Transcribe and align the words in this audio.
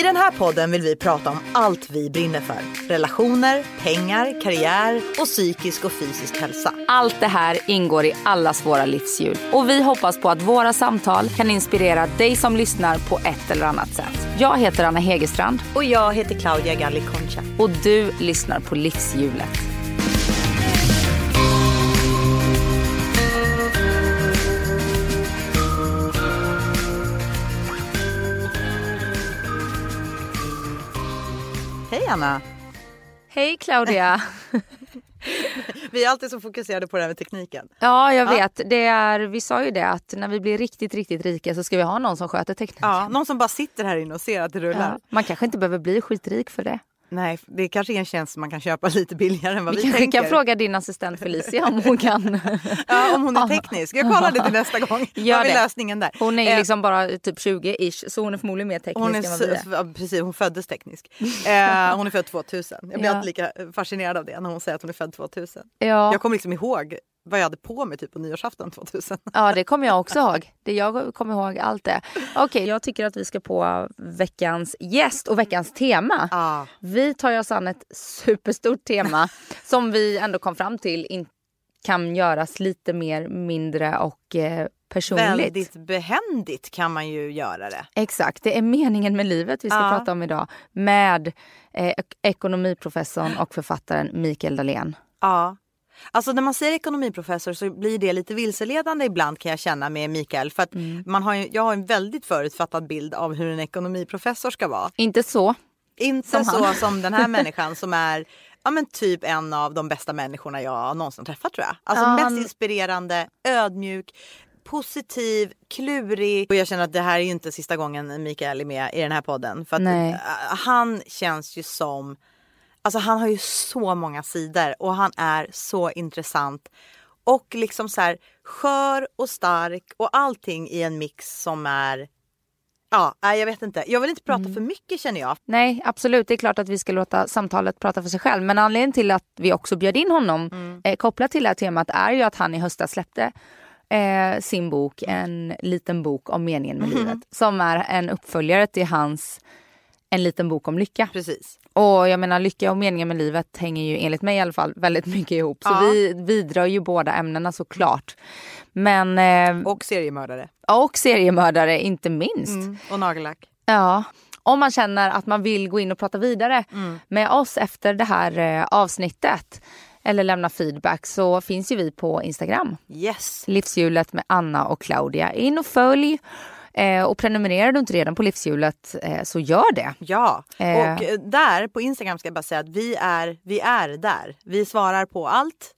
I 0.00 0.02
den 0.02 0.16
här 0.16 0.30
podden 0.30 0.70
vill 0.70 0.82
vi 0.82 0.96
prata 0.96 1.30
om 1.30 1.38
allt 1.52 1.90
vi 1.90 2.10
brinner 2.10 2.40
för. 2.40 2.88
Relationer, 2.88 3.64
pengar, 3.82 4.40
karriär 4.40 5.02
och 5.18 5.26
psykisk 5.26 5.84
och 5.84 5.92
fysisk 5.92 6.36
hälsa. 6.36 6.74
Allt 6.88 7.16
det 7.20 7.26
här 7.26 7.58
ingår 7.66 8.04
i 8.04 8.12
allas 8.24 8.66
våra 8.66 8.84
livshjul 8.86 9.38
och 9.52 9.68
vi 9.68 9.82
hoppas 9.82 10.20
på 10.20 10.30
att 10.30 10.42
våra 10.42 10.72
samtal 10.72 11.28
kan 11.28 11.50
inspirera 11.50 12.06
dig 12.06 12.36
som 12.36 12.56
lyssnar 12.56 12.98
på 12.98 13.18
ett 13.18 13.50
eller 13.50 13.66
annat 13.66 13.94
sätt. 13.94 14.28
Jag 14.38 14.58
heter 14.58 14.84
Anna 14.84 15.00
Hegerstrand 15.00 15.62
Och 15.74 15.84
jag 15.84 16.14
heter 16.14 16.34
Claudia 16.34 16.74
Galli 16.74 17.00
Concha. 17.00 17.42
och 17.58 17.70
du 17.70 18.12
lyssnar 18.18 18.60
på 18.60 18.74
Livshjulet. 18.74 19.69
Anna! 32.10 32.40
Hej 33.28 33.56
Claudia! 33.56 34.22
Vi 35.90 36.04
är 36.04 36.08
alltid 36.08 36.30
så 36.30 36.40
fokuserade 36.40 36.86
på 36.86 36.96
det 36.96 37.02
här 37.02 37.08
med 37.08 37.16
tekniken. 37.16 37.68
Ja, 37.78 38.14
jag 38.14 38.26
vet. 38.26 38.60
Det 38.70 38.84
är, 38.86 39.20
vi 39.20 39.40
sa 39.40 39.64
ju 39.64 39.70
det 39.70 39.86
att 39.86 40.14
när 40.16 40.28
vi 40.28 40.40
blir 40.40 40.58
riktigt, 40.58 40.94
riktigt 40.94 41.24
rika 41.24 41.54
så 41.54 41.64
ska 41.64 41.76
vi 41.76 41.82
ha 41.82 41.98
någon 41.98 42.16
som 42.16 42.28
sköter 42.28 42.54
tekniken. 42.54 42.88
Ja, 42.88 43.08
någon 43.08 43.26
som 43.26 43.38
bara 43.38 43.48
sitter 43.48 43.84
här 43.84 43.96
inne 43.96 44.14
och 44.14 44.20
ser 44.20 44.40
att 44.40 44.52
det 44.52 44.60
rullar. 44.60 44.90
Ja, 44.92 44.98
Man 45.08 45.24
kanske 45.24 45.44
inte 45.44 45.58
behöver 45.58 45.78
bli 45.78 46.00
skitrik 46.00 46.50
för 46.50 46.64
det. 46.64 46.78
Nej, 47.12 47.38
det 47.46 47.68
kanske 47.68 47.92
är 47.92 47.98
en 47.98 48.04
tjänst 48.04 48.36
man 48.36 48.50
kan 48.50 48.60
köpa 48.60 48.88
lite 48.94 49.16
billigare 49.16 49.56
än 49.58 49.64
vad 49.64 49.74
Vi 49.76 49.82
vi, 49.82 49.88
kanske 49.92 50.06
kan 50.06 50.24
fråga 50.24 50.54
din 50.54 50.74
assistent 50.74 51.20
Felicia 51.20 51.66
om 51.66 51.82
hon 51.82 51.98
kan. 51.98 52.40
Ja, 52.88 53.14
om 53.14 53.22
hon 53.22 53.36
är 53.36 53.48
teknisk. 53.48 53.96
Jag 53.96 54.02
kollar 54.14 54.30
det 54.32 54.44
till 54.44 54.52
nästa 54.52 54.78
gång. 54.78 55.10
Gör 55.14 55.40
är 55.40 55.44
det. 55.44 55.54
lösningen 55.54 56.00
där? 56.00 56.10
Hon 56.18 56.38
är 56.38 56.42
ju 56.42 56.48
Eh, 56.48 56.58
liksom 56.58 56.82
bara 56.82 57.08
typ 57.08 57.38
20-ish 57.38 58.08
så 58.08 58.22
hon 58.24 58.34
är 58.34 58.38
förmodligen 58.38 58.68
mer 58.68 58.78
teknisk 58.78 58.98
Hon 58.98 59.14
är, 59.14 59.18
än 59.18 59.70
vad 59.70 59.86
vi 59.86 59.90
är. 59.90 59.94
precis, 59.94 60.20
hon 60.20 60.32
föddes 60.34 60.66
teknisk. 60.66 61.06
Eh, 61.46 61.96
hon 61.96 62.06
är 62.06 62.10
född 62.10 62.26
2000. 62.26 62.78
Jag 62.82 62.90
blir 63.00 63.04
Ja. 63.04 63.10
alltid 63.16 63.26
lika 63.26 63.52
fascinerad 63.74 64.16
av 64.16 64.24
det 64.24 64.40
när 64.40 64.50
hon 64.50 64.60
säger 64.60 64.76
att 64.76 64.82
hon 64.82 64.88
är 64.88 64.92
född 64.94 65.12
2000. 65.12 65.62
Ja. 65.78 65.86
Jag 66.12 66.20
kommer 66.20 66.34
liksom 66.34 66.52
ihåg 66.52 66.94
vad 67.30 67.40
jag 67.40 67.44
hade 67.44 67.56
på 67.56 67.84
mig 67.84 67.98
typ 67.98 68.12
på 68.12 68.18
nyårsafton 68.18 68.70
2000. 68.90 69.18
Ja, 69.34 69.52
det 69.54 69.64
kommer 69.64 69.86
jag 69.86 70.00
också 70.00 70.18
ihåg. 70.18 70.52
Det 70.62 70.72
jag 70.72 71.14
kommer 71.14 71.34
ihåg 71.34 71.58
allt 71.58 71.84
det. 71.84 72.00
Okej, 72.36 72.66
jag 72.66 72.82
tycker 72.82 73.04
att 73.06 73.16
vi 73.16 73.24
ska 73.24 73.40
på 73.40 73.88
veckans 73.96 74.76
gäst 74.80 75.28
och 75.28 75.38
veckans 75.38 75.72
tema. 75.72 76.28
Ah. 76.30 76.66
Vi 76.80 77.14
tar 77.14 77.38
oss 77.38 77.52
an 77.52 77.68
ett 77.68 77.84
superstort 77.96 78.84
tema 78.84 79.28
som 79.64 79.90
vi 79.92 80.18
ändå 80.18 80.38
kom 80.38 80.54
fram 80.54 80.78
till 80.78 81.06
in, 81.06 81.26
kan 81.84 82.16
göras 82.16 82.60
lite 82.60 82.92
mer 82.92 83.28
mindre 83.28 83.98
och 83.98 84.36
eh, 84.36 84.66
personligt. 84.88 85.28
Väldigt 85.46 85.72
behändigt 85.72 86.70
kan 86.70 86.92
man 86.92 87.08
ju 87.08 87.32
göra 87.32 87.70
det. 87.70 87.86
Exakt, 87.94 88.42
det 88.42 88.58
är 88.58 88.62
meningen 88.62 89.16
med 89.16 89.26
livet 89.26 89.64
vi 89.64 89.70
ska 89.70 89.78
Ja. 89.78 89.90
prata 89.98 90.12
om 90.12 90.22
idag 90.22 90.46
med 90.72 91.32
eh, 91.72 91.88
ek- 91.96 92.14
ekonomiprofessorn 92.22 93.36
och 93.36 93.54
författaren 93.54 94.10
Mikael 94.12 94.56
Dahlén. 94.56 94.96
Ja. 95.20 95.56
Alltså 96.10 96.32
när 96.32 96.42
man 96.42 96.54
säger 96.54 96.72
ekonomiprofessor 96.72 97.52
så 97.52 97.70
blir 97.70 97.98
det 97.98 98.12
lite 98.12 98.34
vilseledande 98.34 99.04
ibland 99.04 99.38
kan 99.38 99.50
jag 99.50 99.58
känna 99.58 99.88
med 99.90 100.10
Mikael. 100.10 100.50
För 100.50 100.62
att 100.62 100.74
Mm. 100.74 101.02
man 101.06 101.22
har 101.22 101.34
jag 101.34 101.62
har 101.62 101.72
en 101.72 101.86
väldigt 101.86 102.26
förutfattad 102.26 102.86
bild 102.86 103.14
av 103.14 103.34
hur 103.34 103.52
en 103.52 103.60
ekonomiprofessor 103.60 104.50
ska 104.50 104.68
vara. 104.68 104.90
Inte 104.96 105.22
så. 105.22 105.54
Inte 105.96 106.28
Som 106.28 106.44
så 106.44 106.64
han. 106.64 106.74
som 106.74 107.02
den 107.02 107.14
här 107.14 107.28
människan 107.38 107.76
som 107.76 107.94
är 107.94 108.24
ja, 108.64 108.70
men 108.70 108.86
typ 108.86 109.24
en 109.24 109.52
av 109.52 109.74
de 109.74 109.88
bästa 109.88 110.12
människorna 110.12 110.62
jag 110.62 110.96
någonsin 110.96 111.24
träffat 111.24 111.52
tror 111.52 111.66
jag. 111.66 111.76
Alltså 111.84 112.04
Ja, 112.04 112.12
mest 112.14 112.22
han- 112.24 112.38
inspirerande, 112.38 113.28
ödmjuk, 113.48 114.14
positiv, 114.64 115.52
klurig. 115.70 116.46
Och 116.50 116.54
jag 116.56 116.66
känner 116.68 116.84
att 116.84 116.92
det 116.92 117.00
här 117.00 117.18
är 117.18 117.22
ju 117.24 117.30
inte 117.30 117.52
sista 117.52 117.76
gången 117.76 118.22
Mikael 118.22 118.60
är 118.60 118.64
med 118.64 118.94
i 118.94 119.00
den 119.00 119.12
här 119.12 119.22
podden. 119.22 119.64
För 119.66 119.76
att 119.76 119.82
Nej. 119.82 120.10
äh, 120.12 120.18
han 120.56 121.02
känns 121.06 121.56
ju 121.56 121.62
som, 121.62 122.16
alltså 122.82 122.98
han 122.98 123.18
har 123.18 123.28
ju 123.28 123.38
så 123.38 123.94
många 123.94 124.22
sidor 124.22 124.74
och 124.78 124.94
han 124.94 125.10
är 125.16 125.46
så 125.52 125.90
intressant. 125.90 126.68
Och 127.24 127.54
liksom 127.54 127.88
så 127.88 128.00
här 128.00 128.18
skör 128.44 129.08
och 129.16 129.30
stark 129.30 129.84
och 129.96 130.08
allting 130.12 130.68
i 130.68 130.82
en 130.82 130.98
mix 130.98 131.42
som 131.42 131.66
är 131.66 132.08
Ja, 132.92 133.14
jag 133.22 133.46
vet 133.46 133.62
inte. 133.62 133.84
Jag 133.86 134.00
vill 134.00 134.10
inte 134.10 134.22
prata 134.22 134.42
för 134.42 134.60
mycket 134.60 135.00
känner 135.00 135.20
jag. 135.20 135.36
Nej, 135.44 135.82
absolut. 135.84 136.28
Det 136.28 136.34
är 136.34 136.38
klart 136.38 136.58
att 136.58 136.68
vi 136.68 136.78
ska 136.78 136.92
låta 136.92 137.28
samtalet 137.28 137.78
prata 137.78 138.02
för 138.02 138.08
sig 138.08 138.20
själv. 138.20 138.42
Men 138.42 138.58
anledningen 138.58 138.92
till 138.92 139.10
att 139.10 139.24
vi 139.36 139.52
också 139.52 139.76
bjöd 139.76 139.96
in 139.96 140.10
honom 140.10 140.50
eh, 140.84 140.96
kopplat 140.96 141.30
till 141.30 141.42
det 141.42 141.48
här 141.48 141.54
temat 141.54 141.90
är 141.90 142.12
ju 142.12 142.22
att 142.22 142.34
han 142.34 142.54
i 142.54 142.58
höstas 142.58 142.90
släppte 142.90 143.32
eh, 143.88 144.40
sin 144.40 144.70
bok, 144.70 145.02
en 145.02 145.54
liten 145.58 146.02
bok 146.02 146.30
om 146.30 146.44
meningen 146.44 146.78
med 146.78 146.88
livet. 146.88 147.18
Som 147.30 147.60
är 147.60 147.84
en 147.88 148.10
uppföljare 148.10 148.66
till 148.66 148.86
hans 148.86 149.40
En 150.10 150.22
liten 150.22 150.48
bok 150.48 150.68
om 150.68 150.78
lycka. 150.78 151.08
Precis. 151.12 151.58
Och 151.72 152.08
jag 152.08 152.20
menar 152.20 152.40
lycka 152.40 152.70
och 152.70 152.76
meningen 152.76 153.08
med 153.08 153.16
livet 153.18 153.56
hänger 153.56 153.84
ju 153.84 153.98
enligt 153.98 154.22
mig 154.22 154.36
i 154.36 154.40
alla 154.40 154.52
fall 154.52 154.72
väldigt 154.76 155.06
mycket 155.06 155.30
ihop. 155.32 155.58
Så 155.62 155.68
Ja. 155.70 155.80
vi 155.80 156.12
vidrar 156.12 156.66
ju 156.66 156.80
båda 156.80 157.12
ämnena 157.14 157.52
såklart. 157.52 158.16
Men, 158.72 159.18
eh, 159.18 159.66
Och 159.66 159.84
seriemördare. 159.84 160.48
och 160.68 160.98
seriemördare 160.98 161.80
inte 161.80 162.10
minst. 162.10 162.52
Mm. 162.54 162.76
Och 162.90 163.00
nagellack. 163.00 163.38
Ja, 163.66 164.04
om 164.42 164.58
man 164.60 164.70
känner 164.70 165.10
att 165.10 165.26
man 165.26 165.42
vill 165.42 165.68
gå 165.68 165.80
in 165.80 165.92
och 165.92 165.98
prata 165.98 166.18
vidare 166.18 166.64
Mm. 166.72 167.00
med 167.08 167.30
oss 167.30 167.56
efter 167.58 167.94
det 167.94 168.04
här 168.04 168.38
eh, 168.38 168.64
avsnittet 168.70 169.62
eller 170.04 170.24
lämna 170.24 170.48
feedback 170.48 171.06
så 171.06 171.40
finns 171.40 171.72
ju 171.72 171.76
vi 171.76 171.90
på 171.90 172.22
Instagram. 172.22 172.76
Yes. 172.88 173.44
Livshjulet 173.46 174.12
med 174.12 174.24
Anna 174.26 174.64
och 174.66 174.80
Claudia. 174.80 175.32
In 175.32 175.58
och 175.58 175.66
följ. 175.66 176.18
Eh, 176.74 177.04
och 177.04 177.18
prenumererar 177.18 177.72
du 177.72 177.80
inte 177.80 177.92
redan 177.92 178.14
på 178.14 178.22
Livshjulet 178.22 178.94
eh, 179.02 179.22
så 179.22 179.40
gör 179.40 179.74
det. 179.74 179.94
Ja, 179.98 180.44
Eh. 180.58 180.76
och 180.78 181.02
eh, 181.02 181.18
där 181.20 181.68
på 181.68 181.80
Instagram 181.80 182.18
ska 182.18 182.26
jag 182.26 182.34
bara 182.34 182.42
säga 182.42 182.60
att 182.60 182.68
vi 182.68 182.94
är, 182.94 183.36
vi 183.42 183.60
är 183.60 183.88
där. 183.88 184.36
Vi 184.44 184.64
svarar 184.64 185.06
på 185.06 185.28
allt 185.28 185.74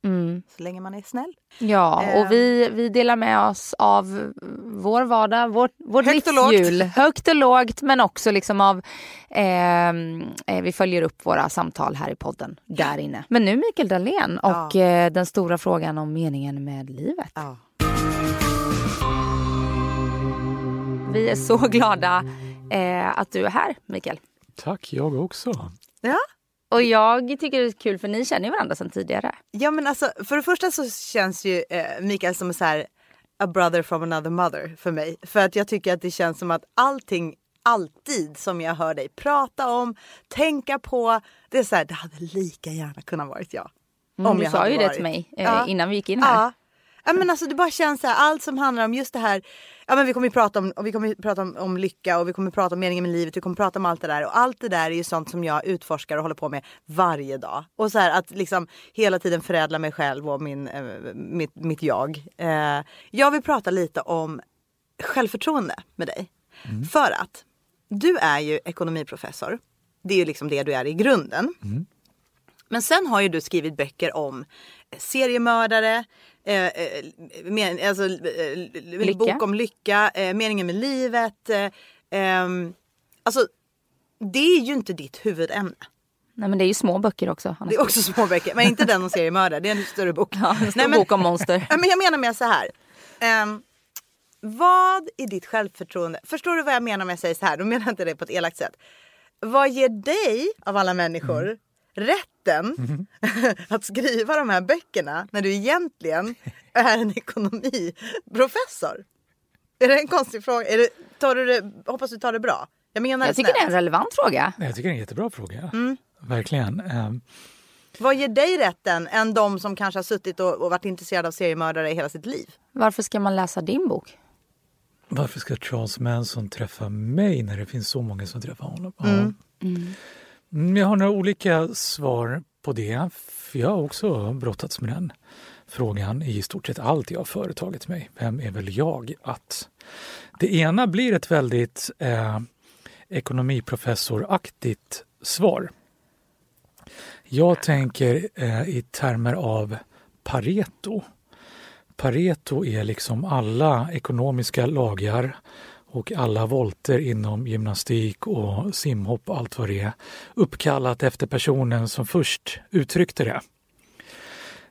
så 0.57 0.63
länge 0.63 0.81
man 0.81 0.95
är 0.95 1.03
snäll. 1.07 1.33
Ja, 1.59 2.05
och 2.17 2.33
vi, 2.33 2.69
vi 2.73 2.89
delar 2.89 3.17
med 3.17 3.41
oss 3.41 3.75
av 3.79 4.33
vår 4.65 5.03
vardag, 5.03 5.49
vårt, 5.49 5.71
vårt 5.79 6.07
Högt 6.07 6.27
och 6.29 6.51
livshjul. 6.53 6.83
Högt 6.83 7.29
och 7.29 7.35
lågt 7.35 7.83
men 7.83 8.01
också 8.01 8.31
liksom 8.31 8.61
av, 8.61 8.83
ehm, 9.31 10.25
eh, 10.47 10.63
vi 10.63 10.73
följer 10.73 11.03
upp 11.03 11.27
våra 11.27 11.49
samtal 11.49 11.95
här 11.95 12.11
i 12.11 12.15
podden 12.15 12.61
där 12.67 12.99
inne. 12.99 13.25
Men 13.29 13.45
nu 13.45 13.57
Mikael 13.57 13.89
Dahlén 13.89 14.39
och 14.39 14.77
eh, 14.77 15.11
den 15.13 15.27
stora 15.27 15.59
frågan 15.59 15.99
om 15.99 16.13
meningen 16.13 16.65
med 16.65 16.91
livet. 16.91 17.31
Ja. 17.35 17.57
Vi 21.13 21.29
är 21.31 21.37
så 21.37 21.57
glada 21.57 22.25
eh, 22.71 23.19
att 23.19 23.33
du 23.33 23.45
är 23.47 23.51
här 23.51 23.77
Mikael. 23.87 24.21
Tack, 24.57 24.93
jag 24.93 25.15
också. 25.15 25.53
ja. 26.01 26.17
Och 26.71 26.83
jag 26.83 27.29
tycker 27.41 27.61
det 27.61 27.67
är 27.67 27.73
kul 27.73 27.99
för 27.99 28.09
ni 28.09 28.25
känner 28.25 28.45
ju 28.45 28.51
varandra 28.51 28.75
sedan 28.75 28.91
tidigare. 28.91 29.35
Ja 29.51 29.71
men 29.71 29.87
alltså 29.87 30.11
för 30.25 30.37
det 30.37 30.43
första 30.43 30.71
så 30.71 30.91
känns 30.91 31.45
ju 31.45 31.65
eh, 31.71 31.85
Mikael 32.01 32.35
som 32.35 32.55
så 32.55 32.65
här 32.65 32.87
a 33.39 33.47
brother 33.47 33.83
from 33.83 34.03
another 34.03 34.31
mother 34.31 34.77
för 34.79 34.93
mig. 34.93 35.17
För 35.23 35.41
att 35.41 35.57
jag 35.57 35.69
tycker 35.69 35.95
att 35.95 36.01
det 36.03 36.11
känns 36.11 36.39
som 36.39 36.51
att 36.51 36.65
allting 36.77 37.35
alltid 37.63 38.37
som 38.37 38.61
jag 38.61 38.75
hör 38.75 38.95
dig 38.95 39.09
prata 39.09 39.71
om, 39.71 39.95
tänka 40.29 40.79
på. 40.79 41.21
Det 41.49 41.59
är 41.59 41.65
så 41.65 41.77
här, 41.77 41.85
det 41.85 41.95
hade 41.95 42.17
lika 42.21 42.71
gärna 42.71 43.03
kunnat 43.03 43.29
varit 43.29 43.55
jag. 43.55 43.71
Mm, 44.19 44.37
du 44.37 44.43
jag 44.43 44.53
sa 44.53 44.59
hade 44.59 44.71
ju 44.71 44.77
det 44.79 44.85
varit. 44.85 44.95
till 44.95 45.03
mig 45.03 45.29
eh, 45.37 45.45
Ja. 45.45 45.67
innan 45.67 45.89
vi 45.89 45.97
gick 45.97 46.09
in 46.09 46.23
här. 46.23 46.43
Ja. 46.45 46.53
Ja 47.05 47.13
men 47.13 47.31
alltså 47.31 47.47
det 47.47 47.55
bara 47.55 47.71
känns 47.71 48.01
så 48.01 48.07
här, 48.07 48.15
allt 48.19 48.43
som 48.43 48.59
handlar 48.59 48.85
om 48.85 48.95
just 48.95 49.13
det 49.13 49.19
här. 49.19 49.43
Ja 49.87 49.97
men 49.97 50.07
vi 50.07 50.13
kommer 50.13 50.27
ju 50.27 50.31
prata 50.31 50.59
om, 50.59 50.73
och 50.77 50.87
vi 50.87 50.93
kommer 50.93 51.15
prata 51.15 51.43
om, 51.43 51.57
om 51.57 51.77
lycka 51.77 52.19
och 52.19 52.29
vi 52.29 52.33
kommer 52.33 52.51
prata 52.51 52.75
om 52.75 52.81
meningen 52.81 53.03
med 53.03 53.13
livet. 53.13 53.37
Vi 53.37 53.41
kommer 53.41 53.57
prata 53.57 53.79
om 53.79 53.87
allt 53.87 54.01
det 54.01 54.07
där 54.07 54.25
och 54.25 54.39
allt 54.39 54.61
det 54.61 54.69
där 54.69 54.91
är 54.91 54.95
ju 54.95 55.05
sånt 55.05 55.31
som 55.31 55.45
jag 55.45 55.67
utforskar 55.67 56.17
och 56.17 56.23
håller 56.23 56.35
på 56.35 56.49
med 56.49 56.65
varje 56.87 57.39
dag. 57.39 57.65
Och 57.77 57.93
så 57.93 57.99
här 57.99 58.19
att 58.19 58.31
liksom 58.31 58.67
hela 58.93 59.19
tiden 59.19 59.41
förädla 59.41 59.79
mig 59.79 59.93
själv 59.93 60.31
och 60.31 60.43
min, 60.43 60.69
eh, 60.69 60.83
mitt, 61.15 61.55
mitt 61.55 61.83
jag. 61.83 62.25
Eh, 62.37 62.85
jag 63.11 63.31
vill 63.31 63.43
prata 63.43 63.71
lite 63.71 64.01
om 64.01 64.41
självförtroende 65.03 65.75
med 65.97 66.09
dig. 66.09 66.31
För 66.93 67.11
att 67.11 67.45
du 67.89 68.17
är 68.17 68.41
ju 68.41 68.61
ekonomiprofessor. 68.65 69.59
Det 70.03 70.15
är 70.15 70.19
ju 70.19 70.25
liksom 70.25 70.49
det 70.49 70.63
du 70.63 70.73
är 70.73 70.85
i 70.85 70.93
grunden. 70.93 71.55
Men 72.69 72.83
sen 72.83 73.07
har 73.07 73.21
ju 73.21 73.29
du 73.29 73.41
skrivit 73.41 73.77
böcker 73.77 74.17
om 74.17 74.45
seriemördare, 74.99 76.05
eh, 76.45 76.67
eh, 76.67 77.05
men, 77.45 77.89
alltså, 77.89 78.05
eh, 78.05 79.17
bok 79.17 79.43
om 79.43 79.55
lycka, 79.55 80.11
eh, 80.15 80.35
meningen 80.35 80.67
med 80.67 80.77
livet. 80.77 81.51
Eh, 81.51 81.71
ehm, 82.11 82.75
alltså, 83.23 83.47
det 84.33 84.39
är 84.39 84.61
ju 84.61 84.73
inte 84.73 84.93
ditt 84.93 85.27
huvudämne. 85.27 85.75
Nej 86.35 86.49
men 86.49 86.59
det 86.59 86.65
är 86.65 86.67
ju 86.67 86.75
små 86.75 86.99
böcker 86.99 87.29
också. 87.31 87.57
Det 87.69 87.75
är 87.75 87.81
också 87.81 88.03
små 88.03 88.27
böcker, 88.27 88.55
men 88.55 88.67
inte 88.67 88.85
den 88.85 89.03
om 89.03 89.11
seriemördare. 89.11 89.61
Det 89.61 89.69
är 89.69 89.77
en 89.77 89.85
större 89.85 90.13
bok. 90.13 90.35
Ja, 90.41 90.51
en 90.51 90.57
stor 90.57 90.73
Nej, 90.77 90.89
men- 90.89 90.99
bok 90.99 91.13
om 91.13 91.21
monster. 91.21 91.67
Men 91.71 91.89
jag 91.89 91.99
menar 91.99 92.19
mer 92.19 92.33
så 92.33 92.45
här. 92.45 92.69
Ehm, 93.21 93.63
vad 94.41 95.09
i 95.17 95.27
ditt 95.27 95.47
självförtroende, 95.47 96.21
förstår 96.25 96.57
du 96.57 96.63
vad 96.63 96.75
jag 96.75 96.83
menar 96.83 97.05
om 97.05 97.09
jag 97.11 97.19
säger 97.19 97.35
så 97.35 97.47
här? 97.47 97.57
Då 97.57 97.65
menar 97.65 97.85
jag 97.87 97.93
inte 97.93 98.05
det 98.05 98.17
på 98.17 98.25
ett 98.25 98.31
elakt 98.31 98.57
sätt. 98.57 98.77
Vad 99.41 99.71
ger 99.71 99.89
dig 99.89 100.53
av 100.67 100.77
alla 100.77 100.95
människor 100.95 101.43
Mm. 101.43 101.59
Rätten 101.95 102.77
att 103.69 103.85
skriva 103.85 104.37
de 104.37 104.49
här 104.49 104.61
böckerna 104.61 105.29
när 105.31 105.43
du 105.43 105.55
egentligen 105.55 106.35
är 106.73 106.99
en 106.99 107.11
ekonomiprofessor? 107.19 109.05
Är 109.79 109.89
det 109.89 109.99
en 109.99 110.09
konstig 110.09 110.45
fråga? 110.45 110.67
Är 110.67 110.79
det, 110.79 110.89
tar 111.19 111.35
du 111.35 111.45
det, 111.45 111.73
hoppas 111.87 112.11
du 112.11 112.19
tar 112.19 112.33
det 112.33 112.41
bra. 112.41 112.69
Jag 112.93 113.03
menar 113.03 113.27
Jag 113.27 113.37
tycker 113.37 113.53
det 113.53 113.59
är 113.59 113.67
en 113.67 113.73
relevant 113.73 114.15
fråga. 114.15 114.53
Jag 114.59 114.75
tycker 114.75 114.89
det 114.89 114.93
är 114.93 114.95
en 114.95 115.01
jättebra 115.01 115.31
fråga. 115.31 115.71
Mm. 115.73 115.97
Verkligen. 116.21 116.81
Ehm, 116.81 117.21
Vad 117.99 118.15
ger 118.15 118.29
dig 118.29 118.59
rätten 118.59 119.07
än 119.07 119.35
de 119.35 119.59
som 119.61 119.77
kanske 119.77 119.99
har 119.99 120.03
suttit 120.03 120.41
och, 120.41 120.55
och 120.55 120.71
varit 120.71 120.85
intresserade 120.85 121.29
av 121.29 121.33
seriemördare 121.33 121.91
i 121.91 121.95
hela 121.95 122.09
sitt 122.09 122.27
liv? 122.27 122.51
Varför 122.73 123.03
ska 123.03 123.21
man 123.21 123.37
läsa 123.37 123.61
din 123.61 123.89
bok? 123.89 124.19
Varför 125.09 125.41
ska 125.41 125.57
Charles 125.57 125.99
Manson 126.01 126.49
träffa 126.49 126.89
mig 126.89 127.43
när 127.43 127.57
det 127.57 127.67
finns 127.67 127.89
så 127.89 128.03
många 128.03 128.27
som 128.27 128.41
träffar 128.41 128.65
honom? 128.67 128.93
Ja. 128.97 129.05
Mm, 129.09 129.35
Mm, 130.53 130.77
jag 130.77 130.87
har 130.87 130.97
några 130.97 131.13
olika 131.13 131.69
svar 131.69 132.43
på 132.63 132.73
det. 132.73 133.11
För 133.15 133.59
jag 133.59 133.69
har 133.69 133.83
också 133.83 134.33
brottats 134.33 134.81
med 134.81 134.91
den 134.91 135.13
frågan 135.67 136.23
i 136.23 136.43
stort 136.43 136.67
sett 136.67 136.79
allt 136.79 137.11
jag 137.11 137.21
har 137.21 137.25
företagit 137.25 137.89
mig. 137.89 138.11
Vem 138.19 138.41
är 138.41 138.51
väl 138.51 138.77
jag 138.77 139.15
att... 139.23 139.69
Det 140.41 140.55
ena 140.55 140.87
blir 140.87 141.13
ett 141.13 141.31
väldigt 141.31 141.91
eh, 141.99 142.41
ekonomiprofessoraktigt 143.09 145.05
svar. 145.23 145.71
Jag 147.25 147.63
tänker 147.63 148.29
eh, 148.35 148.69
i 148.69 148.83
termer 148.91 149.33
av 149.33 149.77
Pareto. 150.23 151.03
Pareto 151.97 152.65
är 152.65 152.85
liksom 152.85 153.25
alla 153.25 153.89
ekonomiska 153.93 154.67
lagar 154.67 155.37
och 155.93 156.13
alla 156.13 156.47
volter 156.47 156.99
inom 156.99 157.47
gymnastik 157.47 158.27
och 158.27 158.75
simhopp 158.75 159.29
och 159.29 159.39
allt 159.39 159.59
vad 159.59 159.69
det 159.69 159.81
är 159.81 159.93
uppkallat 160.35 161.03
efter 161.03 161.27
personen 161.27 161.89
som 161.89 162.07
först 162.07 162.61
uttryckte 162.71 163.25
det. 163.25 163.41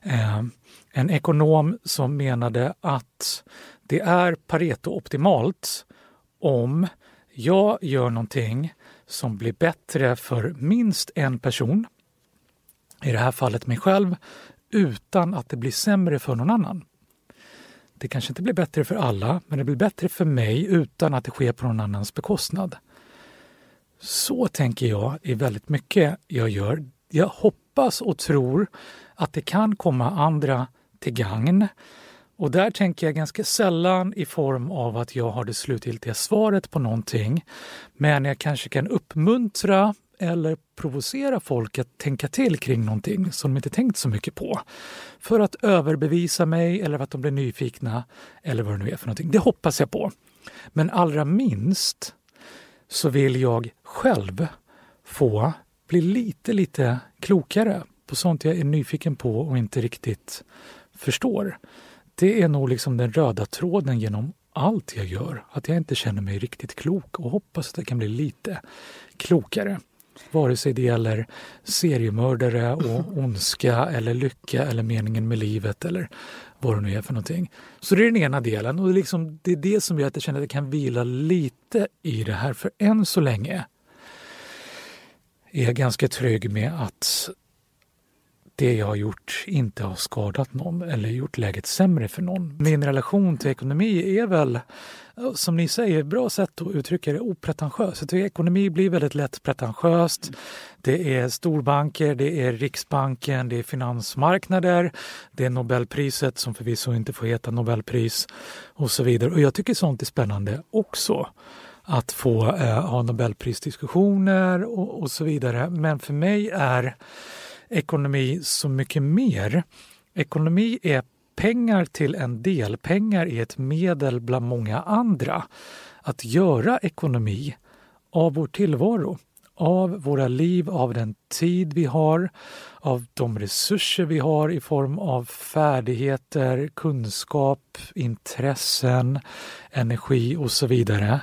Eh, 0.02 0.44
en 0.92 1.10
ekonom 1.10 1.78
som 1.84 2.18
menade 2.18 2.74
att 2.82 3.44
det 3.84 4.00
är 4.00 4.36
Pareto-optimalt 4.48 5.86
om 6.40 6.88
jag 7.34 7.78
gör 7.82 8.10
någonting 8.10 8.74
som 9.08 9.38
blir 9.38 9.54
bättre 9.54 10.16
för 10.16 10.56
minst 10.58 11.12
en 11.16 11.40
person, 11.40 11.88
i 13.04 13.12
det 13.12 13.18
här 13.18 13.32
fallet 13.32 13.68
mig 13.68 13.78
själv, 13.78 14.16
utan 14.72 15.34
att 15.34 15.50
det 15.50 15.58
blir 15.58 15.72
sämre 15.72 16.20
för 16.20 16.36
någon 16.36 16.50
annan. 16.50 16.86
Det 18.02 18.08
kanske 18.08 18.32
inte 18.32 18.42
blir 18.42 18.54
bättre 18.54 18.84
för 18.84 18.96
alla, 18.96 19.42
men 19.48 19.58
det 19.58 19.64
blir 19.64 19.76
bättre 19.76 20.10
för 20.10 20.26
mig 20.26 20.66
utan 20.66 21.14
att 21.14 21.24
det 21.24 21.32
sker 21.32 21.52
på 21.52 21.66
någon 21.66 21.80
annans 21.80 22.14
bekostnad. 22.14 22.76
Så 24.00 24.48
tänker 24.48 24.86
jag 24.86 25.18
i 25.22 25.34
väldigt 25.34 25.70
mycket 25.70 26.18
jag 26.28 26.50
gör. 26.50 26.86
Jag 27.10 27.28
hoppas 27.28 28.02
och 28.02 28.18
tror 28.18 28.68
att 29.16 29.34
det 29.34 29.42
kan 29.42 29.76
komma 29.76 30.10
andra 30.10 30.68
till 31.00 31.14
gagn. 31.14 31.68
Och 32.38 32.52
där 32.52 32.72
tänker 32.72 33.08
jag 33.08 33.16
ganska 33.16 33.44
sällan 33.44 34.14
i 34.14 34.26
form 34.26 34.72
av 34.72 34.98
att 34.98 35.16
jag 35.16 35.30
har 35.30 35.44
det 35.44 35.54
slutgiltiga 35.54 36.14
svaret 36.14 36.72
på 36.72 36.80
någonting. 36.80 37.46
Men 37.94 38.26
jag 38.26 38.38
kanske 38.38 38.70
kan 38.70 38.88
uppmuntra 38.88 39.94
eller 40.22 40.58
provocera 40.76 41.40
folk 41.40 41.80
att 41.80 41.98
tänka 41.98 42.28
till 42.28 42.58
kring 42.58 42.86
någonting 42.86 43.32
som 43.32 43.52
de 43.52 43.58
inte 43.58 43.70
tänkt 43.70 43.98
så 43.98 44.10
mycket 44.10 44.36
på. 44.36 44.62
För 45.20 45.40
att 45.40 45.56
överbevisa 45.56 46.46
mig 46.46 46.82
eller 46.82 46.98
för 46.98 47.04
att 47.04 47.12
de 47.12 47.22
blir 47.22 47.32
nyfikna 47.32 48.04
eller 48.44 48.64
vad 48.64 48.74
det 48.74 48.84
nu 48.84 48.92
är 48.92 48.98
för 48.98 49.08
någonting. 49.08 49.32
Det 49.32 49.40
hoppas 49.40 49.80
jag 49.80 49.92
på. 49.92 50.12
Men 50.68 50.90
allra 50.90 51.26
minst 51.26 52.16
så 52.88 53.10
vill 53.10 53.42
jag 53.42 53.70
själv 53.84 54.48
få 55.06 55.54
bli 55.88 56.02
lite, 56.02 56.54
lite 56.54 57.00
klokare 57.20 57.84
på 58.08 58.16
sånt 58.16 58.44
jag 58.44 58.58
är 58.58 58.64
nyfiken 58.64 59.16
på 59.16 59.40
och 59.40 59.58
inte 59.58 59.82
riktigt 59.82 60.44
förstår. 60.96 61.58
Det 62.16 62.42
är 62.42 62.48
nog 62.48 62.70
liksom 62.70 62.98
den 62.98 63.12
röda 63.12 63.46
tråden 63.46 64.00
genom 64.00 64.34
allt 64.54 64.96
jag 64.96 65.06
gör. 65.06 65.46
Att 65.52 65.68
jag 65.68 65.78
inte 65.78 65.96
känner 65.96 66.22
mig 66.22 66.40
riktigt 66.40 66.76
klok 66.76 67.20
och 67.20 67.32
hoppas 67.32 67.70
att 67.70 67.78
jag 67.78 67.88
kan 67.88 67.98
bli 67.98 68.08
lite 68.08 68.62
klokare. 69.18 69.80
Vare 70.32 70.58
sig 70.58 70.74
det 70.74 70.82
gäller 70.82 71.28
seriemördare 71.64 72.74
och 72.74 73.18
ondska 73.18 73.86
eller 73.86 74.14
lycka 74.14 74.64
eller 74.64 74.84
meningen 74.84 75.28
med 75.28 75.38
livet 75.38 75.86
eller 75.86 76.10
vad 76.60 76.78
det 76.78 76.82
nu 76.82 76.94
är 76.94 77.02
för 77.02 77.14
någonting. 77.14 77.52
Så 77.80 77.96
det 77.96 78.02
är 78.02 78.06
den 78.06 78.18
ena 78.18 78.42
delen 78.42 78.80
och 78.80 78.86
det 78.86 78.92
är, 78.92 78.96
liksom, 78.96 79.40
det 79.42 79.52
är 79.52 79.56
det 79.56 79.82
som 79.82 80.00
gör 80.00 80.08
att 80.08 80.16
jag 80.16 80.24
känner 80.24 80.40
att 80.40 80.44
jag 80.44 80.50
kan 80.50 80.70
vila 80.70 81.04
lite 81.04 81.88
i 82.04 82.24
det 82.24 82.34
här. 82.34 82.54
För 82.54 82.72
än 82.78 83.06
så 83.06 83.22
länge 83.22 83.66
är 85.52 85.64
jag 85.64 85.76
ganska 85.76 86.08
trygg 86.08 86.52
med 86.52 86.82
att 86.82 87.30
det 88.56 88.74
jag 88.74 88.86
har 88.86 88.96
gjort 88.96 89.44
inte 89.48 89.84
har 89.84 89.96
skadat 89.96 90.54
någon 90.54 90.82
eller 90.82 91.10
gjort 91.10 91.38
läget 91.38 91.66
sämre 91.66 92.08
för 92.08 92.22
någon. 92.22 92.58
Min 92.60 92.84
relation 92.84 93.38
till 93.38 93.52
ekonomi 93.52 94.20
är 94.20 94.28
väl, 94.28 94.60
som 95.36 95.58
ni 95.58 95.68
säger, 95.68 96.04
bra 96.04 96.30
sätt 96.30 96.62
att 96.62 96.76
uttrycka 96.76 97.14
det, 97.14 97.20
opretentiöst. 97.20 98.02
Jag 98.02 98.10
tycker 98.10 98.26
ekonomi 98.26 98.70
blir 98.70 98.90
väldigt 98.90 99.16
lätt 99.16 99.44
pretentiöst. 99.44 100.32
Det 100.78 101.18
är 101.18 101.30
storbanker, 101.30 102.16
det 102.16 102.42
är 102.42 102.54
Riksbanken, 102.54 103.50
det 103.50 103.60
är 103.60 103.64
finansmarknader, 103.64 104.92
det 105.32 105.46
är 105.46 105.50
Nobelpriset 105.50 106.38
som 106.38 106.54
förvisso 106.54 106.94
inte 106.94 107.14
får 107.14 107.26
heta 107.26 107.52
Nobelpris 107.52 108.28
och 108.74 108.92
så 108.92 109.04
vidare. 109.04 109.32
Och 109.32 109.40
jag 109.40 109.54
tycker 109.54 109.74
sånt 109.74 110.02
är 110.02 110.06
spännande 110.06 110.64
också 110.72 111.28
att 111.84 112.12
få 112.12 112.56
eh, 112.56 112.90
ha 112.90 113.02
Nobelprisdiskussioner 113.02 114.64
och, 114.64 115.02
och 115.02 115.12
så 115.12 115.24
vidare. 115.24 115.70
Men 115.70 116.00
för 116.00 116.14
mig 116.14 116.50
är 116.50 116.96
ekonomi 117.70 118.40
så 118.44 118.70
mycket 118.70 119.04
mer. 119.04 119.64
Ekonomi 120.14 120.80
är 120.84 121.04
pengar 121.42 121.86
till 121.86 122.16
en 122.16 122.42
del. 122.42 122.78
Pengar 122.78 123.26
är 123.28 123.42
ett 123.42 123.58
medel 123.58 124.20
bland 124.20 124.46
många 124.46 124.82
andra. 124.82 125.44
Att 126.02 126.26
göra 126.26 126.78
ekonomi 126.78 127.56
av 128.12 128.34
vår 128.34 128.48
tillvaro, 128.48 129.18
av 129.56 129.90
våra 130.04 130.28
liv, 130.28 130.70
av 130.70 130.94
den 130.94 131.16
tid 131.40 131.74
vi 131.74 131.86
har, 131.86 132.30
av 132.80 133.06
de 133.14 133.40
resurser 133.40 134.06
vi 134.06 134.20
har 134.20 134.50
i 134.50 134.60
form 134.60 135.00
av 135.00 135.26
färdigheter, 135.26 136.70
kunskap, 136.74 137.78
intressen, 137.96 139.20
energi 139.72 140.36
och 140.36 140.52
så 140.52 140.68
vidare 140.68 141.22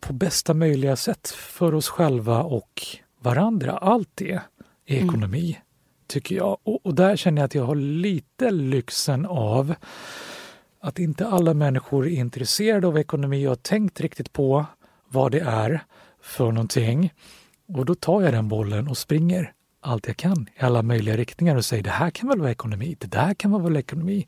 på 0.00 0.12
bästa 0.12 0.54
möjliga 0.54 0.96
sätt 0.96 1.28
för 1.28 1.74
oss 1.74 1.88
själva 1.88 2.42
och 2.42 2.86
varandra. 3.20 3.72
Allt 3.72 4.10
det 4.14 4.32
är 4.32 4.42
ekonomi, 4.86 5.58
tycker 6.08 6.36
jag. 6.36 6.58
Och, 6.62 6.86
och 6.86 6.94
där 6.94 7.16
känner 7.16 7.42
jag 7.42 7.46
att 7.46 7.54
jag 7.54 7.64
har 7.64 7.74
lite 7.74 8.50
lyxen 8.50 9.26
av 9.26 9.74
att 10.80 10.98
inte 10.98 11.26
alla 11.26 11.54
människor 11.54 12.06
är 12.06 12.10
intresserade 12.10 12.86
av 12.86 12.98
ekonomi 12.98 13.46
och 13.46 13.50
har 13.50 13.56
tänkt 13.56 14.00
riktigt 14.00 14.32
på 14.32 14.66
vad 15.08 15.32
det 15.32 15.40
är 15.40 15.84
för 16.20 16.52
någonting. 16.52 17.12
Och 17.68 17.84
då 17.84 17.94
tar 17.94 18.22
jag 18.22 18.32
den 18.32 18.48
bollen 18.48 18.88
och 18.88 18.98
springer 18.98 19.52
allt 19.80 20.06
jag 20.06 20.16
kan 20.16 20.46
i 20.56 20.64
alla 20.64 20.82
möjliga 20.82 21.16
riktningar 21.16 21.56
och 21.56 21.64
säger 21.64 21.82
det 21.82 21.90
här 21.90 22.10
kan 22.10 22.28
väl 22.28 22.40
vara 22.40 22.50
ekonomi, 22.50 22.96
det 22.98 23.06
där 23.06 23.34
kan 23.34 23.50
vara 23.50 23.62
väl 23.62 23.76
ekonomi 23.76 24.26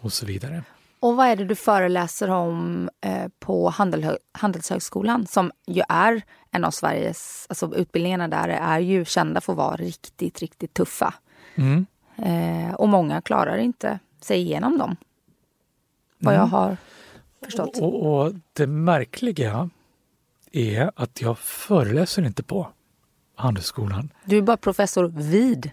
och 0.00 0.12
så 0.12 0.26
vidare. 0.26 0.62
Och 1.04 1.16
vad 1.16 1.26
är 1.26 1.36
det 1.36 1.44
du 1.44 1.54
föreläser 1.54 2.30
om 2.30 2.90
eh, 3.00 3.28
på 3.38 3.68
Handel, 3.68 4.18
Handelshögskolan 4.32 5.26
som 5.26 5.52
ju 5.66 5.82
är 5.88 6.22
en 6.50 6.64
av 6.64 6.70
Sveriges, 6.70 7.46
alltså 7.48 7.74
utbildningarna 7.74 8.28
där 8.28 8.48
är 8.48 8.78
ju 8.78 9.04
kända 9.04 9.40
för 9.40 9.52
att 9.52 9.56
vara 9.56 9.76
riktigt, 9.76 10.40
riktigt 10.40 10.74
tuffa. 10.74 11.14
Mm. 11.54 11.86
Eh, 12.16 12.74
och 12.74 12.88
många 12.88 13.20
klarar 13.20 13.56
inte 13.56 13.98
sig 14.20 14.38
igenom 14.38 14.78
dem. 14.78 14.96
Vad 16.18 16.34
jag 16.34 16.46
har 16.46 16.76
förstått. 17.44 17.78
Och, 17.78 18.22
och 18.22 18.32
det 18.52 18.66
märkliga 18.66 19.70
är 20.52 20.90
att 20.96 21.20
jag 21.22 21.38
föreläser 21.38 22.22
inte 22.22 22.42
på 22.42 22.68
Handelshögskolan. 23.34 24.10
Du 24.24 24.38
är 24.38 24.42
bara 24.42 24.56
professor 24.56 25.04
vid. 25.08 25.70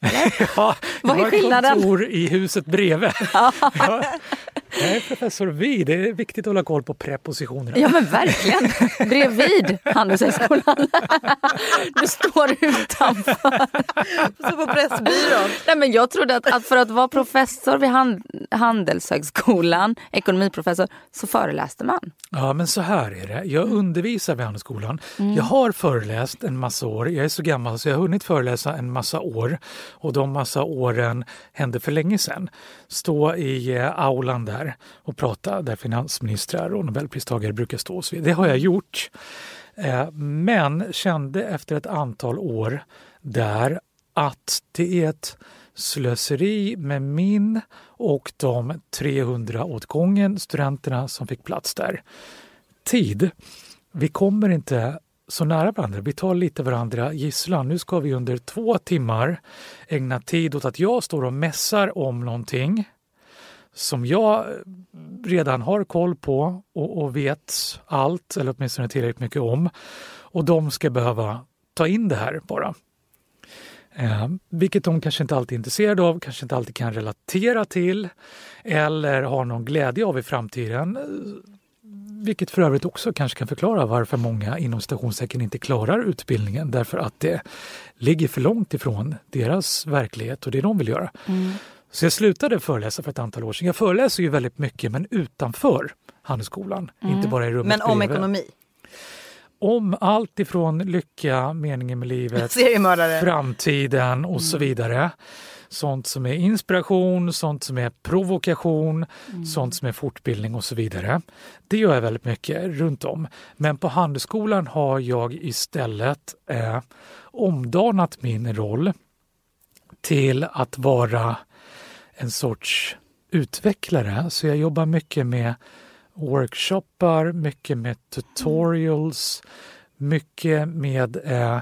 Ja, 0.56 0.76
Vad 1.02 1.16
är 1.16 1.18
jag 1.18 1.24
har 1.24 1.30
skillnaden? 1.30 1.72
kontor 1.72 2.04
i 2.04 2.26
huset 2.26 2.66
bredvid. 2.66 3.10
Jag 4.80 4.96
är 4.96 5.00
professor 5.00 5.46
vid. 5.46 5.86
Det 5.86 5.94
är 5.94 6.12
viktigt 6.12 6.46
att 6.46 6.50
hålla 6.50 6.62
koll 6.64 6.82
på 6.82 6.94
prepositionerna. 6.94 7.78
Ja 7.78 7.88
men 7.88 8.04
verkligen. 8.04 8.70
Bredvid 9.08 9.78
Handelshögskolan. 9.84 10.88
Du 12.00 12.06
står 12.06 12.50
utanför. 12.50 13.66
Så 14.50 14.56
på 14.56 14.66
Pressbyrån. 14.66 15.50
Nej, 15.66 15.76
men 15.76 15.92
jag 15.92 16.10
trodde 16.10 16.36
att, 16.36 16.46
att 16.46 16.64
för 16.64 16.76
att 16.76 16.90
vara 16.90 17.08
professor 17.08 17.78
vid 17.78 17.90
hand, 17.90 18.22
Handelshögskolan, 18.50 19.96
ekonomiprofessor, 20.12 20.88
så 21.12 21.26
föreläste 21.26 21.84
man. 21.84 22.12
Ja, 22.30 22.52
men 22.52 22.66
så 22.66 22.80
här 22.80 23.10
är 23.22 23.26
det. 23.26 23.44
Jag 23.44 23.72
undervisar 23.72 24.34
vid 24.34 24.44
Handelsskolan. 24.44 25.00
Mm. 25.18 25.34
Jag 25.34 25.44
har 25.44 25.72
föreläst 25.72 26.44
en 26.44 26.56
massa 26.56 26.86
år. 26.86 27.08
Jag 27.08 27.24
är 27.24 27.28
så 27.28 27.42
gammal 27.42 27.78
så 27.78 27.88
jag 27.88 27.96
har 27.96 28.02
hunnit 28.02 28.24
föreläsa 28.24 28.76
en 28.76 28.92
massa 28.92 29.20
år. 29.20 29.58
Och 29.90 30.12
de 30.12 30.32
massa 30.32 30.62
åren 30.62 31.24
hände 31.52 31.80
för 31.80 31.92
länge 31.92 32.18
sedan. 32.18 32.50
Stå 32.90 33.34
i 33.34 33.76
eh, 33.76 34.00
aulan 34.00 34.44
där 34.44 34.76
och 34.82 35.16
prata 35.16 35.62
där 35.62 35.76
finansministrar 35.76 36.74
och 36.74 36.84
nobelpristagare 36.84 37.52
brukar 37.52 37.78
stå. 37.78 37.96
Och 37.96 38.04
så 38.04 38.16
vidare. 38.16 38.30
Det 38.30 38.34
har 38.34 38.46
jag 38.46 38.58
gjort. 38.58 39.10
Eh, 39.74 40.10
men 40.12 40.92
kände 40.92 41.44
efter 41.44 41.76
ett 41.76 41.86
antal 41.86 42.38
år 42.38 42.84
där 43.20 43.80
att 44.14 44.62
det 44.72 45.04
är 45.04 45.08
ett 45.08 45.38
slöseri 45.74 46.76
med 46.76 47.02
min 47.02 47.60
och 47.82 48.32
de 48.36 48.80
300 48.90 49.64
åt 49.64 49.86
gången 49.86 50.38
studenterna 50.38 51.08
som 51.08 51.26
fick 51.26 51.44
plats 51.44 51.74
där. 51.74 52.02
Tid. 52.84 53.30
Vi 53.92 54.08
kommer 54.08 54.48
inte 54.48 54.98
så 55.30 55.44
nära 55.44 55.72
varandra. 55.72 56.00
Vi 56.00 56.12
tar 56.12 56.34
lite 56.34 56.62
varandra 56.62 57.12
gisslan. 57.12 57.68
Nu 57.68 57.78
ska 57.78 58.00
vi 58.00 58.12
under 58.14 58.36
två 58.36 58.78
timmar 58.78 59.40
ägna 59.88 60.20
tid 60.20 60.54
åt 60.54 60.64
att 60.64 60.78
jag 60.78 61.02
står 61.02 61.24
och 61.24 61.32
mässar 61.32 61.98
om 61.98 62.20
någonting 62.20 62.88
som 63.74 64.06
jag 64.06 64.38
eh, 64.38 64.54
redan 65.24 65.62
har 65.62 65.84
koll 65.84 66.16
på 66.16 66.62
och, 66.74 67.02
och 67.02 67.16
vet 67.16 67.54
allt, 67.86 68.36
eller 68.36 68.54
åtminstone 68.58 68.88
tillräckligt 68.88 69.20
mycket 69.20 69.42
om. 69.42 69.70
Och 70.32 70.44
de 70.44 70.70
ska 70.70 70.90
behöva 70.90 71.46
ta 71.74 71.86
in 71.86 72.08
det 72.08 72.16
här 72.16 72.40
bara. 72.44 72.74
Eh, 73.94 74.28
vilket 74.48 74.84
de 74.84 75.00
kanske 75.00 75.24
inte 75.24 75.36
alltid 75.36 75.56
är 75.56 75.58
intresserade 75.58 76.02
av, 76.02 76.20
kanske 76.20 76.44
inte 76.44 76.56
alltid 76.56 76.74
kan 76.76 76.92
relatera 76.92 77.64
till 77.64 78.08
eller 78.64 79.22
har 79.22 79.44
någon 79.44 79.64
glädje 79.64 80.04
av 80.04 80.18
i 80.18 80.22
framtiden. 80.22 80.98
Vilket 82.22 82.50
för 82.50 82.62
övrigt 82.62 82.84
också 82.84 83.12
kanske 83.12 83.38
kan 83.38 83.48
förklara 83.48 83.86
varför 83.86 84.16
många 84.16 84.58
inom 84.58 84.80
stationstecken 84.80 85.40
inte 85.40 85.58
klarar 85.58 85.98
utbildningen 86.08 86.70
därför 86.70 86.98
att 86.98 87.20
det 87.20 87.42
ligger 87.96 88.28
för 88.28 88.40
långt 88.40 88.74
ifrån 88.74 89.14
deras 89.26 89.86
verklighet 89.86 90.46
och 90.46 90.52
det 90.52 90.60
de 90.60 90.78
vill 90.78 90.88
göra. 90.88 91.10
Mm. 91.26 91.52
Så 91.90 92.04
jag 92.04 92.12
slutade 92.12 92.60
föreläsa 92.60 93.02
för 93.02 93.10
ett 93.10 93.18
antal 93.18 93.44
år 93.44 93.52
sedan. 93.52 93.66
Jag 93.66 93.76
föreläser 93.76 94.22
ju 94.22 94.28
väldigt 94.28 94.58
mycket 94.58 94.92
men 94.92 95.06
utanför 95.10 95.92
Handelsskolan, 96.22 96.90
mm. 97.02 97.16
inte 97.16 97.28
bara 97.28 97.46
i 97.46 97.50
rummet 97.50 97.78
Men 97.78 97.90
om 97.90 97.98
bredvid. 97.98 98.16
ekonomi? 98.16 98.42
Om 99.60 99.96
allt 100.00 100.40
ifrån 100.40 100.78
lycka, 100.78 101.52
meningen 101.52 101.98
med 101.98 102.08
livet, 102.08 102.52
framtiden 103.22 104.24
och 104.24 104.42
så 104.42 104.58
vidare. 104.58 105.10
Sånt 105.72 106.06
som 106.06 106.26
är 106.26 106.32
inspiration, 106.32 107.32
sånt 107.32 107.64
som 107.64 107.78
är 107.78 107.90
provokation, 108.02 109.06
mm. 109.32 109.44
sånt 109.46 109.74
som 109.74 109.88
är 109.88 109.92
fortbildning 109.92 110.54
och 110.54 110.64
så 110.64 110.74
vidare. 110.74 111.20
Det 111.68 111.76
gör 111.76 111.94
jag 111.94 112.00
väldigt 112.00 112.24
mycket 112.24 112.64
runt 112.64 113.04
om. 113.04 113.28
Men 113.56 113.76
på 113.76 113.88
Handelsskolan 113.88 114.66
har 114.66 114.98
jag 114.98 115.34
istället 115.34 116.34
eh, 116.46 116.80
omdanat 117.22 118.22
min 118.22 118.54
roll 118.54 118.92
till 120.00 120.44
att 120.44 120.78
vara 120.78 121.36
en 122.14 122.30
sorts 122.30 122.96
utvecklare. 123.30 124.30
Så 124.30 124.46
jag 124.46 124.56
jobbar 124.56 124.86
mycket 124.86 125.26
med 125.26 125.54
workshoppar, 126.14 127.32
mycket 127.32 127.78
med 127.78 127.96
tutorials, 128.10 129.42
mycket 129.96 130.68
med 130.68 131.16
eh, 131.24 131.58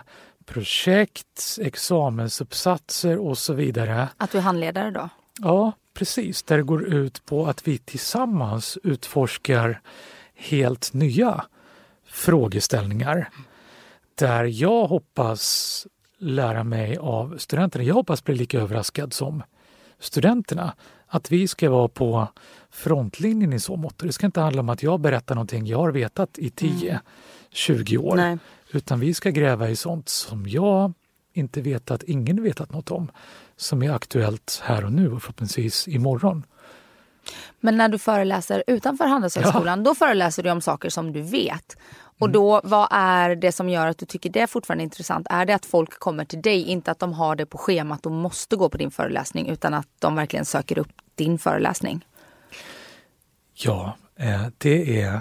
projekt, 0.48 1.58
examensuppsatser 1.60 3.18
och 3.18 3.38
så 3.38 3.54
vidare. 3.54 4.08
Att 4.16 4.30
du 4.30 4.38
är 4.38 4.42
handledare 4.42 4.90
då? 4.90 5.08
Ja, 5.38 5.72
precis. 5.94 6.42
Där 6.42 6.56
det 6.56 6.62
går 6.62 6.84
ut 6.84 7.26
på 7.26 7.46
att 7.46 7.68
vi 7.68 7.78
tillsammans 7.78 8.78
utforskar 8.82 9.80
helt 10.34 10.92
nya 10.92 11.44
frågeställningar. 12.06 13.28
Där 14.14 14.44
jag 14.44 14.86
hoppas 14.86 15.86
lära 16.18 16.64
mig 16.64 16.96
av 16.96 17.38
studenterna. 17.38 17.84
Jag 17.84 17.94
hoppas 17.94 18.24
bli 18.24 18.34
lika 18.34 18.60
överraskad 18.60 19.12
som 19.12 19.42
studenterna. 19.98 20.74
Att 21.06 21.32
vi 21.32 21.48
ska 21.48 21.70
vara 21.70 21.88
på 21.88 22.28
frontlinjen 22.70 23.52
i 23.52 23.60
så 23.60 23.76
mått. 23.76 23.98
Det 23.98 24.12
ska 24.12 24.26
inte 24.26 24.40
handla 24.40 24.60
om 24.60 24.68
att 24.68 24.82
jag 24.82 25.00
berättar 25.00 25.34
någonting 25.34 25.66
jag 25.66 25.78
har 25.78 25.92
vetat 25.92 26.38
i 26.38 26.48
10-20 26.48 27.00
mm. 27.90 28.06
år. 28.06 28.16
Nej. 28.16 28.38
Utan 28.72 29.00
vi 29.00 29.14
ska 29.14 29.30
gräva 29.30 29.68
i 29.68 29.76
sånt 29.76 30.08
som 30.08 30.48
jag 30.48 30.92
inte 31.32 31.60
vetat, 31.60 32.02
ingen 32.02 32.42
vetat 32.42 32.72
något 32.72 32.90
om. 32.90 33.10
Som 33.56 33.82
är 33.82 33.90
aktuellt 33.90 34.60
här 34.64 34.84
och 34.84 34.92
nu 34.92 35.12
och 35.12 35.22
förhoppningsvis 35.22 35.88
imorgon. 35.88 36.44
Men 37.60 37.76
när 37.76 37.88
du 37.88 37.98
föreläser 37.98 38.64
utanför 38.66 39.04
Handelshögskolan, 39.04 39.78
ja. 39.78 39.84
då 39.84 39.94
föreläser 39.94 40.42
du 40.42 40.50
om 40.50 40.60
saker 40.60 40.90
som 40.90 41.12
du 41.12 41.22
vet. 41.22 41.76
Och 42.18 42.26
mm. 42.26 42.32
då, 42.32 42.60
vad 42.64 42.88
är 42.90 43.36
det 43.36 43.52
som 43.52 43.68
gör 43.68 43.86
att 43.86 43.98
du 43.98 44.06
tycker 44.06 44.30
det 44.30 44.40
är 44.40 44.46
fortfarande 44.46 44.84
intressant? 44.84 45.26
Är 45.30 45.46
det 45.46 45.54
att 45.54 45.66
folk 45.66 45.98
kommer 45.98 46.24
till 46.24 46.42
dig, 46.42 46.62
inte 46.62 46.90
att 46.90 46.98
de 46.98 47.12
har 47.12 47.36
det 47.36 47.46
på 47.46 47.58
schemat 47.58 48.06
och 48.06 48.12
måste 48.12 48.56
gå 48.56 48.68
på 48.68 48.76
din 48.76 48.90
föreläsning, 48.90 49.48
utan 49.48 49.74
att 49.74 49.88
de 49.98 50.14
verkligen 50.14 50.44
söker 50.44 50.78
upp 50.78 50.92
din 51.14 51.38
föreläsning? 51.38 52.06
Ja, 53.54 53.96
eh, 54.16 54.46
det 54.58 55.00
är 55.02 55.20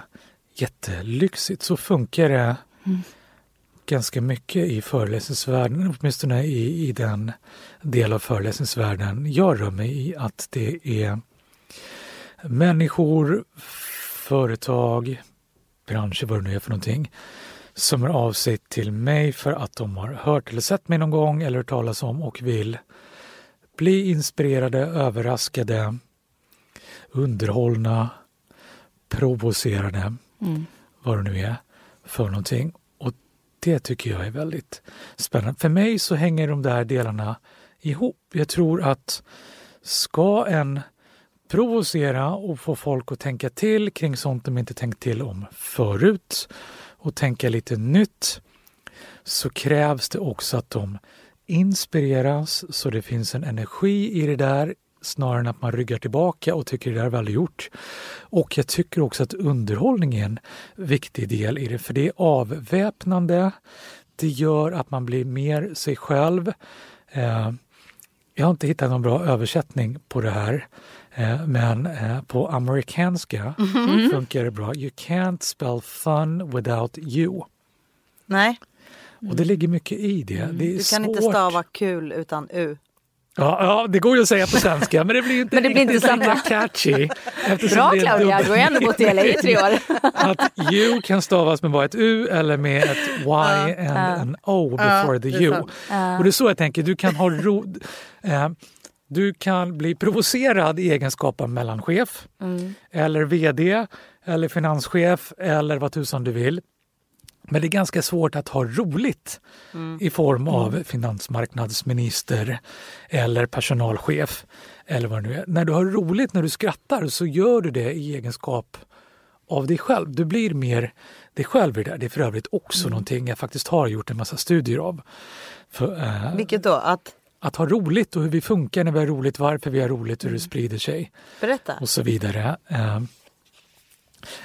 jättelyxigt. 0.54 1.64
Så 1.64 1.78
funkar 1.78 2.30
det 2.30 2.56
mm. 2.86 3.04
Ganska 3.88 4.22
mycket 4.22 4.68
i 4.68 4.82
föreläsningsvärlden, 4.82 5.96
åtminstone 6.00 6.44
i, 6.44 6.88
i 6.88 6.92
den 6.92 7.32
del 7.82 8.14
av 8.14 8.20
föreläsningsvärlden 8.20 9.32
jag 9.32 9.62
rör 9.62 9.72
mig 9.72 10.08
i, 10.08 10.16
att 10.16 10.48
det 10.50 10.80
är 11.04 11.20
människor, 12.44 13.44
företag, 14.28 15.22
branscher, 15.88 16.26
vad 16.26 16.40
det 16.40 16.50
nu 16.50 16.56
är 16.56 16.60
för 16.60 16.70
någonting, 16.70 17.12
som 17.74 18.04
är 18.04 18.08
av 18.08 18.34
sig 18.34 18.58
till 18.58 18.92
mig 18.92 19.32
för 19.32 19.54
att 19.54 19.76
de 19.76 19.98
har 19.98 20.14
hört 20.14 20.52
eller 20.52 20.62
sett 20.62 20.88
mig 20.88 20.98
någon 20.98 21.12
gång 21.12 21.44
eller 21.44 21.58
hört 21.58 21.70
talas 21.70 22.04
om 22.04 22.24
och 22.24 22.42
vill 22.42 22.78
bli 23.78 24.10
inspirerade, 24.10 24.80
överraskade, 24.80 25.98
underhållna, 27.12 28.10
provocerade, 29.10 30.14
mm. 30.42 30.66
vad 31.04 31.18
det 31.18 31.32
nu 31.32 31.40
är 31.40 31.56
för 32.06 32.26
någonting. 32.26 32.74
Det 33.68 33.80
tycker 33.80 34.10
jag 34.10 34.28
är 34.28 34.32
väldigt 34.32 34.82
spännande. 35.16 35.60
För 35.60 35.70
mig 35.70 36.00
så 36.00 36.16
hänger 36.16 36.48
de 36.48 36.62
där 36.62 36.86
delarna 36.86 37.36
ihop. 37.82 38.18
Jag 38.34 38.48
tror 38.48 38.84
att 38.84 39.24
ska 39.82 40.46
en 40.46 40.80
provocera 41.48 42.36
och 42.36 42.60
få 42.60 42.76
folk 42.76 43.12
att 43.12 43.20
tänka 43.20 43.50
till 43.50 43.92
kring 43.92 44.18
sånt 44.18 44.46
de 44.46 44.58
inte 44.58 44.74
tänkt 44.74 45.00
till 45.00 45.22
om 45.22 45.46
förut 45.52 46.50
och 46.88 47.16
tänka 47.16 47.50
lite 47.50 47.78
nytt 47.78 48.42
så 49.24 49.50
krävs 49.50 50.10
det 50.10 50.20
också 50.20 50.58
att 50.58 50.70
de 50.70 50.98
inspireras 51.46 52.76
så 52.76 52.90
det 52.90 53.02
finns 53.02 53.36
en 53.36 53.44
energi 53.44 54.24
i 54.24 54.28
det 54.28 54.36
där 54.36 54.76
snarare 55.08 55.40
än 55.40 55.48
att 55.48 55.62
man 55.62 55.72
ryggar 55.72 55.98
tillbaka 55.98 56.56
och 56.56 56.66
tycker 56.66 56.94
det 56.94 57.02
är 57.02 57.10
väl 57.10 57.30
gjort. 57.30 57.70
Och 58.20 58.58
jag 58.58 58.68
tycker 58.68 59.02
också 59.02 59.24
att 59.24 59.34
underhållning 59.34 60.16
är 60.16 60.26
en 60.26 60.40
viktig 60.76 61.30
del 61.30 61.58
i 61.58 61.68
det 61.68 61.78
för 61.78 61.94
det 61.94 62.08
är 62.08 62.14
avväpnande. 62.16 63.52
Det 64.16 64.28
gör 64.28 64.72
att 64.72 64.92
man 64.92 65.06
blir 65.06 65.26
mer 65.26 65.74
sig 65.74 65.96
själv. 65.96 66.54
Eh, 67.12 67.52
jag 68.34 68.46
har 68.46 68.52
inte 68.52 68.68
hittat 68.68 68.90
någon 68.90 69.02
bra 69.02 69.26
översättning 69.26 70.00
på 70.08 70.22
det 70.22 70.32
här. 70.32 70.68
Eh, 71.16 71.48
men 71.48 71.86
eh, 71.86 72.22
på 72.22 72.48
amerikanska 72.48 73.56
mm. 73.60 74.10
funkar 74.10 74.44
det 74.44 74.52
bra. 74.52 74.76
You 74.76 74.90
can't 74.90 75.44
spell 75.44 75.82
fun 75.82 76.50
without 76.50 76.98
you. 76.98 77.44
Nej. 78.26 78.60
Och 79.30 79.36
det 79.36 79.46
ligger 79.46 79.68
mycket 79.68 80.00
i 80.00 80.24
det. 80.24 80.40
Mm. 80.40 80.58
det 80.58 80.66
du 80.66 80.72
kan 80.74 80.84
svårt. 80.84 81.08
inte 81.08 81.22
stava 81.22 81.64
kul 81.64 82.12
utan 82.12 82.50
u. 82.50 82.78
Ja, 83.40 83.58
ja, 83.62 83.88
det 83.90 84.00
går 84.00 84.16
ju 84.16 84.22
att 84.22 84.30
säga 84.30 84.48
på 84.48 84.58
svenska 84.58 85.04
men 85.04 85.16
det 85.16 85.22
blir 85.22 85.42
inte, 85.42 85.56
men 85.56 85.64
det 85.64 85.70
blir 85.70 85.82
inte 85.82 86.16
lika 86.16 86.36
catchy. 86.36 87.08
Bra 87.74 87.92
Claudia, 87.92 88.42
du 88.44 88.50
har 88.50 88.58
ändå 88.58 88.80
bott 88.80 89.00
i 89.00 89.14
LA 89.14 89.26
i 89.26 89.34
tre 89.34 89.58
år. 89.58 89.72
att 90.14 90.52
you 90.72 91.02
kan 91.02 91.22
stavas 91.22 91.62
med 91.62 91.72
bara 91.72 91.86
ett 91.86 91.96
u 91.96 92.28
eller 92.28 92.58
med 92.58 92.84
ett 92.84 92.98
y 93.20 93.26
uh, 93.26 93.36
and 93.36 93.80
uh. 93.80 94.22
an 94.22 94.36
o 94.44 94.70
before 94.70 95.16
uh, 95.16 95.22
the 95.22 95.30
you. 95.30 95.56
Och 96.18 96.24
det 96.24 96.30
är 96.30 96.32
så 96.32 96.48
jag 96.48 96.58
tänker, 96.58 96.84
du 96.84 96.96
kan 96.96 97.16
ha 97.16 97.30
ro... 97.30 97.76
Eh, 98.24 98.50
du 99.10 99.34
kan 99.34 99.78
bli 99.78 99.96
provocerad 99.96 100.80
i 100.80 100.92
egenskap 100.92 101.42
av 101.42 101.50
mellanchef 101.50 102.28
mm. 102.42 102.74
eller 102.92 103.24
vd 103.24 103.86
eller 104.26 104.48
finanschef 104.48 105.34
eller 105.38 105.78
vad 105.78 105.92
tusan 105.92 106.24
du 106.24 106.32
vill. 106.32 106.62
Men 107.50 107.62
det 107.62 107.68
är 107.68 107.70
ganska 107.70 108.02
svårt 108.02 108.36
att 108.36 108.50
ha 108.50 108.64
roligt 108.64 109.42
mm. 109.74 109.98
i 110.02 110.10
form 110.10 110.48
av 110.48 110.74
mm. 110.74 110.84
finansmarknadsminister 110.84 112.60
eller 113.10 113.46
personalchef 113.46 114.46
eller 114.86 115.08
vad 115.08 115.24
det 115.24 115.30
nu 115.30 115.36
är. 115.36 115.44
När 115.48 115.66
du 115.66 115.74
har 115.74 115.86
roligt, 115.86 116.34
när 116.34 116.42
du 116.42 116.50
skrattar 116.50 117.08
så 117.08 117.26
gör 117.26 117.62
du 117.62 117.72
det 117.72 117.94
i 117.94 118.16
egenskap 118.16 118.78
av 119.50 119.68
dig 119.68 119.78
själv. 119.78 120.12
Du 120.12 120.26
blir 120.26 120.54
mer 120.54 120.94
dig 121.34 121.46
själv 121.46 121.78
i 121.78 121.84
det 121.84 121.92
där. 121.92 121.98
Det 121.98 122.06
är 122.06 122.10
för 122.10 122.22
övrigt 122.22 122.48
också 122.52 122.84
mm. 122.84 122.90
någonting 122.90 123.28
jag 123.28 123.38
faktiskt 123.38 123.68
har 123.68 123.88
gjort 123.88 124.12
en 124.12 124.18
massa 124.18 124.38
studier 124.38 124.78
av. 124.78 125.02
För, 125.72 126.04
äh, 126.04 126.36
Vilket 126.36 126.64
då? 126.64 126.74
Att? 126.74 127.14
att 127.40 127.56
ha 127.56 127.66
roligt 127.66 128.16
och 128.16 128.22
hur 128.22 128.30
vi 128.30 128.42
funkar 128.42 128.84
när 128.84 128.92
vi 128.92 129.00
har 129.00 129.06
roligt, 129.06 129.40
varför 129.40 129.70
vi 129.70 129.80
har 129.82 129.88
roligt, 129.90 130.24
hur 130.24 130.30
det 130.30 130.34
mm. 130.34 130.40
sprider 130.40 130.78
sig. 130.78 131.12
Berätta. 131.42 131.74
Och 131.82 131.90
så 131.90 132.02
vidare. 132.04 132.58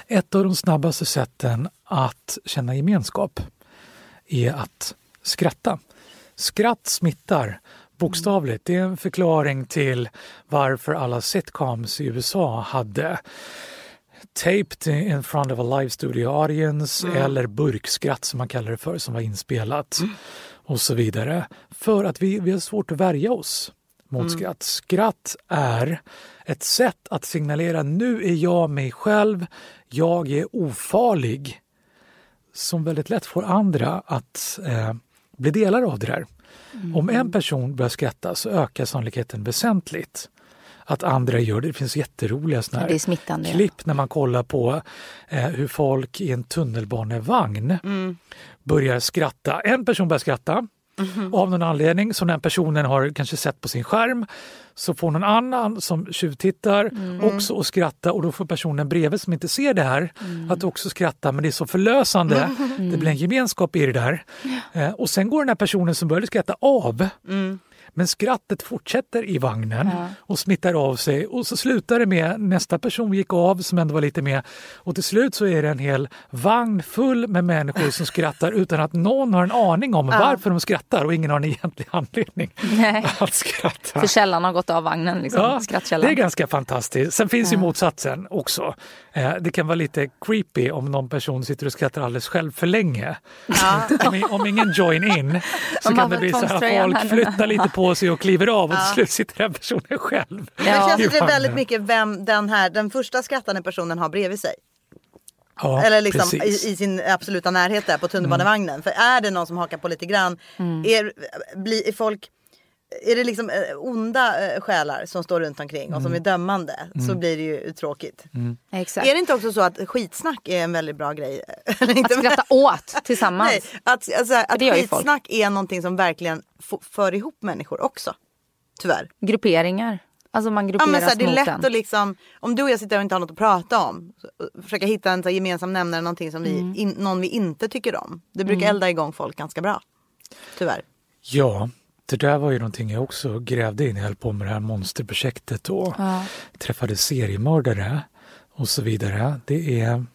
Ett 0.07 0.35
av 0.35 0.43
de 0.43 0.55
snabbaste 0.55 1.05
sätten 1.05 1.69
att 1.83 2.37
känna 2.45 2.75
gemenskap 2.75 3.39
är 4.27 4.53
att 4.53 4.95
skratta. 5.21 5.79
Skratt 6.35 6.87
smittar 6.87 7.59
bokstavligt. 7.97 8.65
Det 8.65 8.75
är 8.75 8.81
en 8.81 8.97
förklaring 8.97 9.65
till 9.65 10.09
varför 10.47 10.93
alla 10.93 11.21
sitcoms 11.21 12.01
i 12.01 12.05
USA 12.05 12.61
hade 12.61 13.19
taped 14.33 14.87
in 14.87 15.23
front 15.23 15.51
of 15.51 15.59
a 15.59 15.79
live 15.79 15.89
studio 15.89 16.41
audience 16.41 17.07
eller 17.07 17.47
burkskratt 17.47 18.25
som 18.25 18.37
man 18.37 18.47
kallar 18.47 18.71
det 18.71 18.77
för, 18.77 18.97
som 18.97 19.13
var 19.13 19.21
inspelat 19.21 19.99
och 20.51 20.81
så 20.81 20.93
vidare. 20.93 21.47
För 21.71 22.03
att 22.03 22.21
vi, 22.21 22.39
vi 22.39 22.51
har 22.51 22.59
svårt 22.59 22.91
att 22.91 22.97
värja 22.97 23.31
oss 23.31 23.71
mot 24.13 24.31
skratt. 24.31 24.63
Skratt 24.63 25.35
är 25.47 26.01
ett 26.45 26.63
sätt 26.63 27.07
att 27.09 27.25
signalera 27.25 27.83
nu 27.83 28.23
är 28.23 28.33
jag 28.33 28.69
mig 28.69 28.91
själv, 28.91 29.45
jag 29.89 30.31
är 30.31 30.55
ofarlig 30.55 31.61
som 32.53 32.83
väldigt 32.83 33.09
lätt 33.09 33.25
får 33.25 33.43
andra 33.43 34.03
att 34.05 34.59
eh, 34.65 34.93
bli 35.37 35.51
delar 35.51 35.81
av 35.83 35.99
det 35.99 36.05
där. 36.05 36.25
Om 36.95 37.09
en 37.09 37.31
person 37.31 37.75
börjar 37.75 37.89
skratta 37.89 38.35
så 38.35 38.49
ökar 38.49 38.85
sannolikheten 38.85 39.43
väsentligt 39.43 40.29
att 40.85 41.03
andra 41.03 41.39
gör 41.39 41.61
det. 41.61 41.67
Det 41.67 41.73
finns 41.73 41.97
jätteroliga 41.97 42.61
såna 42.61 42.81
här 42.81 42.97
smittande, 42.97 43.49
ja. 43.49 43.55
klipp 43.55 43.85
när 43.85 43.93
man 43.93 44.07
kollar 44.07 44.43
på 44.43 44.81
eh, 45.29 45.47
hur 45.47 45.67
folk 45.67 46.21
i 46.21 46.31
en 46.31 46.43
tunnelbanevagn 46.43 47.77
börjar 48.63 48.99
skratta. 48.99 49.59
En 49.59 49.85
person 49.85 50.07
börjar 50.07 50.19
skratta 50.19 50.67
av 51.33 51.49
någon 51.49 51.61
anledning 51.61 52.13
som 52.13 52.27
den 52.27 52.41
personen 52.41 52.85
har 52.85 53.09
kanske 53.09 53.37
sett 53.37 53.61
på 53.61 53.67
sin 53.67 53.83
skärm. 53.83 54.25
Så 54.75 54.93
får 54.93 55.11
någon 55.11 55.23
annan 55.23 55.81
som 55.81 56.05
tjuvtittar 56.05 56.91
också 57.21 57.59
att 57.59 57.65
skratta 57.65 58.11
och 58.13 58.21
då 58.21 58.31
får 58.31 58.45
personen 58.45 58.89
bredvid 58.89 59.21
som 59.21 59.33
inte 59.33 59.47
ser 59.47 59.73
det 59.73 59.83
här 59.83 60.13
att 60.49 60.63
också 60.63 60.89
skratta 60.89 61.31
men 61.31 61.43
det 61.43 61.49
är 61.49 61.51
så 61.51 61.65
förlösande. 61.67 62.49
Det 62.77 62.97
blir 62.97 63.09
en 63.09 63.17
gemenskap 63.17 63.75
i 63.75 63.85
det 63.85 63.91
där. 63.91 64.23
Eh, 64.73 64.91
och 64.91 65.09
sen 65.09 65.29
går 65.29 65.41
den 65.41 65.47
här 65.49 65.55
personen 65.55 65.95
som 65.95 66.07
började 66.07 66.27
skratta 66.27 66.55
av. 66.61 67.07
Men 67.93 68.07
skrattet 68.07 68.63
fortsätter 68.63 69.29
i 69.29 69.37
vagnen 69.37 69.89
och 70.19 70.39
smittar 70.39 70.73
av 70.73 70.95
sig 70.95 71.27
och 71.27 71.47
så 71.47 71.57
slutar 71.57 71.99
det 71.99 72.05
med 72.05 72.39
nästa 72.39 72.79
person 72.79 73.13
gick 73.13 73.33
av 73.33 73.57
som 73.57 73.77
ändå 73.77 73.93
var 73.93 74.01
lite 74.01 74.21
med 74.21 74.41
och 74.75 74.95
till 74.95 75.03
slut 75.03 75.35
så 75.35 75.45
är 75.45 75.61
det 75.61 75.69
en 75.69 75.79
hel 75.79 76.09
vagn 76.29 76.83
full 76.83 77.27
med 77.27 77.43
människor 77.43 77.91
som 77.91 78.05
skrattar 78.05 78.51
utan 78.61 78.79
att 78.79 78.93
någon 78.93 79.33
har 79.33 79.43
en 79.43 79.51
aning 79.51 79.95
om 79.95 80.07
varför 80.07 80.49
de 80.49 80.59
skrattar 80.59 81.05
och 81.05 81.13
ingen 81.13 81.29
har 81.29 81.37
en 81.37 81.43
egentlig 81.43 81.87
anledning 81.91 82.53
Nej. 82.71 83.05
att 83.19 83.33
skratta. 83.33 83.99
För 83.99 84.07
källan 84.07 84.43
har 84.43 84.53
gått 84.53 84.69
av 84.69 84.83
vagnen, 84.83 85.19
liksom. 85.19 85.41
Ja, 85.41 85.79
det 85.97 86.07
är 86.07 86.13
ganska 86.13 86.47
fantastiskt. 86.47 87.13
Sen 87.13 87.29
finns 87.29 87.53
ju 87.53 87.57
motsatsen 87.57 88.27
också. 88.29 88.75
Eh, 89.13 89.33
Det 89.41 89.51
kan 89.51 89.67
vara 89.67 89.75
lite 89.75 90.09
creepy 90.25 90.71
om 90.71 90.85
någon 90.85 91.09
person 91.09 91.45
sitter 91.45 91.65
och 91.65 91.71
skrattar 91.71 92.01
alldeles 92.01 92.27
själv 92.27 92.51
för 92.51 92.67
länge. 92.67 93.17
Om, 94.07 94.23
om 94.29 94.45
ingen 94.47 94.71
join 94.71 95.03
in 95.17 95.41
så 95.81 95.95
kan 95.95 96.09
det 96.09 96.17
bli 96.17 96.31
så 96.31 96.45
här 96.45 96.83
folk 96.83 97.09
flyttar 97.09 97.47
lite 97.47 97.69
på 97.75 97.95
sig 97.95 98.11
och 98.11 98.19
kliver 98.19 98.47
av 98.47 98.71
och 98.71 98.77
till 98.77 98.93
slut 98.93 99.09
sitter 99.09 99.37
den 99.43 99.53
personen 99.53 99.97
själv. 99.99 100.45
Det 100.55 100.63
Ja. 100.69 100.87
känns 100.89 101.01
i 101.01 101.05
att 101.05 101.11
det 101.11 101.17
är 101.19 101.27
väldigt 101.27 101.53
mycket 101.53 101.81
vem 101.81 102.25
den 102.25 102.49
här, 102.49 102.69
den 102.69 102.89
första 102.89 103.23
skrattande 103.23 103.61
personen 103.61 103.99
har 103.99 104.09
bredvid 104.09 104.39
sig. 104.39 104.53
Ja, 105.61 105.83
Eller 105.83 106.01
liksom 106.01 106.39
i, 106.43 106.47
i 106.47 106.75
sin 106.75 107.01
absoluta 107.07 107.51
närhet 107.51 107.85
där 107.87 107.97
på 107.97 108.07
tunnelbanevagnen. 108.07 108.83
För 108.83 108.89
är 108.91 109.21
det 109.21 109.31
någon 109.31 109.47
som 109.47 109.57
hakar 109.57 109.77
på 109.77 109.87
lite 109.87 110.05
grann, 110.05 110.37
är, 110.85 111.11
blir, 111.55 111.87
är 111.87 111.91
folk 111.91 112.29
är 113.01 113.15
det 113.15 113.23
liksom 113.23 113.49
eh, 113.49 113.55
onda 113.77 114.53
eh, 114.55 114.61
själar 114.61 115.05
som 115.05 115.23
står 115.23 115.39
runt 115.41 115.59
omkring 115.59 115.93
och 115.93 116.01
som 116.01 116.13
är 116.13 116.19
dömande 116.19 116.75
så 117.07 117.15
blir 117.15 117.37
det 117.37 117.43
ju 117.43 117.73
tråkigt. 117.73 118.23
Exakt. 118.71 119.07
Är 119.07 119.13
det 119.13 119.19
inte 119.19 119.33
också 119.33 119.53
så 119.53 119.61
att 119.61 119.77
skitsnack 119.89 120.47
är 120.47 120.63
en 120.63 120.71
väldigt 120.71 120.95
bra 120.95 121.13
grej? 121.13 121.41
Att 122.03 122.11
skratta 122.17 122.43
åt 122.49 122.95
tillsammans. 123.03 123.51
Nej, 123.51 123.61
att, 123.83 124.09
alltså, 124.19 124.33
att 124.35 124.59
skitsnack 124.61 125.25
är 125.29 125.49
någonting 125.49 125.81
som 125.81 125.95
verkligen 125.95 126.41
för 126.81 127.13
ihop 127.13 127.37
människor 127.39 127.81
också. 127.81 128.13
Tyvärr. 128.81 129.09
Grupperingar. 129.21 129.99
Alltså 130.31 130.51
man 130.51 130.65
Ja, 130.67 130.71
grupperas 130.71 130.91
men 130.91 131.01
så 131.01 131.07
här, 131.07 131.15
det 131.15 131.23
är 131.23 131.27
mot 131.27 131.35
lätt 131.35 131.47
en. 131.47 131.65
att 131.65 131.71
liksom, 131.71 132.15
om 132.39 132.55
du 132.55 132.63
och 132.63 132.69
jag 132.69 132.79
sitter 132.79 132.95
och 132.97 133.01
inte 133.01 133.15
har 133.15 133.19
något 133.19 133.31
att 133.31 133.37
prata 133.37 133.79
om, 133.79 134.13
så- 134.17 134.61
försöka 134.63 134.85
hitta 134.85 135.11
en 135.11 135.23
så 135.23 135.29
här, 135.29 135.33
gemensam 135.33 135.73
nämnare, 135.73 136.01
någonting 136.01 136.31
som 136.31 136.43
vi, 136.43 136.59
Mm. 136.59 136.73
in, 136.75 136.89
någon 136.89 137.21
vi 137.21 137.27
inte 137.27 137.67
tycker 137.69 137.95
om. 137.95 138.21
Det 138.33 138.43
brukar 138.45 138.69
elda 138.69 138.89
igång 138.89 139.13
folk 139.13 139.35
ganska 139.37 139.61
bra. 139.61 139.81
Tyvärr. 140.57 140.81
Ja, 141.21 141.69
det 142.05 142.15
där 142.15 142.37
var 142.37 142.51
ju 142.51 142.59
någonting 142.59 142.89
jag 142.89 143.03
också 143.03 143.39
grävde 143.39 143.89
in. 143.89 143.95
Jag 143.95 144.03
höll 144.03 144.15
på 144.15 144.31
med 144.31 144.47
det 144.47 144.53
här 144.53 144.59
monsterprojektet 144.59 145.69
och 145.69 145.93
träffade 146.57 146.95
seriemördare 146.95 148.01
och 148.51 148.69
så 148.69 148.81
vidare. 148.81 149.39
Det 149.45 149.81
är 149.81 150.05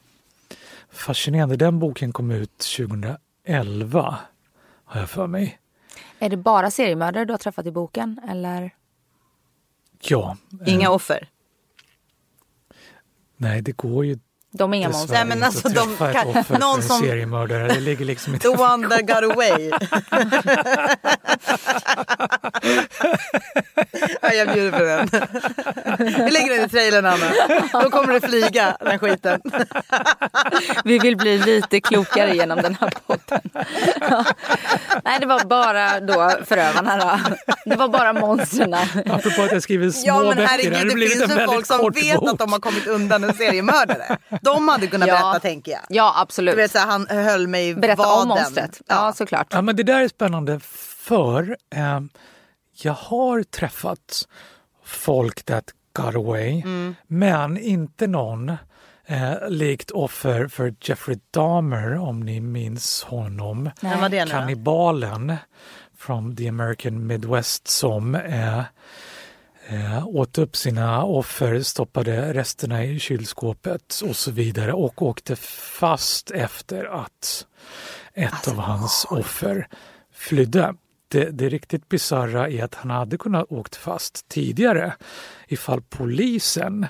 fascinerande. 0.90 1.56
Den 1.56 1.78
boken 1.78 2.12
kom 2.12 2.30
ut 2.30 2.58
2011 2.58 4.18
har 4.84 5.00
jag 5.00 5.10
för 5.10 5.26
mig. 5.26 5.58
Är 6.18 6.28
det 6.30 6.36
bara 6.36 6.70
seriemördare 6.70 7.24
du 7.24 7.32
har 7.32 7.38
träffat 7.38 7.66
i 7.66 7.70
boken? 7.70 8.20
Eller? 8.28 8.74
Ja, 10.00 10.36
Inga 10.66 10.90
offer. 10.90 11.28
nej 13.36 13.62
det 13.62 13.72
går 13.72 14.04
ju 14.06 14.18
De 14.58 14.74
är 14.74 14.78
inga 14.78 14.88
monster. 14.88 15.14
Nej, 15.14 15.24
men 15.24 15.32
inte 15.36 15.46
alltså, 15.46 15.68
de 15.68 15.96
kan- 16.12 16.58
någon 16.60 16.82
som- 16.82 17.00
seriemördare. 17.00 17.68
Det 17.68 17.80
ligger 17.80 18.04
liksom 18.04 18.34
inte 18.34 18.48
The 18.48 18.56
one 18.62 18.88
that 18.88 19.00
got 19.06 19.32
away. 19.32 19.70
ja, 24.22 24.32
jag 24.32 24.52
bjuder 24.52 24.70
på 24.78 24.84
den. 24.84 25.08
Vi 26.24 26.30
lägger 26.30 26.56
den 26.56 26.64
i 26.64 26.68
trailern 26.68 27.06
Anna. 27.06 27.26
Då 27.82 27.90
kommer 27.90 28.12
det 28.14 28.20
flyga 28.28 28.76
den 28.80 28.98
skiten. 28.98 29.40
Vi 30.84 30.98
vill 30.98 31.16
bli 31.16 31.38
lite 31.38 31.80
klokare 31.80 32.34
genom 32.36 32.62
den 32.62 32.76
här 32.80 32.92
podden. 33.06 33.40
Ja. 34.00 34.24
Nej, 35.04 35.20
det 35.20 35.26
var 35.26 35.44
bara 35.44 36.00
då 36.00 36.32
förövarna 36.46 36.96
då. 36.96 37.18
Det 37.64 37.76
var 37.76 37.88
bara 37.88 38.12
monstren. 38.12 38.74
Apropå 39.10 39.42
att 39.42 39.52
jag 39.52 39.62
skriver 39.62 39.90
små 39.90 40.06
Ja 40.06 40.18
men 40.22 40.28
böcker, 40.36 40.46
herregud 40.46 40.72
det 40.72 40.88
det 40.88 40.94
blivit 40.94 41.12
finns 41.12 41.22
en 41.24 41.30
ju 41.30 41.34
väldigt 41.36 41.54
folk 41.54 41.66
som 41.66 41.92
vet 41.92 42.16
bok. 42.20 42.28
att 42.32 42.38
de 42.38 42.52
har 42.52 42.60
kommit 42.60 42.86
undan 42.86 43.24
en 43.24 43.34
seriemördare. 43.34 44.16
De 44.54 44.68
hade 44.68 44.86
kunnat 44.86 45.08
Ja. 45.08 45.14
berätta 45.14 45.40
tänker 45.40 45.72
jag. 45.72 45.80
Ja, 45.88 46.14
absolut. 46.16 46.52
Du 46.56 46.62
vet 46.62 46.70
så 46.70 46.78
här, 46.78 46.86
han 46.86 47.06
höll 47.08 47.46
mig 47.46 47.68
i 47.68 47.74
Berätta 47.74 48.02
vaden. 48.02 48.22
om 48.22 48.28
monstret. 48.38 48.80
Ja, 48.86 49.12
såklart. 49.12 49.46
Ja, 49.50 49.62
men 49.62 49.76
det 49.76 49.82
där 49.82 50.00
är 50.02 50.08
spännande 50.08 50.60
för 50.60 51.56
eh, 51.74 52.00
jag 52.82 52.92
har 52.92 53.42
träffat 53.42 54.28
folk 54.84 55.42
that 55.44 55.64
got 55.92 56.14
away, 56.14 56.62
Mm. 56.62 56.94
men 57.06 57.58
inte 57.58 58.06
någon 58.06 58.48
eh, 59.06 59.32
likt 59.48 59.90
offer 59.90 60.48
för 60.48 60.74
Jeffrey 60.80 61.18
Dahmer, 61.30 61.96
om 61.98 62.20
ni 62.20 62.40
minns 62.40 63.02
honom. 63.04 63.70
Kannibalen 64.30 65.36
from 65.98 66.36
the 66.36 66.48
American 66.48 67.06
Midwest 67.06 67.68
som 67.68 68.14
eh, 68.14 68.62
åt 70.06 70.38
upp 70.38 70.56
sina 70.56 71.04
offer, 71.04 71.60
stoppade 71.60 72.34
resterna 72.34 72.84
i 72.84 72.98
kylskåpet 72.98 74.00
och 74.08 74.16
så 74.16 74.30
vidare 74.30 74.72
och 74.72 75.02
åkte 75.02 75.36
fast 75.36 76.30
efter 76.30 76.84
att 76.84 77.46
ett 78.14 78.32
Alltså, 78.32 78.50
av 78.50 78.56
hans 78.56 79.06
offer 79.10 79.68
flydde. 80.12 80.74
Det, 81.08 81.30
det 81.30 81.48
riktigt 81.48 81.88
bisarra 81.88 82.48
är 82.48 82.64
att 82.64 82.74
han 82.74 82.90
hade 82.90 83.18
kunnat 83.18 83.52
åkt 83.52 83.76
fast 83.76 84.28
tidigare 84.28 84.94
ifall 85.48 85.82
polisen 85.82 86.86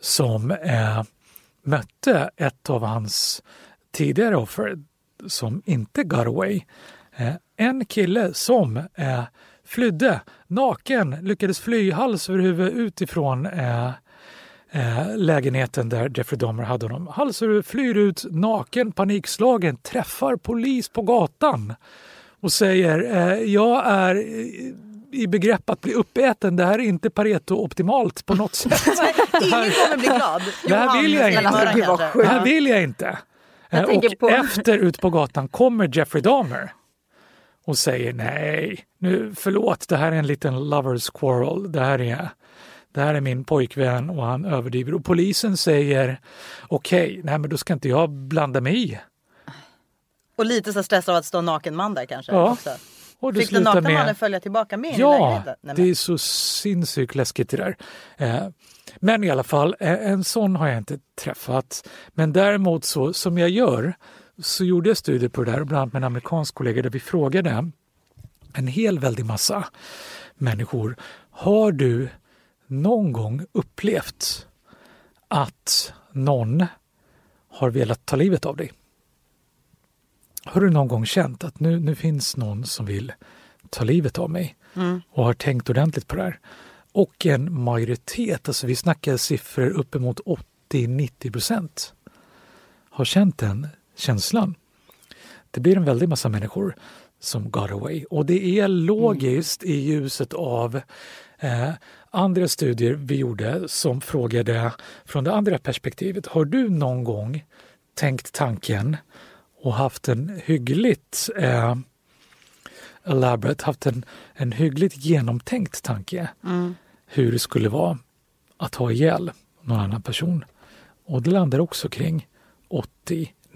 som 0.00 0.50
eh, 0.50 1.02
mötte 1.62 2.30
ett 2.36 2.70
av 2.70 2.84
hans 2.84 3.42
tidigare 3.90 4.36
offer 4.36 4.78
som 5.26 5.62
inte 5.64 6.02
got 6.02 6.26
away. 6.26 6.62
Eh, 7.16 7.34
en 7.56 7.86
kille 7.86 8.34
som 8.34 8.76
eh, 8.76 9.24
flydde 9.66 10.20
naken, 10.46 11.16
lyckades 11.22 11.60
fly 11.60 11.90
hals 11.92 12.30
över 12.30 12.38
huvud 12.38 12.72
utifrån 12.76 13.46
eh, 13.46 13.86
eh, 14.70 15.16
lägenheten 15.16 15.88
där 15.88 16.12
Jeffrey 16.14 16.38
Dahmer 16.38 16.62
hade 16.62 16.86
honom. 16.86 17.06
Hals 17.06 17.42
över 17.42 17.52
huvud, 17.52 17.66
flyr 17.66 17.94
ut 17.96 18.24
naken, 18.30 18.92
panikslagen, 18.92 19.76
träffar 19.76 20.36
polis 20.36 20.88
på 20.88 21.02
gatan 21.02 21.74
och 22.40 22.52
säger 22.52 23.16
eh, 23.16 23.38
jag 23.42 23.82
är 23.86 24.14
i- 25.12 25.26
begrepp 25.28 25.70
att 25.70 25.80
bli 25.80 25.92
uppäten. 25.94 26.56
Det 26.56 26.64
här 26.64 26.74
är 26.78 26.82
inte 26.82 27.10
Pareto-optimalt 27.10 28.26
på 28.26 28.34
något 28.34 28.54
sätt. 28.54 28.72
Ingen 29.42 29.50
kommer 29.50 29.96
bli 29.98 30.06
glad. 30.06 30.42
Det 30.68 30.74
här 30.76 31.02
vill 31.02 31.14
jag 31.14 31.28
inte. 31.32 31.42
Det 32.14 32.26
här 32.26 32.44
vill 32.44 32.66
jag 32.66 32.82
inte. 32.82 33.18
Jag 33.70 33.90
Eh, 33.90 33.96
och 33.96 34.18
på- 34.20 34.28
efter 34.28 34.78
ut 34.78 35.00
på 35.00 35.10
gatan 35.10 35.48
kommer 35.48 35.96
Jeffrey 35.98 36.22
Dahmer 36.22 36.72
och 37.66 37.78
säger 37.78 38.12
nej, 38.12 38.84
nu 38.98 39.34
förlåt, 39.36 39.88
det 39.88 39.96
här 39.96 40.12
är 40.12 40.16
en 40.16 40.26
liten 40.26 40.68
lovers 40.68 41.10
quarrel. 41.10 41.72
Det 41.72 41.80
här 41.80 42.00
är, 42.00 42.28
det 42.94 43.00
här 43.00 43.14
är 43.14 43.20
min 43.20 43.44
pojkvän 43.44 44.10
och 44.10 44.24
han 44.24 44.44
överdriver. 44.44 44.94
Och 44.94 45.04
polisen 45.04 45.56
säger 45.56 46.20
okej, 46.68 47.20
nej 47.24 47.38
men 47.38 47.50
då 47.50 47.56
ska 47.56 47.72
inte 47.72 47.88
jag 47.88 48.10
blanda 48.10 48.60
mig 48.60 48.84
i. 48.92 48.98
Och 50.36 50.46
lite 50.46 50.72
så 50.72 50.82
stressad 50.82 51.14
av 51.14 51.18
att 51.18 51.24
stå 51.24 51.38
en 51.38 51.44
naken 51.44 51.76
man 51.76 51.94
där 51.94 52.06
kanske. 52.06 52.32
Ja. 52.32 52.52
Också. 52.52 52.70
Och 53.18 53.34
Fick 53.34 53.50
den 53.50 53.62
nakna 53.62 53.80
mannen 53.80 54.06
med... 54.06 54.16
följa 54.18 54.40
tillbaka 54.40 54.76
med 54.76 54.94
Ja, 54.98 55.18
lägenheten? 55.18 55.54
Nej, 55.60 55.74
det 55.76 55.90
är 55.90 55.94
så 55.94 56.18
sinnessjukt 56.18 57.14
läskigt 57.14 57.48
det 57.50 57.56
där. 57.56 57.76
Eh, 58.16 58.48
Men 58.96 59.24
i 59.24 59.30
alla 59.30 59.42
fall, 59.44 59.76
eh, 59.80 59.92
en 60.10 60.24
sån 60.24 60.56
har 60.56 60.68
jag 60.68 60.78
inte 60.78 60.98
träffat. 61.20 61.88
Men 62.08 62.32
däremot 62.32 62.84
så, 62.84 63.12
som 63.12 63.38
jag 63.38 63.50
gör, 63.50 63.94
så 64.38 64.64
gjorde 64.64 64.90
jag 64.90 64.96
studier 64.96 65.28
på 65.28 65.44
det 65.44 65.52
där, 65.52 65.64
bland 65.64 65.82
annat 65.82 65.92
med 65.92 66.00
en 66.00 66.06
amerikansk 66.06 66.54
kollega 66.54 66.82
där 66.82 66.90
vi 66.90 67.00
frågade 67.00 67.70
en 68.52 68.66
hel 68.66 68.98
väldig 68.98 69.24
massa 69.24 69.68
människor. 70.34 70.96
Har 71.30 71.72
du 71.72 72.08
någon 72.66 73.12
gång 73.12 73.46
upplevt 73.52 74.46
att 75.28 75.92
någon 76.12 76.66
har 77.48 77.70
velat 77.70 78.06
ta 78.06 78.16
livet 78.16 78.46
av 78.46 78.56
dig? 78.56 78.72
Har 80.44 80.60
du 80.60 80.70
någon 80.70 80.88
gång 80.88 81.06
känt 81.06 81.44
att 81.44 81.60
nu, 81.60 81.80
nu 81.80 81.94
finns 81.94 82.36
någon 82.36 82.64
som 82.64 82.86
vill 82.86 83.12
ta 83.70 83.84
livet 83.84 84.18
av 84.18 84.30
mig 84.30 84.56
och 85.10 85.24
har 85.24 85.34
tänkt 85.34 85.70
ordentligt 85.70 86.08
på 86.08 86.16
det 86.16 86.22
här? 86.22 86.40
Och 86.92 87.26
en 87.26 87.62
majoritet, 87.62 88.48
alltså 88.48 88.66
vi 88.66 88.76
snackar 88.76 89.16
siffror 89.16 89.70
uppemot 89.70 90.20
80-90 90.70 91.32
procent, 91.32 91.94
har 92.90 93.04
känt 93.04 93.38
den 93.38 93.68
känslan. 93.96 94.54
Det 95.50 95.60
blir 95.60 95.76
en 95.76 95.84
väldig 95.84 96.08
massa 96.08 96.28
människor 96.28 96.76
som 97.20 97.50
got 97.50 97.70
away. 97.70 98.04
Och 98.04 98.26
det 98.26 98.58
är 98.60 98.68
logiskt 98.68 99.64
i 99.64 99.72
ljuset 99.72 100.34
av 100.34 100.80
eh, 101.38 101.70
andra 102.10 102.48
studier 102.48 102.92
vi 102.92 103.16
gjorde 103.16 103.68
som 103.68 104.00
frågade 104.00 104.72
från 105.04 105.24
det 105.24 105.34
andra 105.34 105.58
perspektivet. 105.58 106.26
Har 106.26 106.44
du 106.44 106.68
någon 106.68 107.04
gång 107.04 107.44
tänkt 107.94 108.32
tanken 108.32 108.96
och 109.62 109.74
haft 109.74 110.08
en 110.08 110.40
hyggligt 110.44 111.30
eh, 111.36 111.76
elaborate, 113.04 113.64
haft 113.64 113.86
en, 113.86 114.04
en 114.34 114.52
hyggligt 114.52 114.96
genomtänkt 114.96 115.82
tanke 115.82 116.28
hur 117.06 117.32
det 117.32 117.38
skulle 117.38 117.68
vara 117.68 117.98
att 118.56 118.74
ha 118.74 118.92
ihjäl 118.92 119.30
någon 119.62 119.80
annan 119.80 120.02
person. 120.02 120.44
Och 121.06 121.22
det 121.22 121.30
landar 121.30 121.58
också 121.58 121.88
kring 121.88 122.26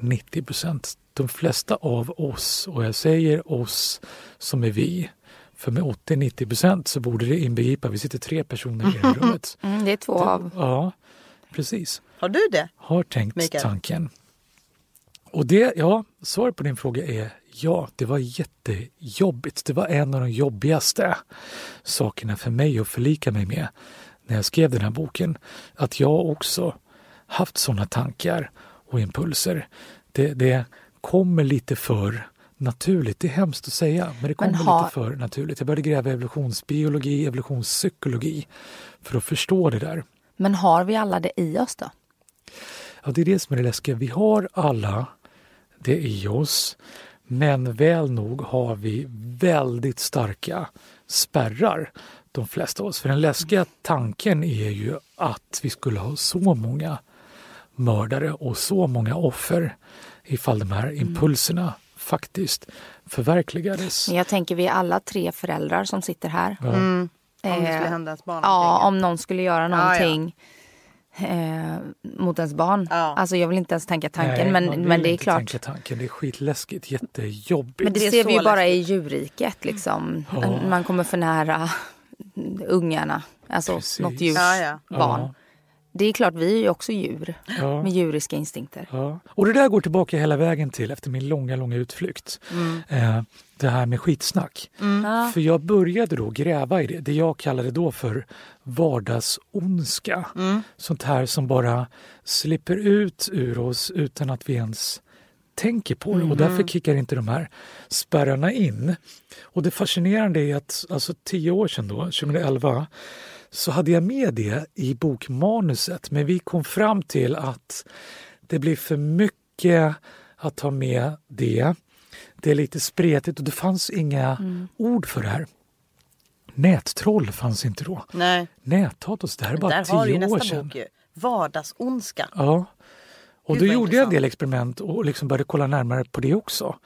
80-90 0.01 0.45
procent. 0.45 0.95
De 1.15 1.29
flesta 1.29 1.75
av 1.75 2.11
oss, 2.11 2.69
och 2.69 2.85
jag 2.85 2.95
säger 2.95 3.53
oss 3.53 4.01
som 4.39 4.65
är 4.65 4.71
vi, 4.71 5.11
för 5.55 5.73
med 5.73 5.83
80-90 5.83 6.47
procent 6.47 6.89
så 6.89 7.01
borde 7.01 7.27
det 7.27 7.39
inbegripa, 7.39 7.89
vi 7.89 7.99
sitter 7.99 8.19
tre 8.19 8.45
personer 8.45 8.89
i 8.89 8.93
det 8.93 8.99
här 9.09 9.15
rummet. 9.21 9.59
Mm, 9.61 9.85
det 9.85 9.93
är 9.93 9.97
två 9.97 10.25
av. 10.25 10.51
Ja, 10.55 10.93
precis. 11.53 12.03
Har 12.19 12.29
du 12.29 12.41
det? 12.53 12.69
Har 12.77 13.03
tänkt 13.03 13.37
Mikael? 13.37 13.63
tanken. 13.63 14.11
Och 15.33 15.47
det, 15.47 15.73
ja, 15.77 16.05
svaret 16.23 16.57
på 16.57 16.63
din 16.63 16.77
fråga 16.77 17.07
är 17.07 17.31
ja, 17.55 17.89
det 17.97 18.05
var 18.05 18.19
jättejobbigt. 18.19 19.65
Det 19.65 19.73
var 19.73 19.87
en 19.87 20.15
av 20.15 20.21
de 20.21 20.31
jobbigaste 20.31 21.17
sakerna 21.83 22.37
för 22.37 22.51
mig 22.51 22.79
att 22.79 22.89
förlika 22.89 23.33
mig 23.33 23.47
med 23.47 23.69
när 24.27 24.37
jag 24.37 24.45
skrev 24.45 24.71
den 24.71 24.81
här 24.81 24.91
boken. 24.91 25.39
Att 25.75 26.01
jag 26.01 26.27
också 26.27 26.75
haft 27.27 27.59
sådana 27.59 27.87
tankar 27.87 28.51
och 28.91 29.01
impulser. 29.01 29.69
Det, 30.13 30.35
det 30.35 30.65
kommer 31.01 31.45
lite 31.45 31.77
för 31.77 32.29
naturligt. 32.57 33.21
Det 33.21 33.27
är 33.29 33.33
hemskt 33.33 33.67
att 33.67 33.73
säga, 33.73 34.13
men 34.21 34.29
det 34.29 34.35
kommer 34.35 34.53
Men 34.53 34.61
har- 34.61 34.83
lite 34.83 34.95
för 34.95 35.17
naturligt. 35.17 35.61
Jag 35.61 35.67
började 35.67 35.83
gräva 35.83 36.11
evolutionsbiologi, 36.11 37.27
evolutionspsykologi 37.27 38.47
för 39.03 39.17
att 39.19 39.25
förstå 39.25 39.71
det 39.71 39.79
där. 39.79 40.05
Men 40.37 40.55
har 40.55 40.85
vi 40.85 40.97
alla 40.97 41.21
det 41.21 41.33
i 41.37 41.59
oss 41.59 41.77
då? 41.77 41.91
Ja, 43.05 43.11
det 43.13 43.21
är 43.21 43.25
det 43.25 43.39
som 43.39 43.53
är 43.55 43.57
det 43.57 43.63
läskiga. 43.63 43.95
Vi 43.97 44.07
har 44.07 44.49
alla 44.53 45.07
det 45.79 45.97
i 46.07 46.29
oss, 46.29 46.77
men 47.27 47.73
väl 47.73 48.11
nog 48.11 48.41
har 48.43 48.77
vi 48.77 49.07
väldigt 49.41 49.99
starka 49.99 50.69
spärrar, 51.07 51.93
de 52.33 52.47
flesta 52.49 52.83
av 52.83 52.89
oss. 52.89 53.01
För 53.01 53.09
den 53.09 53.21
läskiga 53.21 53.67
tanken 53.83 54.45
är 54.45 54.71
ju 54.71 54.99
att 55.17 55.61
vi 55.63 55.71
skulle 55.71 56.01
ha 56.01 56.17
så 56.17 56.39
många 56.55 56.99
mördare 57.81 58.33
och 58.33 58.57
så 58.57 58.87
många 58.87 59.15
offer 59.17 59.77
ifall 60.25 60.59
de 60.59 60.73
här 60.73 60.93
impulserna 61.01 61.75
faktiskt 61.97 62.67
förverkligades. 63.07 64.09
Jag 64.09 64.27
tänker 64.27 64.55
vi 64.55 64.67
är 64.67 64.73
alla 64.73 65.01
tre 65.01 65.33
föräldrar 65.33 65.85
som 65.85 66.03
sitter 66.03 66.29
här. 66.29 66.57
Ja. 66.63 66.69
Om 66.69 67.09
det 67.43 67.49
Eh, 67.49 67.55
skulle 67.57 67.89
hända 67.91 68.11
ens 68.11 68.25
barn. 68.25 68.41
Ja, 68.43 68.63
någonting. 68.65 68.87
om 68.89 68.99
någon 68.99 69.19
skulle 69.19 69.43
göra 69.43 69.63
ja. 69.63 69.69
någonting 69.69 70.35
eh, 71.19 71.77
mot 72.19 72.39
ens 72.39 72.55
barn. 72.55 72.87
Ja. 72.91 72.97
Alltså 73.17 73.37
jag 73.37 73.49
vill 73.49 73.59
inte 73.59 73.75
ens 73.75 73.87
tänka 73.87 74.11
tanken 74.11 74.53
Nej, 74.53 74.63
men, 74.69 74.83
men 74.89 75.03
det 75.03 75.09
är 75.09 75.13
inte 75.13 75.25
klart. 75.25 75.37
tänka 75.39 75.59
tanken. 75.59 75.99
Det 75.99 76.05
är 76.05 76.09
skitläskigt, 76.09 76.91
jättejobbigt. 76.91 77.81
Men 77.81 77.93
det, 77.93 78.01
Det 78.01 78.11
ser 78.11 78.25
vi 78.25 78.33
ju 78.33 78.43
bara 78.43 78.67
i 78.67 78.77
djurriket 78.77 79.65
liksom. 79.65 80.25
Ja. 80.33 80.61
Man 80.69 80.85
kommer 80.85 81.05
för 81.05 81.17
nära 81.17 81.71
ungarna. 82.67 83.23
Alltså 83.49 83.75
Precis. 83.75 84.01
något 84.01 84.21
djurs 84.21 84.37
Ja, 84.37 84.57
ja. 84.57 84.99
barn. 84.99 85.35
Det 85.93 86.05
är 86.05 86.13
klart, 86.13 86.35
vi 86.35 86.55
är 86.55 86.59
ju 86.63 86.69
också 86.69 86.93
djur 86.93 87.35
Ja. 87.59 87.83
med 87.83 87.93
djuriska 87.93 88.37
instinkter. 88.37 88.89
Ja. 88.91 89.21
Och 89.29 89.47
det 89.47 89.53
där 89.53 89.69
går 89.69 89.81
tillbaka 89.81 90.19
hela 90.19 90.37
vägen 90.37 90.71
till, 90.71 90.91
efter 90.91 91.11
min 91.11 91.29
långa, 91.29 91.57
långa 91.57 91.77
utflykt, 91.77 92.41
Mm. 92.53 92.83
eh, 92.89 93.23
det 93.57 93.69
här 93.69 93.87
med 93.87 94.01
skitsnack. 94.01 94.71
Ja. 95.05 95.31
För 95.35 95.41
jag 95.41 95.61
började 95.61 96.17
då 96.17 96.31
gräva 96.31 96.83
i 96.83 96.87
det, 96.87 96.99
det 97.01 97.13
jag 97.13 97.37
kallade 97.39 97.71
då 97.71 97.93
för 97.93 98.27
vardagsondska. 98.63 100.27
Mm. 100.37 100.63
Sånt 100.77 101.03
här 101.03 101.27
som 101.27 101.47
bara 101.47 101.87
slipper 102.25 102.77
ut 102.77 103.29
ur 103.33 103.59
oss 103.59 103.91
utan 103.91 104.31
att 104.31 104.49
vi 104.49 104.55
ens 104.55 105.03
tänker 105.55 105.95
på 105.95 106.15
det. 106.19 106.25
Och 106.25 106.37
därför 106.37 106.63
kickar 106.63 106.95
inte 106.95 107.15
de 107.15 107.29
här 107.29 107.51
spärrarna 107.89 108.53
in. 108.53 108.97
Och 109.43 109.63
det 109.63 109.71
fascinerande 109.71 110.41
är 110.41 110.57
att 110.57 110.85
alltså 110.91 111.15
tio 111.25 111.51
år 111.51 111.69
sedan, 111.69 111.89
då, 111.89 111.97
2011, 111.97 112.87
så 113.51 113.71
hade 113.71 113.91
jag 113.91 114.03
med 114.03 114.35
det 114.35 114.67
i 114.75 114.95
bokmanuset. 114.95 116.11
Men 116.11 116.27
vi 116.27 116.39
kom 116.39 116.65
fram 116.65 117.03
till 117.03 117.37
att 117.37 117.87
det 118.41 118.59
blir 118.59 118.77
för 118.77 118.97
mycket 118.97 119.95
att 120.37 120.57
ta 120.57 120.71
med 120.71 121.17
det. 121.29 121.75
Det 122.37 122.51
är 122.51 122.55
lite 122.55 122.81
spretigt 122.81 123.39
och 123.39 123.45
det 123.45 123.51
fanns 123.51 123.91
inga 123.91 124.39
ord 124.77 125.07
för 125.07 125.23
det 125.23 125.29
här. 125.29 125.47
Nättroll 126.55 127.33
fanns 127.33 127.65
inte 127.65 127.85
då. 127.85 128.05
Nej, 128.13 128.47
Näthat 128.63 129.25
och 129.25 129.31
så, 129.31 129.41
det 129.41 129.47
här 129.47 129.55
är 129.55 129.59
bara 129.59 129.83
där 129.83 129.93
har 129.93 130.07
du 130.07 130.13
ju 130.13 130.19
tio 130.19 130.27
år 130.27 130.31
nästa 130.31 130.49
sedan. 130.49 130.67
bok 130.67 130.75
ju. 130.75 130.85
Ja. 132.35 132.65
Och 133.45 133.57
Gud, 133.59 133.69
då 133.69 133.75
gjorde 133.75 133.97
jag 133.97 134.05
en 134.05 134.11
del 134.11 134.25
experiment 134.25 134.81
och 134.81 135.05
liksom 135.05 135.29
började 135.29 135.45
kolla 135.45 135.67
närmare 135.67 136.05
på 136.05 136.21
det 136.21 136.35
också. 136.35 136.79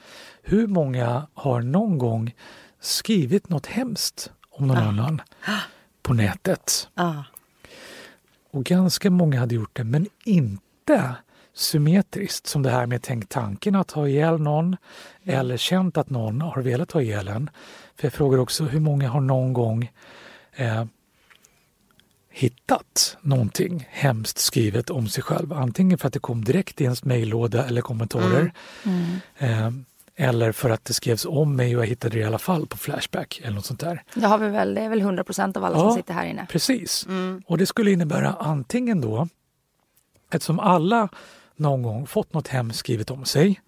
Hur 0.42 0.66
många 0.66 1.26
har 1.34 1.60
någon 1.60 1.98
gång 1.98 2.34
skrivit 2.80 3.48
något 3.48 3.66
hemskt 3.66 4.32
om 4.50 4.66
någon 4.68 4.76
annan 4.76 5.22
på 6.04 6.14
nätet? 6.14 6.88
Ja. 6.94 7.24
Och 8.50 8.64
ganska 8.64 9.10
många 9.10 9.40
hade 9.40 9.54
gjort 9.54 9.76
det, 9.76 9.84
men 9.84 10.06
inte 10.24 11.14
symmetriskt 11.54 12.46
som 12.46 12.62
det 12.62 12.70
här 12.70 12.86
med 12.86 13.02
tänkt 13.02 13.30
tanken 13.30 13.74
att 13.74 13.90
ha 13.90 14.08
ihjäl 14.08 14.40
någon 14.40 14.76
eller 15.24 15.56
känt 15.56 15.96
att 15.96 16.10
någon 16.10 16.40
har 16.40 16.62
velat 16.62 16.92
ha 16.92 17.02
ihjäl 17.02 17.28
en. 17.28 17.50
För 17.96 18.06
jag 18.06 18.12
frågar 18.12 18.38
också 18.38 18.64
hur 18.64 18.80
många 18.80 19.08
har 19.08 19.20
någon 19.20 19.52
gång 19.52 19.92
eh, 20.56 20.84
hittat 22.30 23.16
någonting 23.20 23.88
hemskt 23.90 24.38
skrivet 24.38 24.90
om 24.90 25.08
sig 25.08 25.22
själv. 25.22 25.52
Antingen 25.52 25.98
för 25.98 26.06
att 26.06 26.12
det 26.12 26.20
kom 26.20 26.44
direkt 26.44 26.80
i 26.80 26.84
ens 26.84 27.04
mejllåda 27.04 27.66
eller 27.66 27.80
kommentarer. 27.80 28.52
Eh, 29.38 29.70
eller 30.16 30.52
för 30.52 30.70
att 30.70 30.84
det 30.84 30.92
skrevs 30.94 31.24
om 31.24 31.56
mig 31.56 31.76
och 31.76 31.82
jag 31.82 31.88
hittade 31.88 32.16
det 32.16 32.20
i 32.20 32.24
alla 32.24 32.38
fall 32.38 32.66
på 32.66 32.76
Flashback 32.76 33.40
eller 33.44 33.54
något 33.54 33.64
sånt 33.66 33.80
där. 33.80 34.02
Det, 34.14 34.26
har 34.26 34.38
vi 34.38 34.48
väl, 34.48 34.74
det 34.74 34.80
är 34.80 34.88
väl 34.88 35.00
100 35.00 35.24
procent 35.24 35.56
av 35.56 35.64
alla 35.64 35.78
som 35.78 35.88
Ja. 35.88 35.94
sitter 35.94 36.14
här 36.14 36.26
inne. 36.26 36.46
Precis. 36.50 37.06
Och 37.46 37.58
det 37.58 37.66
skulle 37.66 37.90
innebära 37.90 38.32
antingen 38.40 39.00
då, 39.00 39.28
eftersom 40.32 40.60
alla 40.60 41.08
någon 41.56 41.82
gång 41.82 42.06
fått 42.06 42.32
något 42.34 42.48
hemskt 42.48 42.78
skrivet 42.78 43.10
om 43.10 43.24
sig, 43.24 43.60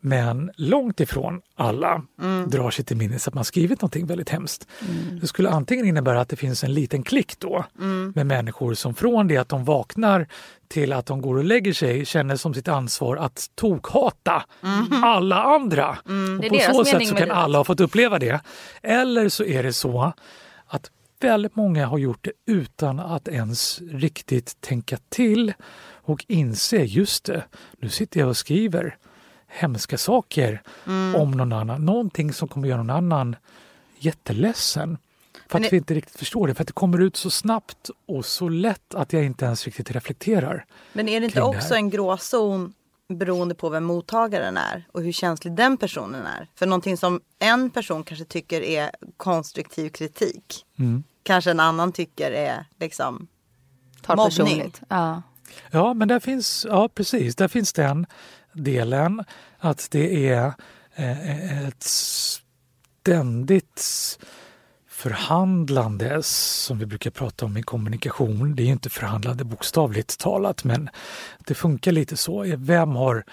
men 0.00 0.50
långt 0.56 1.00
ifrån 1.00 1.40
alla 1.54 2.02
drar 2.46 2.70
sig 2.70 2.84
till 2.84 2.96
minnes 2.96 3.28
att 3.28 3.34
man 3.34 3.44
skrivit 3.44 3.80
någonting 3.80 4.06
väldigt 4.06 4.28
hemskt. 4.28 4.66
Det 5.20 5.26
skulle 5.26 5.50
antingen 5.50 5.86
innebära 5.86 6.20
att 6.20 6.28
det 6.28 6.36
finns 6.36 6.64
en 6.64 6.74
liten 6.74 7.02
klick 7.02 7.38
då 7.38 7.64
med 8.14 8.26
människor 8.26 8.74
som 8.74 8.94
från 8.94 9.28
det 9.28 9.36
att 9.36 9.48
de 9.48 9.64
vaknar 9.64 10.26
till 10.68 10.92
att 10.92 11.06
de 11.06 11.20
går 11.20 11.36
och 11.36 11.44
lägger 11.44 11.72
sig 11.72 12.04
känner 12.04 12.36
som 12.36 12.54
sitt 12.54 12.68
ansvar 12.68 13.16
att 13.16 13.50
tokhata 13.54 14.44
alla 14.90 15.42
andra. 15.42 15.98
Det 16.40 16.46
Och 16.46 16.52
på 16.52 16.74
så 16.74 16.84
sätt 16.84 17.08
så 17.08 17.14
kan 17.14 17.30
alla 17.30 17.58
ha 17.58 17.64
fått 17.64 17.80
uppleva 17.80 18.18
det. 18.18 18.40
Eller 18.82 19.28
så 19.28 19.44
är 19.44 19.62
det 19.62 19.72
så 19.72 20.12
att 20.66 20.90
väldigt 21.20 21.56
många 21.56 21.86
har 21.86 21.98
gjort 21.98 22.24
det 22.24 22.32
utan 22.46 23.00
att 23.00 23.28
ens 23.28 23.80
riktigt 23.90 24.60
tänka 24.60 24.98
till 25.08 25.52
och 26.06 26.24
inse, 26.28 26.76
just 26.76 27.24
det, 27.24 27.44
nu 27.78 27.88
sitter 27.88 28.20
jag 28.20 28.28
och 28.28 28.36
skriver 28.36 28.96
hemska 29.48 29.98
saker 29.98 30.62
Mm. 30.86 31.16
om 31.16 31.30
någon 31.30 31.52
annan. 31.52 31.84
Någonting 31.84 32.32
som 32.32 32.48
kommer 32.48 32.68
göra 32.68 32.82
någon 32.82 32.96
annan 32.96 33.36
jätteledsen. 33.98 34.98
För 35.48 35.58
Men 35.58 35.64
att 35.64 35.70
det- 35.70 35.74
vi 35.74 35.76
inte 35.76 35.94
riktigt 35.94 36.16
förstår 36.18 36.48
det, 36.48 36.54
för 36.54 36.62
att 36.62 36.66
det 36.66 36.72
kommer 36.72 36.98
ut 36.98 37.16
så 37.16 37.30
snabbt 37.30 37.90
och 38.06 38.24
så 38.24 38.48
lätt 38.48 38.94
att 38.94 39.12
jag 39.12 39.24
inte 39.24 39.44
ens 39.44 39.64
riktigt 39.64 39.90
reflekterar. 39.90 40.64
Men 40.92 41.08
är 41.08 41.20
det 41.20 41.26
inte 41.26 41.38
det 41.38 41.42
också 41.44 41.68
här. 41.68 41.76
en 41.76 41.90
gråzon 41.90 42.72
beroende 43.08 43.54
på 43.54 43.68
vem 43.68 43.84
mottagaren 43.84 44.56
är 44.56 44.84
och 44.92 45.02
hur 45.02 45.12
känslig 45.12 45.52
den 45.56 45.76
personen 45.76 46.26
är? 46.26 46.48
För 46.54 46.66
någonting 46.66 46.96
som 46.96 47.20
en 47.38 47.70
person 47.70 48.04
kanske 48.04 48.24
tycker 48.24 48.60
är 48.62 48.90
konstruktiv 49.16 49.88
kritik 49.90 50.64
Mm. 50.78 51.04
kanske 51.22 51.50
en 51.50 51.60
annan 51.60 51.92
tycker 51.92 52.30
är 52.30 52.66
liksom 52.80 53.26
Tar 54.02 54.16
Mobbning. 54.16 54.30
personligt. 54.30 54.80
Ja. 54.88 55.22
Ja, 55.70 55.94
men 55.94 56.08
där 56.08 56.20
finns, 56.20 56.66
ja 56.68 56.88
precis, 56.88 57.36
där 57.36 57.48
finns 57.48 57.72
den 57.72 58.06
delen 58.56 59.24
att 59.58 59.88
det 59.90 60.28
är 60.28 60.52
eh, 60.94 61.68
ett 61.68 61.82
ständigt 61.82 63.82
förhandlandes, 64.88 66.26
som 66.64 66.78
vi 66.78 66.86
brukar 66.86 67.10
prata 67.10 67.46
om 67.46 67.56
i 67.56 67.62
kommunikation. 67.62 68.54
Det 68.54 68.62
är 68.62 68.66
inte 68.66 68.90
förhandlande 68.90 69.44
bokstavligt 69.44 70.18
talat, 70.18 70.64
men 70.64 70.90
det 71.38 71.54
funkar 71.54 71.92
lite 71.92 72.16
så. 72.16 72.44
Vem 72.56 72.90
har 72.90 73.24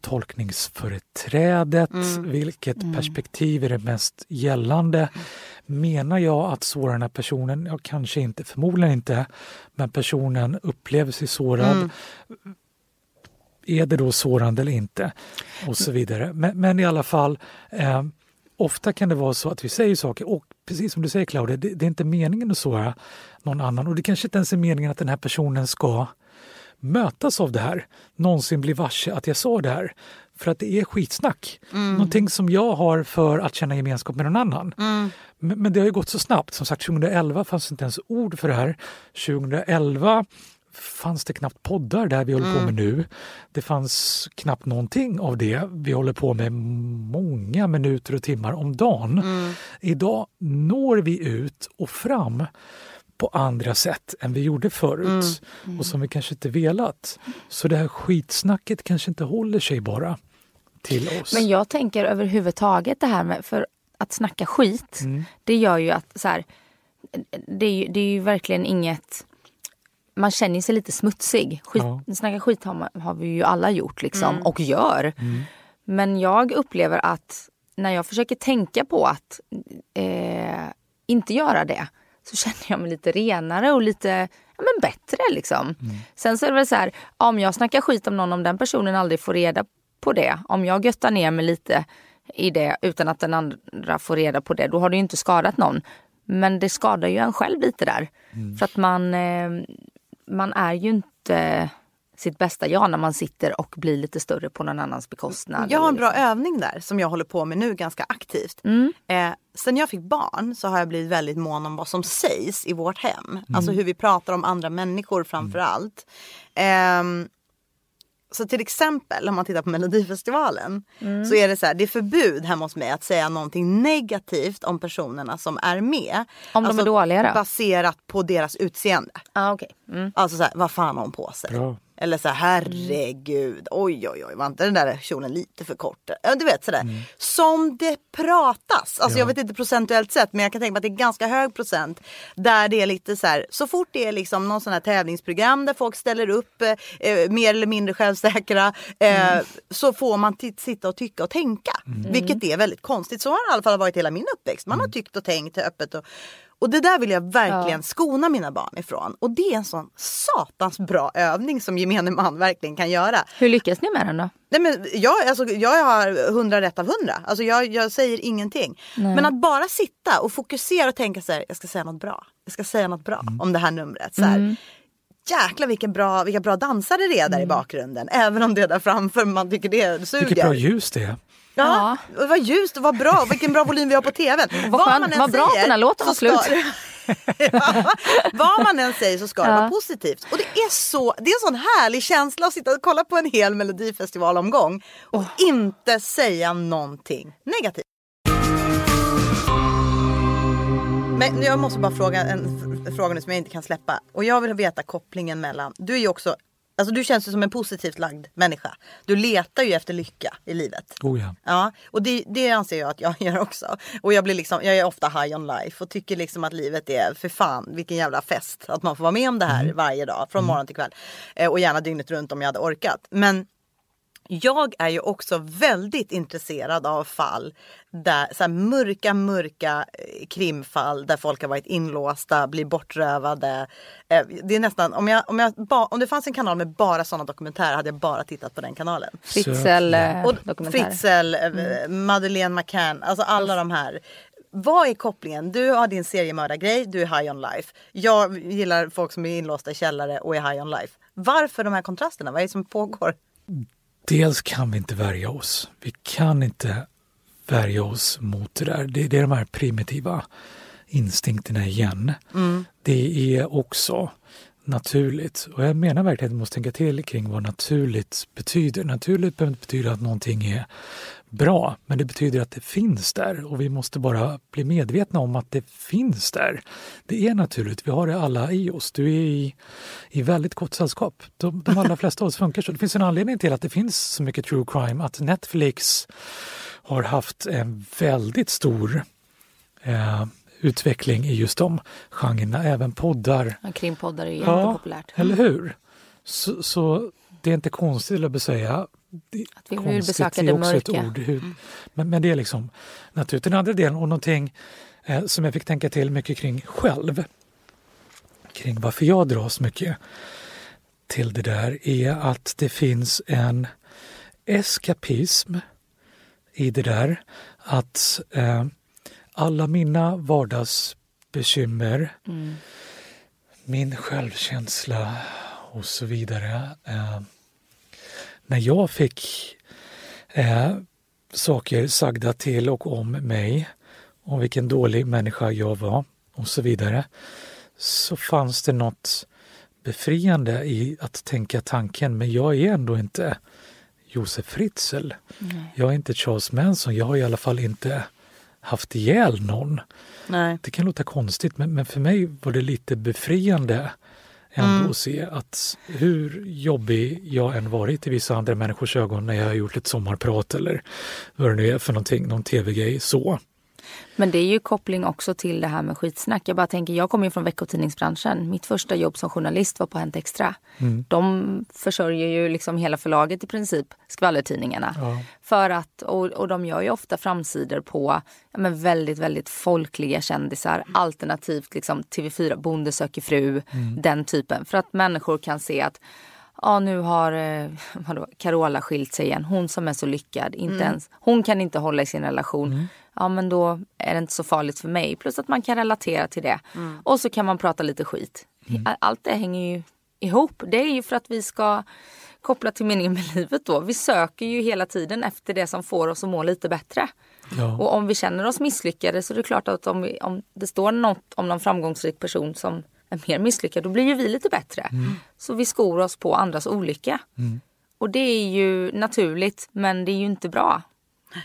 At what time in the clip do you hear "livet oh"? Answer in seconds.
210.54-211.20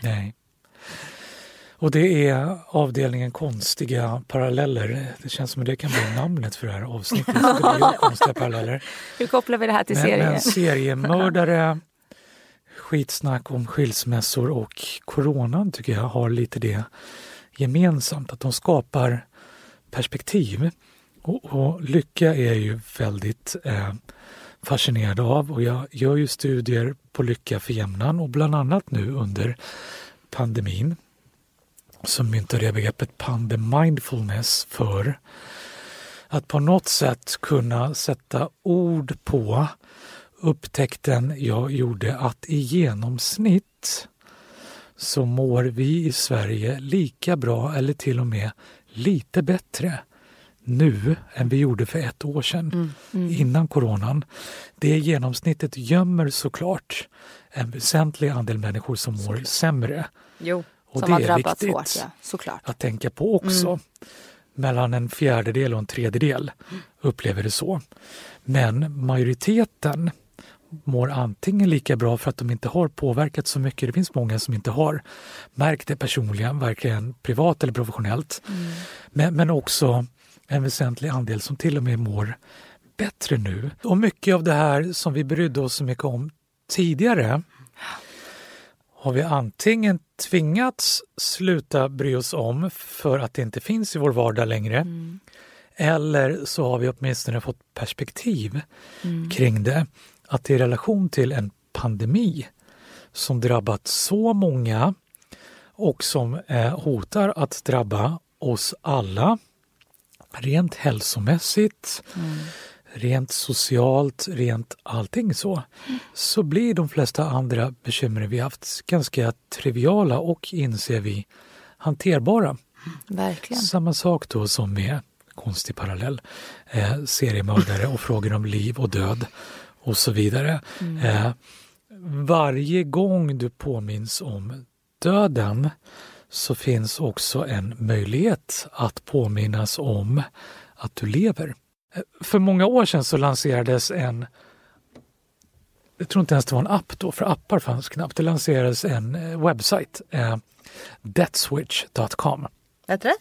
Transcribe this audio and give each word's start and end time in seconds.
Nej. 0.02 0.34
Och 1.80 1.90
det 1.90 2.28
är 2.28 2.58
avdelningen 2.66 3.30
konstiga 3.30 4.22
paralleller. 4.28 5.06
Det 5.22 5.28
känns 5.28 5.50
som 5.50 5.62
att 5.62 5.66
det 5.66 5.76
kan 5.76 5.90
bli 5.90 6.16
namnet 6.16 6.56
för 6.56 6.66
det 6.66 6.72
här 6.72 6.82
avsnittet. 6.82 7.34
Det 7.34 7.76
blir 7.78 7.96
konstiga 7.96 8.34
paralleller. 8.34 8.84
Hur 9.18 9.26
kopplar 9.26 9.58
vi 9.58 9.66
det 9.66 9.72
här 9.72 9.84
till 9.84 9.96
Men, 9.96 10.04
serien? 10.04 10.30
men 10.32 10.40
seriemördare, 10.40 11.78
skitsnack 12.76 13.50
om 13.50 13.66
skilsmässor 13.66 14.50
och 14.50 14.74
coronan 15.04 15.72
tycker 15.72 15.92
jag 15.92 16.02
har 16.02 16.30
lite 16.30 16.58
det 16.58 16.82
gemensamt. 17.56 18.32
Att 18.32 18.40
de 18.40 18.52
skapar 18.52 19.26
perspektiv. 19.90 20.70
Och, 21.22 21.44
och 21.44 21.82
lycka 21.82 22.34
är 22.34 22.44
jag 22.44 22.56
ju 22.56 22.80
väldigt 22.98 23.56
eh, 23.64 23.92
fascinerad 24.62 25.20
av. 25.20 25.52
Och 25.52 25.62
jag 25.62 25.86
gör 25.90 26.16
ju 26.16 26.26
studier 26.26 26.94
på 27.12 27.22
lycka 27.22 27.60
för 27.60 27.72
jämnan 27.72 28.20
och 28.20 28.28
bland 28.28 28.54
annat 28.54 28.90
nu 28.90 29.12
under 29.12 29.56
pandemin 30.30 30.96
så 32.04 32.24
myntade 32.24 32.64
jag 32.64 32.74
begreppet 32.74 33.18
pandemindfulness 33.18 34.66
för 34.70 35.18
att 36.28 36.48
på 36.48 36.58
något 36.58 36.88
sätt 36.88 37.36
kunna 37.40 37.94
sätta 37.94 38.48
ord 38.62 39.18
på 39.24 39.66
upptäckten 40.40 41.34
jag 41.36 41.72
gjorde 41.72 42.16
att 42.16 42.44
i 42.48 42.56
genomsnitt 42.56 44.08
så 44.96 45.24
mår 45.24 45.64
vi 45.64 46.06
i 46.06 46.12
Sverige 46.12 46.80
lika 46.80 47.36
bra 47.36 47.74
eller 47.74 47.92
till 47.92 48.20
och 48.20 48.26
med 48.26 48.50
lite 48.86 49.42
bättre 49.42 49.98
nu 50.70 51.16
än 51.34 51.48
vi 51.48 51.56
gjorde 51.56 51.86
för 51.86 51.98
ett 51.98 52.24
år 52.24 52.42
sedan 52.42 52.92
innan 53.12 53.68
coronan. 53.68 54.24
Det 54.78 54.98
genomsnittet 54.98 55.76
gömmer 55.76 56.28
såklart 56.28 57.08
en 57.50 57.70
väsentlig 57.70 58.28
andel 58.28 58.58
människor 58.58 58.94
som 58.94 59.14
mår 59.14 59.44
sämre. 59.44 60.06
Jo, 60.38 60.64
Och 60.86 61.00
som 61.00 61.08
det 61.08 61.14
har 61.14 61.20
är 61.20 61.26
drabbats 61.26 61.62
hårt, 61.66 61.90
ja. 61.98 62.10
såklart. 62.22 62.60
att 62.64 62.78
tänka 62.78 63.10
på 63.10 63.36
också. 63.36 63.78
Mellan 64.54 64.94
en 64.94 65.08
fjärdedel 65.08 65.72
och 65.72 65.78
en 65.78 65.86
tredjedel 65.86 66.50
upplever 67.00 67.42
det 67.42 67.50
så. 67.50 67.80
Men 68.44 69.04
majoriteten 69.06 70.10
mår 70.84 71.10
antingen 71.10 71.70
lika 71.70 71.96
bra 71.96 72.16
för 72.18 72.30
att 72.30 72.36
de 72.36 72.50
inte 72.50 72.68
har 72.68 72.88
påverkat 72.88 73.46
så 73.46 73.60
mycket. 73.60 73.88
Det 73.88 73.92
finns 73.92 74.14
många 74.14 74.38
som 74.38 74.54
inte 74.54 74.70
har 74.70 75.02
märkt 75.54 75.88
det 75.88 75.96
personligen, 75.96 76.58
varken 76.58 77.14
privat 77.22 77.62
eller 77.62 77.72
professionellt. 77.72 78.42
Men, 79.10 79.34
men 79.34 79.50
också 79.50 80.06
en 80.52 80.62
väsentlig 80.62 81.08
andel 81.08 81.40
som 81.40 81.56
till 81.56 81.76
och 81.76 81.82
med 81.82 81.98
mår 81.98 82.36
bättre 82.96 83.36
nu. 83.36 83.70
Och 83.82 83.96
mycket 83.96 84.34
av 84.34 84.42
det 84.42 84.52
här 84.52 84.92
som 84.92 85.12
vi 85.12 85.24
brydde 85.24 85.60
oss 85.60 85.74
så 85.74 85.84
mycket 85.84 86.04
om 86.04 86.30
tidigare 86.70 87.42
har 88.94 89.12
vi 89.12 89.22
antingen 89.22 89.98
tvingats 90.28 91.02
sluta 91.16 91.88
bry 91.88 92.14
oss 92.14 92.34
om 92.34 92.70
för 92.70 93.18
att 93.18 93.34
det 93.34 93.42
inte 93.42 93.60
finns 93.60 93.96
i 93.96 93.98
vår 93.98 94.12
vardag 94.12 94.48
längre. 94.48 94.86
Eller 95.76 96.44
så 96.44 96.70
har 96.70 96.78
vi 96.78 96.88
åtminstone 96.88 97.40
fått 97.40 97.74
perspektiv 97.74 98.60
kring 99.30 99.62
det. 99.62 99.86
Att 100.28 100.50
i 100.50 100.58
relation 100.58 101.08
till 101.08 101.32
en 101.32 101.50
pandemi 101.72 102.48
som 103.12 103.40
drabbat 103.40 103.86
så 103.86 104.32
många 104.32 104.94
och 105.62 106.04
som 106.04 106.34
eh, 106.46 106.80
hotar 106.80 107.32
att 107.36 107.64
drabba 107.64 108.18
oss 108.38 108.74
alla 108.80 109.38
rent 110.32 110.74
hälsomässigt, 110.74 112.02
rent 112.92 113.30
socialt, 113.30 114.26
rent 114.30 114.76
allting 114.82 115.34
så, 115.34 115.62
så 116.14 116.42
blir 116.42 116.74
de 116.74 116.88
flesta 116.88 117.24
andra 117.24 117.74
bekymmer 117.84 118.20
vi 118.20 118.38
haft 118.38 118.86
ganska 118.86 119.32
triviala 119.56 120.18
och, 120.18 120.54
inser 120.54 121.00
vi, 121.00 121.26
hanterbara. 121.76 122.56
Verkligen. 123.08 123.62
Samma 123.62 123.92
sak 123.92 124.28
då 124.28 124.48
som 124.48 124.74
med 124.74 125.00
konstig 125.34 125.76
parallell, 125.76 126.20
eh, 126.70 127.04
seriemördare 127.04 127.86
och 127.86 128.00
frågor 128.00 128.32
om 128.32 128.44
liv 128.44 128.78
och 128.78 128.90
död 128.90 129.26
och 129.82 129.96
så 129.96 130.12
vidare. 130.12 130.60
Eh, 131.02 131.30
varje 132.26 132.84
gång 132.84 133.38
du 133.38 133.50
påminns 133.50 134.20
om 134.20 134.66
döden 135.02 135.70
så 136.30 136.54
finns 136.54 137.00
också 137.00 137.46
en 137.46 137.74
möjlighet 137.78 138.66
att 138.72 139.04
påminnas 139.04 139.78
om 139.78 140.22
att 140.74 140.96
du 140.96 141.06
lever. 141.06 141.54
Eh, 141.94 142.02
För 142.20 142.38
många 142.38 142.66
år 142.66 142.84
sedan 142.84 143.04
så 143.04 143.16
lanserades 143.16 143.90
en 143.90 144.26
jag 145.98 146.08
tror 146.08 146.20
inte 146.20 146.34
ens 146.34 146.44
det 146.44 146.54
var 146.54 146.60
en 146.60 146.66
app 146.66 146.98
då, 146.98 147.12
för 147.12 147.24
appar 147.24 147.58
fanns 147.58 147.88
knappt. 147.88 148.16
Det 148.16 148.22
lanserades 148.22 148.84
en 148.84 149.14
eh, 149.14 149.40
webbsajt, 149.46 150.00
eh, 150.10 150.36
deathswitch.com. 151.02 152.46
Vet 152.86 153.02
du 153.02 153.08
det? 153.08 153.16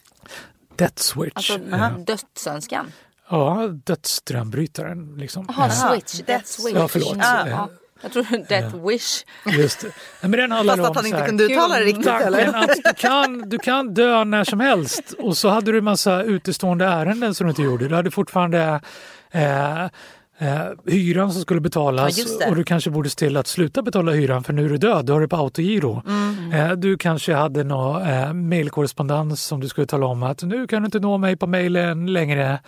Deathswitch. 0.76 1.36
Alltså 1.52 1.76
eh, 1.76 1.98
dödsönskan. 1.98 2.92
ja, 3.30 3.68
dödsströmbrytaren. 3.68 5.16
Liksom. 5.18 5.46
Jaha, 5.50 5.66
Eh, 5.66 5.72
switch. 5.92 6.20
Death 6.28 6.46
switch. 6.46 6.76
Ja, 6.76 6.88
förlåt. 6.88 7.16
Eh, 7.18 7.48
ja. 7.50 7.70
Jag 8.02 8.12
tror 8.12 8.48
Death 8.50 8.88
Wish. 8.88 9.26
Just 9.46 9.82
det. 9.82 9.92
Men 10.22 10.32
den 10.32 10.52
handlar 10.52 10.78
Fast 10.78 10.90
om 10.90 10.92
att 10.92 10.96
han 10.96 11.04
så 11.04 11.10
inte 11.10 11.28
kunde 11.28 11.44
uttala 11.44 11.80
det 11.80 11.84
riktigt 11.84 12.08
eller? 12.08 12.48
att 12.64 12.70
du 12.84 12.94
kan, 12.98 13.50
du 13.50 13.58
kan 13.58 13.94
dö 13.94 14.24
när 14.24 14.44
som 14.44 14.60
helst 14.60 15.14
och 15.20 15.38
så 15.38 15.50
hade 15.50 15.72
du 15.72 15.78
en 15.78 15.84
massa 15.84 16.24
utestående 16.24 16.86
ärenden 16.86 17.36
som 17.36 17.48
du 17.48 17.50
inte 17.50 17.62
gjorde. 17.62 17.88
Du 17.88 17.96
hade 17.96 18.12
fortfarande 18.12 18.82
eh, 19.32 19.84
eh, 19.84 19.90
hyran 20.86 21.32
som 21.32 21.42
skulle 21.42 21.62
betalas 21.62 22.18
Ja, 22.18 22.24
just 22.24 22.40
det. 22.40 22.50
och 22.50 22.56
du 22.56 22.64
kanske 22.64 22.90
borde 22.90 23.10
se 23.10 23.16
till 23.16 23.38
att 23.38 23.48
sluta 23.48 23.82
betala 23.82 24.12
hyran 24.12 24.44
för 24.44 24.54
nu 24.54 24.66
är 24.66 24.70
du 24.70 24.78
död, 24.78 25.06
du 25.06 25.14
har 25.14 25.22
det 25.22 25.28
på 25.28 25.36
autogiro. 25.36 26.04
Mm. 26.08 26.52
Eh, 26.54 26.72
du 26.72 26.98
kanske 26.98 27.34
hade 27.34 27.64
någon 27.64 28.02
eh, 28.02 28.34
mejlkorrespondens 28.34 29.44
som 29.44 29.60
du 29.60 29.68
skulle 29.68 29.88
tala 29.88 30.06
om 30.06 30.24
att 30.24 30.44
nu 30.44 30.68
kan 30.68 30.82
du 30.82 30.86
inte 30.86 31.00
nå 31.00 31.18
mig 31.18 31.38
på 31.38 31.48
mejlen 31.48 32.14
längre. 32.14 32.60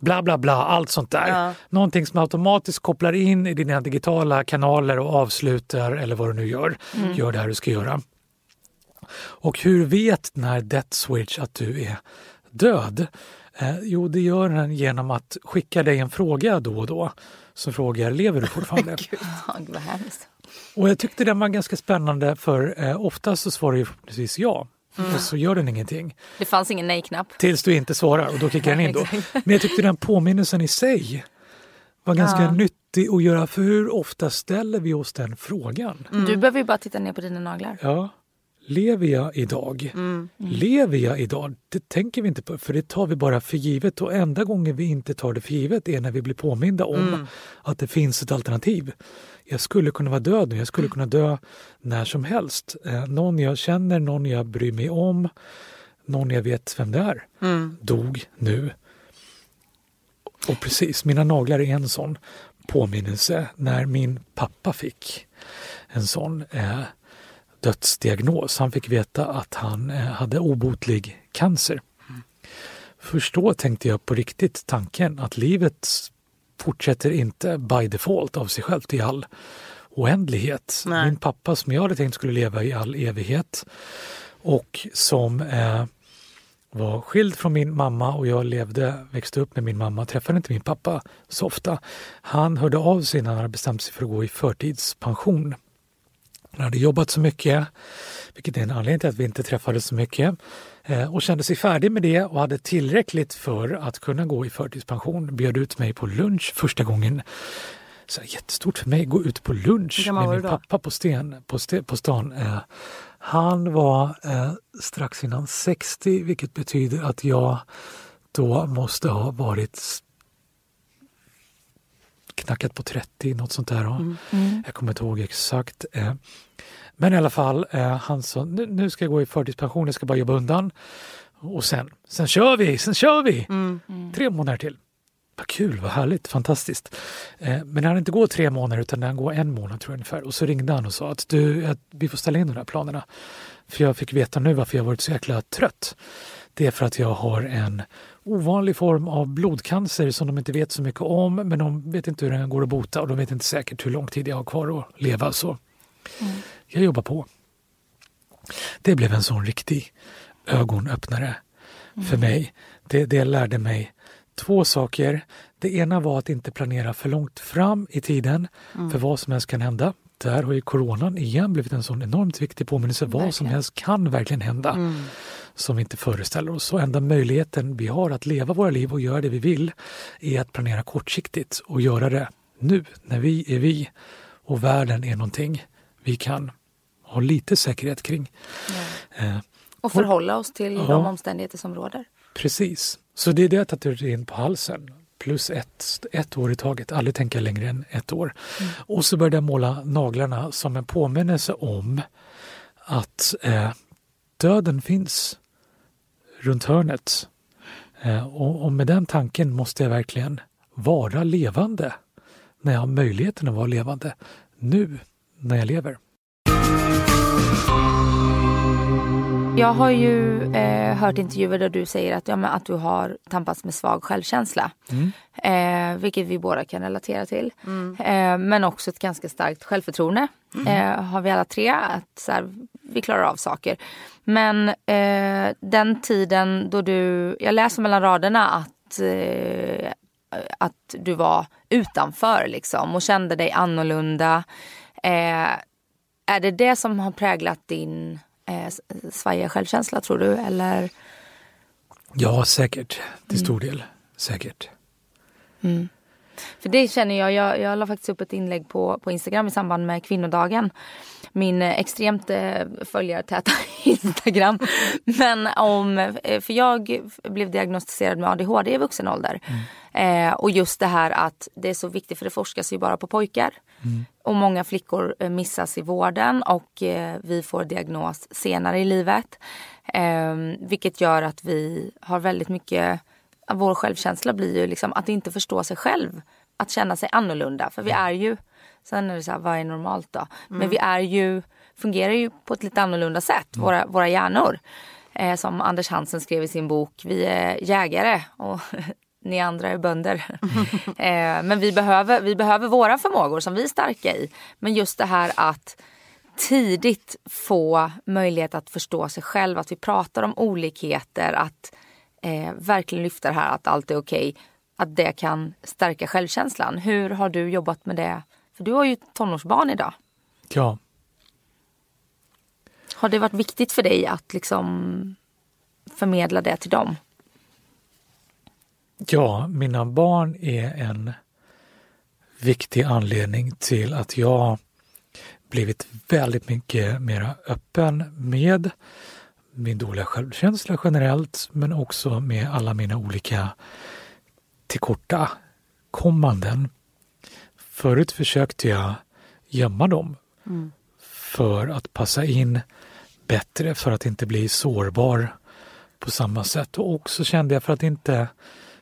Bla 0.00 0.22
bla 0.22 0.38
bla, 0.38 0.52
allt 0.52 0.90
sånt 0.90 1.10
där. 1.10 1.28
Ja. 1.28 1.54
Någonting 1.68 2.06
som 2.06 2.18
automatiskt 2.18 2.78
kopplar 2.78 3.12
in 3.12 3.46
i 3.46 3.54
dina 3.54 3.80
digitala 3.80 4.44
kanaler 4.44 4.98
och 4.98 5.14
avslutar 5.14 5.92
eller 5.92 6.16
vad 6.16 6.28
du 6.28 6.32
nu 6.32 6.46
gör. 6.46 6.76
Gör 7.14 7.32
det 7.32 7.38
här 7.38 7.48
du 7.48 7.54
ska 7.54 7.70
göra. 7.70 8.00
Och 9.18 9.58
hur 9.60 9.84
vet 9.86 10.30
den 10.34 10.44
här 10.44 10.60
Death 10.60 10.88
Switch 10.90 11.38
att 11.38 11.54
du 11.54 11.82
är 11.82 11.96
död? 12.50 13.06
Eh, 13.58 13.78
jo, 13.82 14.08
det 14.08 14.20
gör 14.20 14.48
den 14.48 14.74
genom 14.74 15.10
att 15.10 15.36
skicka 15.44 15.82
dig 15.82 15.98
en 15.98 16.10
fråga 16.10 16.60
då 16.60 16.78
och 16.78 16.86
då. 16.86 17.12
Som 17.54 17.72
frågar, 17.72 18.10
lever 18.10 18.40
du 18.40 18.46
fortfarande? 18.46 18.96
Gud 19.10 19.68
vad 19.68 19.82
hemskt. 19.82 20.28
och 20.74 20.88
jag 20.88 20.98
tyckte 20.98 21.24
den 21.24 21.38
var 21.38 21.48
ganska 21.48 21.76
spännande 21.76 22.36
för 22.36 22.84
eh, 22.84 23.00
oftast 23.00 23.42
så 23.42 23.50
svarar 23.50 23.76
ju 23.76 23.86
precis 24.06 24.38
ja. 24.38 24.66
Och 25.14 25.20
så 25.20 25.36
gör 25.36 25.54
den 25.54 25.68
ingenting. 25.68 26.16
Det 26.38 26.44
fanns 26.44 26.70
ingen 26.70 26.86
nej-knapp. 26.86 27.38
Tills 27.38 27.62
du 27.62 27.74
inte 27.76 27.94
svarar 27.94 28.26
och 28.26 28.38
då 28.38 28.50
kickar 28.50 28.70
den 28.70 28.80
in 28.80 28.92
då. 28.92 29.06
Men 29.32 29.52
jag 29.52 29.60
tyckte 29.60 29.82
den 29.82 29.96
påminnelsen 29.96 30.60
i 30.60 30.68
sig 30.68 31.24
var 32.04 32.14
ganska 32.14 32.42
Ja. 32.42 32.52
nyttig 32.52 33.08
att 33.14 33.22
göra. 33.22 33.46
För 33.46 33.62
hur 33.62 33.94
ofta 33.94 34.30
ställer 34.30 34.80
vi 34.80 34.94
oss 34.94 35.12
den 35.12 35.36
frågan? 35.36 36.08
Du 36.26 36.36
behöver 36.36 36.58
ju 36.58 36.64
bara 36.64 36.78
titta 36.78 36.98
ner 36.98 37.12
på 37.12 37.20
dina 37.20 37.40
naglar. 37.40 37.78
Ja, 37.82 38.08
lever 38.66 39.06
jag 39.06 39.36
idag? 39.36 39.92
Lever 40.38 40.98
jag 40.98 41.20
idag? 41.20 41.54
Det 41.68 41.88
tänker 41.88 42.22
vi 42.22 42.28
inte 42.28 42.42
på, 42.42 42.58
för 42.58 42.72
det 42.72 42.88
tar 42.88 43.06
vi 43.06 43.16
bara 43.16 43.40
för 43.40 43.56
givet. 43.56 44.00
Och 44.02 44.14
enda 44.14 44.44
gången 44.44 44.76
vi 44.76 44.84
inte 44.84 45.14
tar 45.14 45.32
det 45.32 45.40
för 45.40 45.52
givet 45.52 45.88
är 45.88 46.00
när 46.00 46.10
vi 46.10 46.22
blir 46.22 46.34
påminda 46.34 46.84
om 46.84 47.26
att 47.62 47.78
det 47.78 47.86
finns 47.86 48.22
ett 48.22 48.32
alternativ. 48.32 48.92
Jag 49.48 49.60
skulle 49.60 49.90
kunna 49.90 50.10
vara 50.10 50.20
död 50.20 50.48
nu, 50.48 50.56
jag 50.56 50.66
skulle 50.66 50.88
kunna 50.88 51.06
dö 51.06 51.36
när 51.80 52.04
som 52.04 52.24
helst. 52.24 52.76
Eh, 52.84 53.06
någon 53.06 53.38
jag 53.38 53.58
känner, 53.58 54.00
någon 54.00 54.26
jag 54.26 54.46
bryr 54.46 54.72
mig 54.72 54.90
om, 54.90 55.28
någon 56.06 56.30
jag 56.30 56.42
vet 56.42 56.80
vem 56.80 56.92
det 56.92 56.98
är, 56.98 57.26
dog 57.80 58.24
nu. 58.38 58.70
Och 60.48 60.60
precis, 60.60 61.04
mina 61.04 61.24
naglar 61.24 61.60
är 61.60 61.74
en 61.74 61.88
sån 61.88 62.18
påminnelse 62.66 63.48
när 63.56 63.86
min 63.86 64.20
pappa 64.34 64.72
fick 64.72 65.26
en 65.88 66.06
sån 66.06 66.44
eh, 66.50 66.80
dödsdiagnos. 67.60 68.58
Han 68.58 68.72
fick 68.72 68.88
veta 68.88 69.26
att 69.26 69.54
han 69.54 69.90
eh, 69.90 69.96
hade 69.96 70.38
obotlig 70.38 71.22
cancer. 71.32 71.80
Först 72.98 73.34
då 73.34 73.54
tänkte 73.54 73.88
jag 73.88 74.06
på 74.06 74.14
riktigt 74.14 74.66
tanken 74.66 75.18
att 75.18 75.36
livet 75.36 75.88
fortsätter 76.58 77.10
inte 77.10 77.58
by 77.58 77.88
default 77.88 78.36
av 78.36 78.46
sig 78.46 78.64
självt 78.64 78.94
i 78.94 79.00
all 79.00 79.26
oändlighet. 79.90 80.84
Nej. 80.86 81.04
Min 81.04 81.16
pappa 81.16 81.56
som 81.56 81.72
jag 81.72 81.82
hade 81.82 81.96
tänkt 81.96 82.14
skulle 82.14 82.32
leva 82.32 82.64
i 82.64 82.72
all 82.72 82.94
evighet 82.94 83.64
och 84.42 84.86
som 84.92 85.40
eh, 85.40 85.84
var 86.70 87.00
skild 87.00 87.36
från 87.36 87.52
min 87.52 87.76
mamma 87.76 88.14
och 88.14 88.26
jag 88.26 88.44
levde, 88.44 89.06
växte 89.10 89.40
upp 89.40 89.54
med 89.56 89.64
min 89.64 89.78
mamma, 89.78 90.06
träffade 90.06 90.36
inte 90.36 90.52
min 90.52 90.60
pappa 90.60 91.02
så 91.28 91.46
ofta. 91.46 91.78
Han 92.20 92.56
hörde 92.56 92.78
av 92.78 93.02
sig 93.02 93.22
när 93.22 93.28
han 93.30 93.36
hade 93.36 93.48
bestämt 93.48 93.82
sig 93.82 93.92
för 93.92 94.04
att 94.04 94.10
gå 94.10 94.24
i 94.24 94.28
förtidspension. 94.28 95.54
Han 96.50 96.64
hade 96.64 96.78
jobbat 96.78 97.10
så 97.10 97.20
mycket, 97.20 97.66
vilket 98.34 98.56
är 98.56 98.62
en 98.62 98.70
anledning 98.70 98.98
till 98.98 99.08
att 99.08 99.14
vi 99.14 99.24
inte 99.24 99.42
träffades 99.42 99.86
så 99.86 99.94
mycket 99.94 100.34
och 101.10 101.22
kände 101.22 101.44
sig 101.44 101.56
färdig 101.56 101.92
med 101.92 102.02
det 102.02 102.22
och 102.22 102.40
hade 102.40 102.58
tillräckligt 102.58 103.34
för 103.34 103.72
att 103.72 103.98
kunna 103.98 104.26
gå 104.26 104.46
i 104.46 104.50
förtidspension. 104.50 105.36
Bjöd 105.36 105.56
ut 105.56 105.78
mig 105.78 105.94
på 105.94 106.06
lunch 106.06 106.52
första 106.56 106.84
gången. 106.84 107.22
Så 108.06 108.20
jättestort 108.22 108.78
för 108.78 108.90
mig, 108.90 109.04
gå 109.04 109.24
ut 109.24 109.42
på 109.42 109.52
lunch 109.52 110.08
med 110.12 110.28
min 110.28 110.42
pappa 110.42 110.78
på, 110.78 110.90
sten, 110.90 111.36
på, 111.46 111.58
sten, 111.58 111.84
på 111.84 111.96
stan. 111.96 112.32
Eh, 112.32 112.58
han 113.18 113.72
var 113.72 114.18
eh, 114.24 114.52
strax 114.80 115.24
innan 115.24 115.46
60 115.46 116.22
vilket 116.22 116.54
betyder 116.54 117.02
att 117.02 117.24
jag 117.24 117.58
då 118.32 118.66
måste 118.66 119.08
ha 119.08 119.30
varit 119.30 120.02
knackat 122.34 122.74
på 122.74 122.82
30, 122.82 123.34
något 123.34 123.52
sånt 123.52 123.68
där. 123.68 123.84
va? 123.84 124.16
Jag 124.64 124.74
kommer 124.74 124.92
inte 124.92 125.04
ihåg 125.04 125.20
exakt. 125.20 125.84
Men 126.96 127.12
i 127.12 127.16
alla 127.16 127.30
fall, 127.30 127.66
eh, 127.70 127.96
han 127.96 128.22
sa 128.22 128.44
nu, 128.44 128.66
nu 128.66 128.90
ska 128.90 129.04
jag 129.04 129.12
gå 129.12 129.22
i 129.22 129.26
förtidspension, 129.26 129.86
jag 129.86 129.94
ska 129.94 130.06
bara 130.06 130.18
jobba 130.18 130.32
undan. 130.32 130.70
Och 131.38 131.64
sen, 131.64 131.90
sen 132.08 132.26
kör 132.26 132.56
vi, 132.56 132.78
sen 132.78 132.94
kör 132.94 133.22
vi! 133.22 133.46
Tre 134.14 134.30
månader 134.30 134.58
till. 134.58 134.76
Vad 135.36 135.46
kul, 135.46 135.80
vad 135.80 135.90
härligt, 135.90 136.28
fantastiskt. 136.28 136.96
Eh, 137.38 137.64
men 137.64 137.84
han 137.84 137.98
inte 137.98 138.10
gå 138.10 138.26
tre 138.26 138.50
månader 138.50 138.82
utan 138.82 139.02
han 139.02 139.16
går 139.16 139.32
en 139.32 139.54
månad 139.54 139.80
tror 139.80 139.92
jag 139.92 139.96
ungefär. 139.96 140.22
Och 140.22 140.34
så 140.34 140.46
ringde 140.46 140.72
han 140.72 140.86
och 140.86 140.94
sa 140.94 141.10
att 141.10 141.28
du, 141.28 141.66
att 141.66 141.78
vi 141.90 142.08
får 142.08 142.16
ställa 142.16 142.38
in 142.38 142.46
de 142.46 142.56
här 142.56 142.64
planerna. 142.64 143.04
För 143.68 143.84
jag 143.84 143.96
fick 143.96 144.12
veta 144.12 144.40
nu 144.40 144.54
varför 144.54 144.76
jag 144.76 144.84
varit 144.84 145.00
så 145.00 145.12
jäkla 145.12 145.42
trött. 145.42 145.96
Det 146.54 146.66
är 146.66 146.70
för 146.70 146.86
att 146.86 146.98
jag 146.98 147.14
har 147.14 147.42
en 147.42 147.82
ovanlig 148.24 148.76
form 148.76 149.08
av 149.08 149.26
blodcancer 149.26 150.10
som 150.10 150.26
de 150.26 150.38
inte 150.38 150.52
vet 150.52 150.72
så 150.72 150.82
mycket 150.82 151.00
om 151.00 151.34
men 151.34 151.58
de 151.58 151.90
vet 151.90 152.08
inte 152.08 152.24
hur 152.24 152.32
den 152.32 152.48
går 152.48 152.62
att 152.62 152.68
bota 152.68 153.00
och 153.00 153.08
de 153.08 153.18
vet 153.18 153.30
inte 153.30 153.44
säkert 153.44 153.86
hur 153.86 153.90
lång 153.90 154.06
tid 154.06 154.28
jag 154.28 154.36
har 154.36 154.44
kvar 154.44 154.78
att 154.78 155.02
leva. 155.02 155.32
Så 155.32 155.58
jag 156.66 156.82
jobbar 156.82 157.02
på. 157.02 157.26
Det 158.82 158.94
blev 158.94 159.12
en 159.12 159.22
sån 159.22 159.46
riktig 159.46 159.92
ögonöppnare 160.46 161.36
för 162.08 162.16
mig. 162.16 162.52
Det, 162.88 163.06
det 163.06 163.24
lärde 163.24 163.58
mig 163.58 163.92
två 164.34 164.64
saker. 164.64 165.24
Det 165.58 165.74
ena 165.74 166.00
var 166.00 166.18
att 166.18 166.28
inte 166.28 166.50
planera 166.50 166.94
för 166.94 167.08
långt 167.08 167.40
fram 167.40 167.86
i 167.90 168.00
tiden 168.00 168.48
för 168.72 168.98
vad 168.98 169.20
som 169.20 169.32
helst 169.32 169.46
kan 169.46 169.60
hända. 169.60 169.94
Där 170.18 170.42
har 170.42 170.52
ju 170.52 170.60
coronan 170.60 171.18
igen 171.18 171.52
blivit 171.52 171.72
en 171.72 171.82
sån 171.82 172.02
enormt 172.02 172.42
viktig 172.42 172.66
påminnelse. 172.66 173.06
Vad 173.06 173.34
som 173.34 173.46
helst 173.46 173.74
kan 173.74 174.10
verkligen 174.10 174.40
hända 174.40 174.94
som 175.54 175.76
vi 175.76 175.82
inte 175.82 175.96
föreställer 175.96 176.52
oss. 176.52 176.64
Så 176.64 176.78
enda 176.78 177.00
möjligheten 177.00 177.76
vi 177.76 177.86
har 177.86 178.10
att 178.10 178.26
leva 178.26 178.54
våra 178.54 178.70
liv 178.70 178.92
och 178.92 179.00
göra 179.00 179.20
det 179.20 179.28
vi 179.28 179.38
vill 179.38 179.72
är 180.20 180.40
att 180.40 180.52
planera 180.52 180.82
kortsiktigt 180.82 181.62
och 181.66 181.80
göra 181.80 182.10
det 182.10 182.28
nu, 182.58 182.84
när 183.02 183.18
vi 183.18 183.54
är 183.54 183.58
vi 183.58 183.90
och 184.44 184.64
världen 184.64 185.04
är 185.04 185.16
någonting 185.16 185.66
vi 186.06 186.16
kan 186.16 186.50
ha 187.02 187.20
lite 187.20 187.56
säkerhet 187.56 188.02
kring. 188.02 188.30
Eh, 189.18 189.38
Och 189.80 189.92
förhålla 189.92 190.36
oss 190.36 190.52
till 190.52 190.74
Ja. 190.74 190.82
de 190.86 191.06
omständigheter 191.06 191.58
som 191.58 191.74
råder. 191.74 192.04
Precis. 192.34 192.98
Så 193.14 193.32
det 193.32 193.42
är 193.42 193.48
det 193.48 193.56
jag 193.56 193.68
tatuerat 193.68 194.02
in 194.02 194.26
på 194.26 194.34
halsen. 194.34 194.90
Plus 195.18 195.50
ett, 195.50 196.06
ett 196.12 196.36
år 196.36 196.52
i 196.52 196.56
taget, 196.56 196.92
aldrig 196.92 197.14
tänka 197.14 197.40
längre 197.40 197.68
än 197.68 197.84
ett 197.90 198.12
år. 198.12 198.34
Och 198.76 199.04
så 199.04 199.16
började 199.16 199.36
jag 199.36 199.44
måla 199.44 199.82
naglarna 199.84 200.52
som 200.52 200.76
en 200.76 200.84
påminnelse 200.84 201.52
om 201.52 202.00
att 202.84 203.34
eh, 203.42 203.70
döden 204.36 204.82
finns 204.82 205.38
runt 206.40 206.64
hörnet. 206.64 207.28
Eh, 208.02 208.26
och, 208.36 208.64
och 208.64 208.72
med 208.72 208.86
den 208.86 209.06
tanken 209.06 209.50
måste 209.52 209.82
jag 209.82 209.90
verkligen 209.90 210.40
vara 210.74 211.22
levande 211.24 211.94
när 212.60 212.72
jag 212.72 212.80
har 212.80 212.86
möjligheten 212.86 213.48
att 213.48 213.54
vara 213.54 213.66
levande. 213.66 214.14
Nu, 214.58 214.98
när 215.48 215.56
jag 215.56 215.66
lever. 215.66 215.98
Jag 219.58 219.72
har 219.72 219.90
ju 219.90 220.42
eh, 220.54 220.96
hört 220.96 221.18
intervjuer 221.18 221.58
där 221.58 221.68
du 221.68 221.86
säger 221.86 222.16
att, 222.16 222.28
ja, 222.28 222.36
men 222.36 222.50
att 222.50 222.64
du 222.66 222.74
har 222.74 223.18
tampats 223.30 223.64
med 223.64 223.74
svag 223.74 224.04
självkänsla. 224.04 224.70
Eh, 225.42 225.96
vilket 225.98 226.26
vi 226.26 226.38
båda 226.38 226.64
kan 226.64 226.82
relatera 226.82 227.26
till. 227.26 227.52
Eh, 227.98 228.38
men 228.38 228.64
också 228.64 228.90
ett 228.90 228.98
ganska 228.98 229.28
starkt 229.28 229.64
självförtroende. 229.64 230.28
Eh, 230.66 231.02
har 231.02 231.20
vi 231.20 231.30
alla 231.30 231.44
tre. 231.44 231.68
Att 231.68 232.18
så 232.18 232.32
här, 232.32 232.54
vi 232.82 233.00
klarar 233.00 233.22
av 233.22 233.36
saker. 233.36 233.76
Men 234.24 234.68
eh, 234.68 235.54
den 235.60 236.00
tiden 236.00 236.70
då 236.70 236.82
du, 236.82 237.36
jag 237.40 237.54
läser 237.54 237.82
mellan 237.82 238.02
raderna 238.02 238.48
att 238.48 239.00
eh, 239.00 239.92
att 240.58 240.94
du 240.98 241.14
var 241.14 241.46
utanför 241.68 242.46
liksom 242.48 242.94
och 242.94 243.02
kände 243.02 243.36
dig 243.36 243.50
annorlunda. 243.50 244.44
Eh, 245.06 245.58
är 246.26 246.40
det 246.40 246.50
det 246.50 246.76
som 246.76 246.98
har 246.98 247.10
präglat 247.10 247.60
din 247.66 248.18
eh, 248.46 248.72
svajiga 249.12 249.48
självkänsla 249.48 250.00
tror 250.00 250.18
du? 250.18 250.32
Eller? 250.32 250.90
Ja, 252.14 252.44
säkert. 252.44 253.00
Till 253.28 253.38
stor 253.38 253.60
del. 253.60 253.82
Säkert. 254.16 254.68
För 256.60 256.68
det 256.68 256.88
känner 256.88 257.18
jag, 257.18 257.32
jag, 257.32 257.60
jag 257.60 257.78
la 257.78 257.86
faktiskt 257.86 258.08
upp 258.08 258.20
ett 258.20 258.32
inlägg 258.32 258.68
på, 258.68 258.98
på 259.02 259.10
Instagram 259.10 259.46
i 259.46 259.50
samband 259.50 259.86
med 259.86 260.04
kvinnodagen. 260.04 260.70
Min 261.32 261.62
eh, 261.62 261.80
extremt 261.80 262.30
eh, 262.30 262.62
följartäta 262.84 263.50
Instagram. 263.84 264.58
Men 265.04 265.46
om, 265.46 265.98
eh, 265.98 266.40
för 266.40 266.52
jag 266.52 267.00
blev 267.22 267.50
diagnostiserad 267.50 268.18
med 268.18 268.30
ADHD 268.30 268.74
i 268.74 268.78
vuxen 268.78 269.08
ålder. 269.08 269.40
Eh, 269.94 270.32
och 270.32 270.50
just 270.50 270.80
det 270.80 270.86
här 270.86 271.10
att 271.10 271.48
det 271.54 271.68
är 271.68 271.74
så 271.74 271.88
viktigt 271.88 272.18
för 272.18 272.24
det 272.24 272.30
forskas 272.30 272.72
ju 272.72 272.78
bara 272.78 272.96
på 272.96 273.06
pojkar. 273.06 273.50
Och 274.22 274.34
många 274.34 274.64
flickor 274.64 275.28
missas 275.28 275.78
i 275.78 275.82
vården 275.82 276.42
och 276.42 276.82
eh, 276.82 277.16
vi 277.22 277.42
får 277.42 277.64
diagnos 277.64 278.28
senare 278.30 278.78
i 278.78 278.84
livet. 278.84 279.38
Eh, 279.94 280.36
vilket 280.60 281.00
gör 281.00 281.22
att 281.22 281.44
vi 281.44 281.90
har 282.00 282.18
väldigt 282.18 282.48
mycket, 282.48 283.00
vår 283.54 283.74
självkänsla 283.74 284.32
blir 284.32 284.60
ju 284.60 284.66
liksom 284.66 284.92
att 284.92 285.08
inte 285.08 285.30
förstå 285.30 285.64
sig 285.64 285.76
själv. 285.76 286.22
Att 286.56 286.70
känna 286.70 286.96
sig 286.96 287.08
annorlunda. 287.12 287.70
För 287.70 287.82
vi 287.82 287.90
är 287.90 288.10
ju, 288.10 288.36
sen 288.84 289.10
är 289.10 289.14
det 289.14 289.22
så 289.22 289.30
här, 289.30 289.38
vad 289.38 289.58
är 289.58 289.64
normalt 289.64 290.08
då? 290.10 290.26
Men 290.48 290.68
vi 290.68 290.76
är 290.76 291.00
ju, 291.00 291.42
fungerar 291.78 292.12
ju 292.12 292.30
på 292.30 292.54
ett 292.54 292.62
lite 292.62 292.82
annorlunda 292.82 293.20
sätt, 293.20 293.56
våra, 293.56 293.86
våra 293.86 294.08
hjärnor. 294.08 294.58
Eh, 295.14 295.36
som 295.36 295.60
Anders 295.60 295.88
Hansen 295.88 296.20
skrev 296.20 296.42
i 296.42 296.48
sin 296.48 296.68
bok, 296.68 297.02
vi 297.04 297.24
är 297.24 297.64
jägare 297.64 298.22
och 298.36 298.60
ni 299.24 299.40
andra 299.40 299.68
är 299.68 299.78
bönder. 299.78 300.24
eh, 300.86 301.42
men 301.42 301.60
vi 301.60 301.72
behöver, 301.72 302.20
vi 302.20 302.36
behöver 302.36 302.68
våra 302.68 302.98
förmågor 302.98 303.40
som 303.40 303.54
vi 303.54 303.62
är 303.62 303.68
starka 303.68 304.16
i. 304.16 304.30
Men 304.58 304.74
just 304.74 304.98
det 304.98 305.04
här 305.04 305.32
att 305.36 305.82
tidigt 306.36 307.16
få 307.30 307.90
möjlighet 308.06 308.54
att 308.54 308.70
förstå 308.70 309.08
sig 309.08 309.22
själv, 309.22 309.58
att 309.58 309.72
vi 309.72 309.76
pratar 309.76 310.22
om 310.22 310.34
olikheter, 310.36 311.32
att 311.32 311.72
eh, 312.26 312.52
verkligen 312.58 313.02
lyfta 313.04 313.28
det 313.28 313.34
här 313.34 313.54
att 313.54 313.66
allt 313.66 313.90
är 313.90 313.96
okej. 313.96 314.34
Att 314.76 314.96
det 314.96 315.12
kan 315.12 315.54
stärka 315.62 316.06
självkänslan. 316.06 316.78
Hur 316.78 317.10
har 317.10 317.28
du 317.28 317.50
jobbat 317.50 317.86
med 317.86 317.96
det? 317.96 318.22
För 318.56 318.64
du 318.64 318.72
har 318.72 318.84
ju 318.84 318.96
tonårsbarn 319.12 319.70
idag. 319.70 319.92
Ja, 320.48 320.78
Har 322.94 323.08
det 323.08 323.18
varit 323.18 323.34
viktigt 323.34 323.72
för 323.72 323.82
dig 323.82 324.06
att 324.06 324.32
liksom 324.34 325.16
förmedla 325.98 326.40
det 326.40 326.56
till 326.56 326.70
dem? 326.70 326.96
ja, 329.08 329.46
mina 329.48 329.84
barn 329.84 330.36
är 330.40 330.74
en 330.82 331.12
viktig 332.40 332.82
anledning 332.82 333.52
till 333.58 333.94
att 333.94 334.16
jag 334.16 334.58
blivit 335.50 335.86
väldigt 336.08 336.48
mycket 336.48 337.02
mer 337.02 337.34
öppen 337.48 338.14
med 338.18 338.70
min 339.56 339.78
dåliga 339.78 340.04
självkänsla 340.04 340.78
generellt 340.84 341.48
men 341.52 341.72
också 341.72 342.20
med 342.20 342.50
alla 342.50 342.74
mina 342.74 342.96
olika 342.96 343.48
tillkortakommanden. 344.66 346.68
Förut 347.56 348.12
försökte 348.12 348.68
jag 348.68 348.94
gömma 349.48 349.88
dem 349.88 350.16
för 351.00 351.68
att 351.68 351.92
passa 351.92 352.24
in 352.24 352.60
bättre, 353.26 353.74
för 353.74 353.90
att 353.90 354.06
inte 354.06 354.26
bli 354.26 354.48
sårbar 354.48 355.36
på 355.98 356.10
samma 356.10 356.44
sätt. 356.44 356.78
Och 356.78 356.94
också 356.94 357.24
kände 357.24 357.54
jag 357.54 357.62
för 357.62 357.72
att 357.72 357.82
inte 357.82 358.28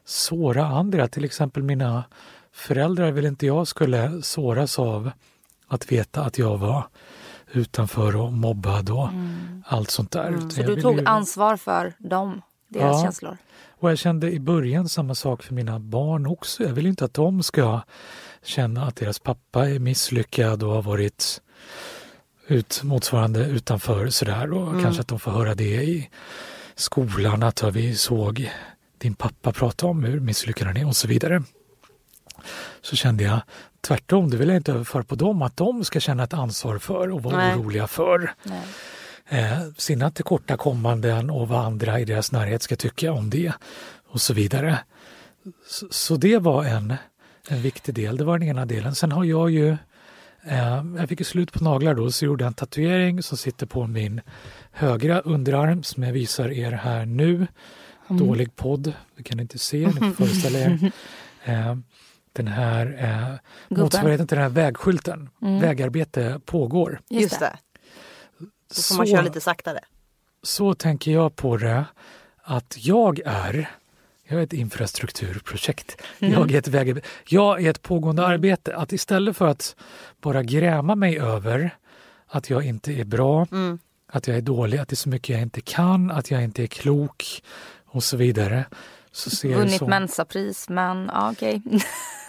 såra 0.05 0.66
andra, 0.66 1.09
till 1.09 1.25
exempel 1.25 1.62
mina 1.62 2.05
föräldrar 2.53 3.11
vill 3.11 3.25
inte 3.25 3.47
jag 3.47 3.68
skulle 3.68 4.22
såras 4.22 4.79
av 4.79 5.11
att 5.68 5.93
veta 5.93 6.25
att 6.25 6.39
jag 6.39 6.59
var 6.59 6.89
utanför 7.57 8.16
och 8.16 8.32
mobbad 8.32 8.90
och 8.90 9.09
allt 9.66 9.90
sånt 9.90 10.11
där. 10.11 10.28
Mm. 10.28 10.50
Så 10.50 10.62
du 10.62 10.82
tog 10.82 10.98
ju- 10.98 11.05
ansvar 11.07 11.57
för 11.57 11.92
dem, 11.98 12.42
deras 12.68 12.96
Ja. 12.96 13.02
känslor? 13.02 13.36
och 13.80 13.90
jag 13.90 13.98
kände 13.98 14.32
i 14.32 14.40
början 14.40 14.88
samma 14.88 15.14
sak 15.14 15.42
för 15.42 15.55
mina 15.55 15.78
barn 15.78 16.26
också. 16.26 16.62
Jag 16.62 16.72
vill 16.72 16.86
inte 16.86 17.05
att 17.05 17.14
de 17.14 17.42
ska 17.42 17.80
känna 18.44 18.86
att 18.86 18.96
deras 18.96 19.18
pappa 19.18 19.68
är 19.70 19.78
misslyckad 19.78 20.62
och 20.62 20.70
har 20.72 20.82
varit 20.82 21.40
ut, 22.46 22.80
motsvarande 22.84 23.44
utanför 23.46 24.09
sådär 24.09 24.52
och 24.52 24.82
kanske 24.82 25.00
att 25.00 25.09
de 25.09 25.18
får 25.18 25.30
höra 25.30 25.55
det 25.55 25.82
i 25.84 26.11
skolan 26.74 27.42
att 27.42 27.62
vi 27.62 27.94
såg 27.96 28.50
din 28.98 29.14
pappa 29.14 29.52
prata 29.52 29.86
om 29.86 30.05
hur 30.05 30.20
misslyckad 30.20 30.66
han 30.66 30.76
är 30.76 30.86
och 30.86 30.96
så 30.96 31.09
vidare. 31.09 31.42
Så 32.82 32.96
kände 32.96 33.24
jag 33.24 33.40
tvärtom, 33.85 34.30
det 34.30 34.37
vill 34.37 34.49
jag 34.49 34.57
inte 34.57 34.72
överföra 34.72 35.03
på 35.05 35.14
dem, 35.14 35.43
att 35.43 35.57
de 35.57 35.85
ska 35.85 36.01
känna 36.01 36.22
ett 36.24 36.35
ansvar 36.35 36.78
för 36.78 37.11
och 37.11 37.22
vara 37.22 37.37
Nej. 37.37 37.57
oroliga 37.57 37.87
för 37.87 38.35
Nej. 38.43 38.62
eh, 39.28 39.59
sina 39.76 40.11
tillkortakommanden 40.11 41.30
och 41.30 41.49
vad 41.49 41.64
andra 41.64 42.01
i 42.01 42.05
deras 42.05 42.32
närhet 42.32 42.62
ska 42.62 42.76
tycka 42.76 43.12
om 43.12 43.30
det 43.30 43.53
och 44.09 44.20
så 44.20 44.35
vidare. 44.35 44.78
Så, 45.66 45.87
så 45.91 46.16
det 46.16 46.39
var 46.39 46.64
en, 46.64 46.95
en 47.49 47.62
viktig 47.62 47.95
del, 47.95 48.16
det 48.16 48.24
var 48.24 48.39
den 48.39 48.49
ena 48.49 48.66
delen. 48.66 48.95
Sen 48.95 49.12
har 49.12 49.24
jag 49.24 49.51
ju, 49.51 49.68
eh, 50.45 50.85
jag 50.99 51.09
fick 51.09 51.26
slut 51.26 51.53
på 51.53 51.64
naglar 51.64 51.95
då, 51.95 52.12
så 52.12 52.24
gjorde 52.24 52.45
jag 52.45 52.49
en 52.49 52.55
tatuering 52.55 53.22
som 53.22 53.39
sitter 53.39 53.66
på 53.66 53.87
min 53.87 54.20
högra 54.72 55.20
underarm 55.20 55.82
som 55.82 56.03
jag 56.03 56.12
visar 56.12 56.49
er 56.49 56.72
här 56.72 57.07
nu. 57.07 57.47
Dålig 58.09 58.57
podd, 58.57 58.93
det 59.16 59.22
kan 59.22 59.37
ni 59.37 59.43
inte 59.43 59.59
se, 59.59 59.87
ni 59.87 59.93
får 59.93 60.11
föreställa 60.11 60.59
er. 60.59 60.93
Den 62.37 62.47
här 62.47 62.97
eh, 63.70 63.76
motsvarigheten 63.78 64.26
till 64.26 64.37
den 64.37 64.43
här 64.43 64.51
vägskylten. 64.51 65.28
Vägarbete 65.41 66.41
pågår. 66.45 67.01
Just 67.09 67.41
det. 67.41 67.57
Då 68.39 68.82
får 68.82 68.97
man 68.97 69.07
Så- 69.07 69.12
köra 69.12 69.22
lite 69.22 69.41
saktare. 69.41 69.80
så 70.43 70.74
tänker 70.74 71.12
jag 71.12 71.37
på 71.37 71.57
det 71.57 71.85
att 72.43 72.74
jag 72.78 73.20
är 73.24 73.70
jag 74.26 74.39
är 74.41 74.45
ett 74.45 74.53
infrastrukturprojekt. 74.53 76.03
Jag, 76.18 76.53
är 76.53 76.59
ett 76.59 76.68
väg, 76.68 77.05
jag 77.28 77.64
är 77.64 77.70
ett 77.70 77.82
pågående 77.82 78.26
arbete. 78.26 78.76
Att 78.76 78.93
istället 78.93 79.37
för 79.37 79.49
att 79.49 79.76
bara 80.20 80.43
gräma 80.43 80.95
mig 80.95 81.18
över 81.18 81.70
att 82.26 82.51
jag 82.51 82.64
inte 82.64 82.93
är 82.93 83.05
bra, 83.05 83.47
att 84.12 84.26
jag 84.28 84.37
är 84.37 84.41
dålig, 84.41 84.78
att 84.78 84.89
det 84.89 84.95
är 84.95 84.97
så 84.97 85.09
mycket 85.09 85.28
jag 85.28 85.43
inte 85.43 85.61
kan, 85.61 86.11
att 86.11 86.30
jag 86.30 86.45
inte 86.45 86.62
är 86.62 86.66
klok 86.66 87.43
och 87.87 88.05
så 88.05 88.16
vidare. 88.16 88.64
Så 89.12 89.30
ser 89.30 89.55
Vunnit 89.55 89.78
som, 89.78 89.91
Mensapris, 89.91 90.68
men 90.68 91.11
ja, 91.12 91.30
okej. 91.32 91.62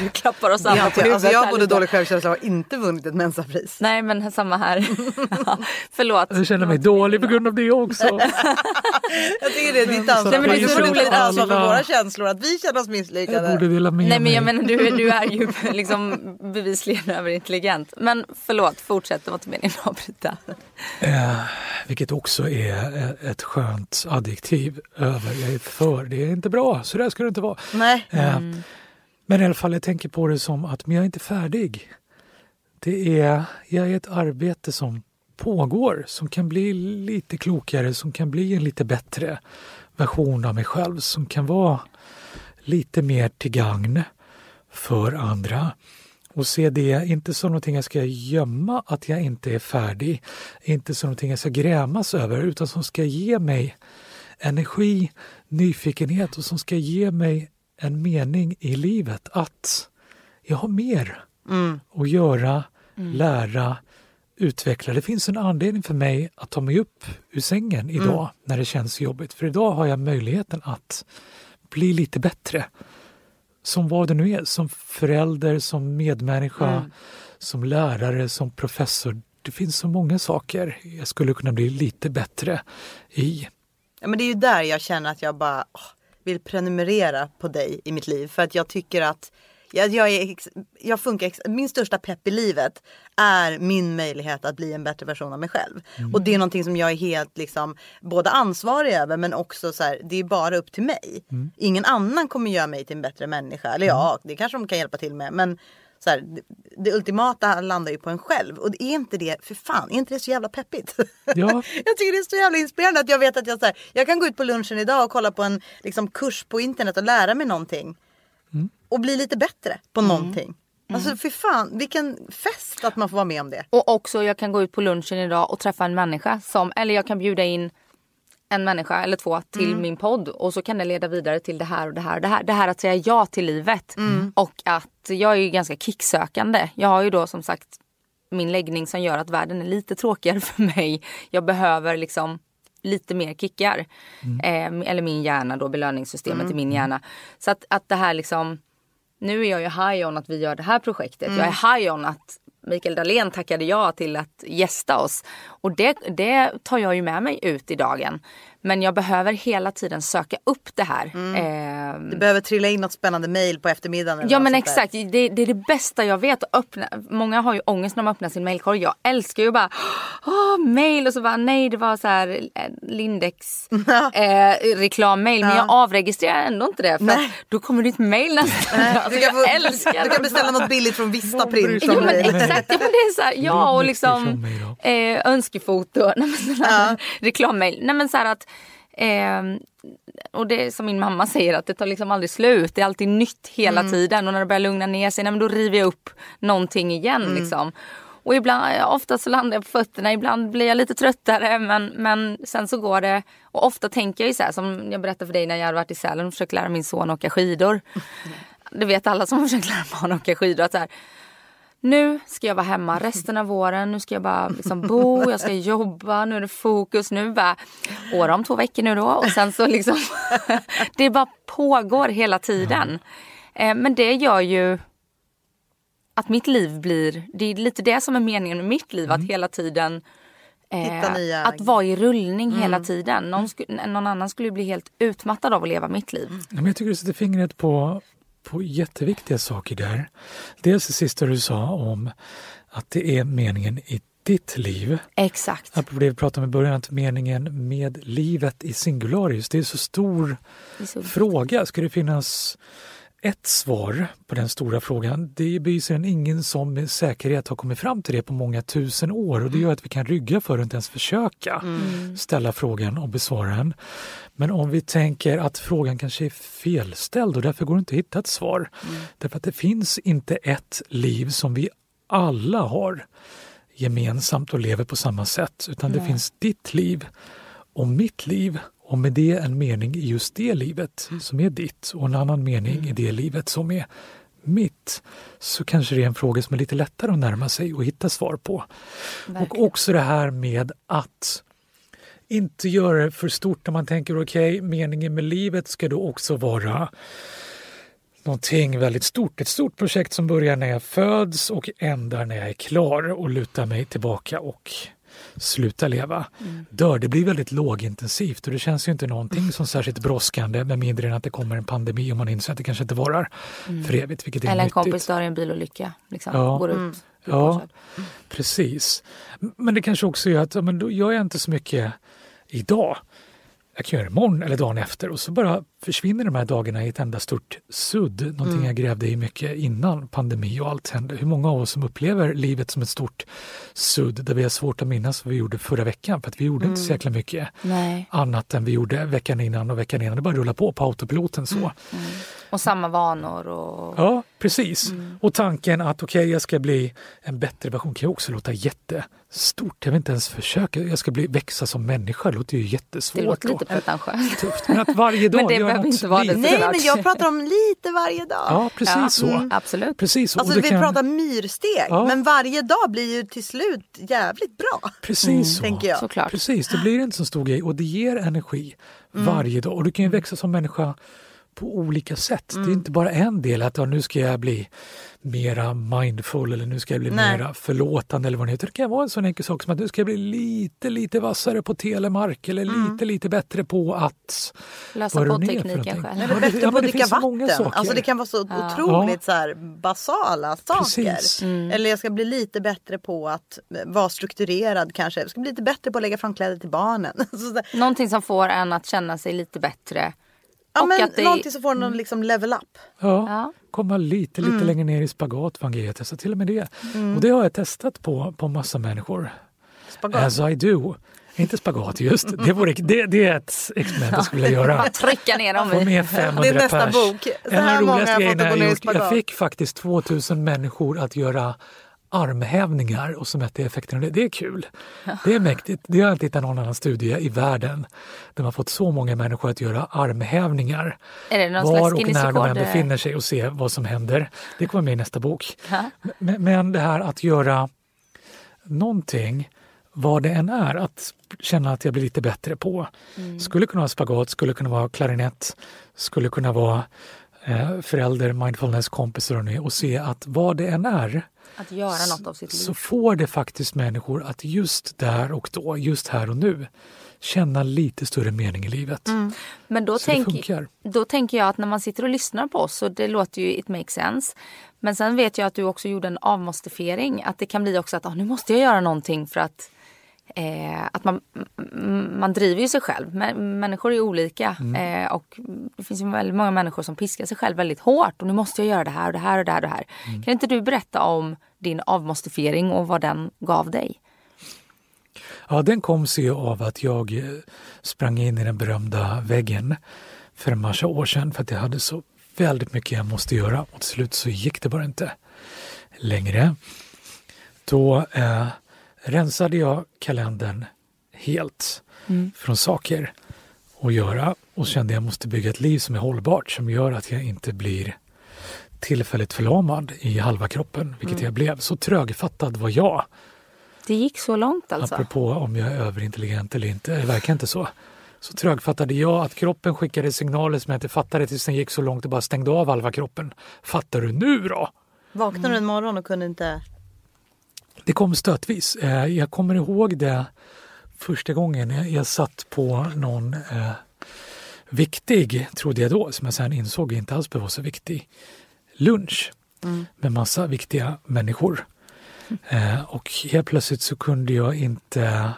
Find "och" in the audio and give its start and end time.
2.30-2.36, 46.34-46.46, 56.38-56.44, 96.12-96.22, 108.58-108.68, 115.04-115.10, 116.96-117.02, 118.88-119.00, 123.70-123.88, 125.50-125.58, 130.28-130.54, 131.88-131.94, 132.16-132.22, 134.34-134.62, 155.46-155.76, 171.06-171.12, 183.72-183.84, 190.32-190.46, 194.26-194.32, 198.24-198.34, 203.42-203.66, 206.26-206.32, 219.06-219.26, 259.44-259.50, 262.98-263.08, 267.36-267.42, 274.54-274.60, 277.74-277.88, 278.92-278.98, 281.94-282.06, 287.74-287.84, 289.40-289.62, 301.50-301.70, 303.12-303.30, 304.40-304.70, 308.46-308.52, 312.12-312.16, 325.08-325.20, 330.60-330.68, 339.70-339.78, 342.52-342.60, 343.48-343.94, 345.20-345.34, 360.56-360.62, 367.62-367.74, 369.72-369.84, 400.82-400.88, 406.32-406.38, 407.16-407.20, 423.12-423.28, 431.94-432.08, 433.14-433.24, 449.36-449.44, 449.58-449.72, 455.32-455.48, 456.30-456.36, 462.02-462.08, 475.12-475.40, 478.22-478.26, 479.06-479.12, 479.38-479.44, 479.58-479.62, 482.70-482.86, 493.62-493.80, 504.54-504.66, 522.04-522.10, 525.98-526.04, 542.82-543.10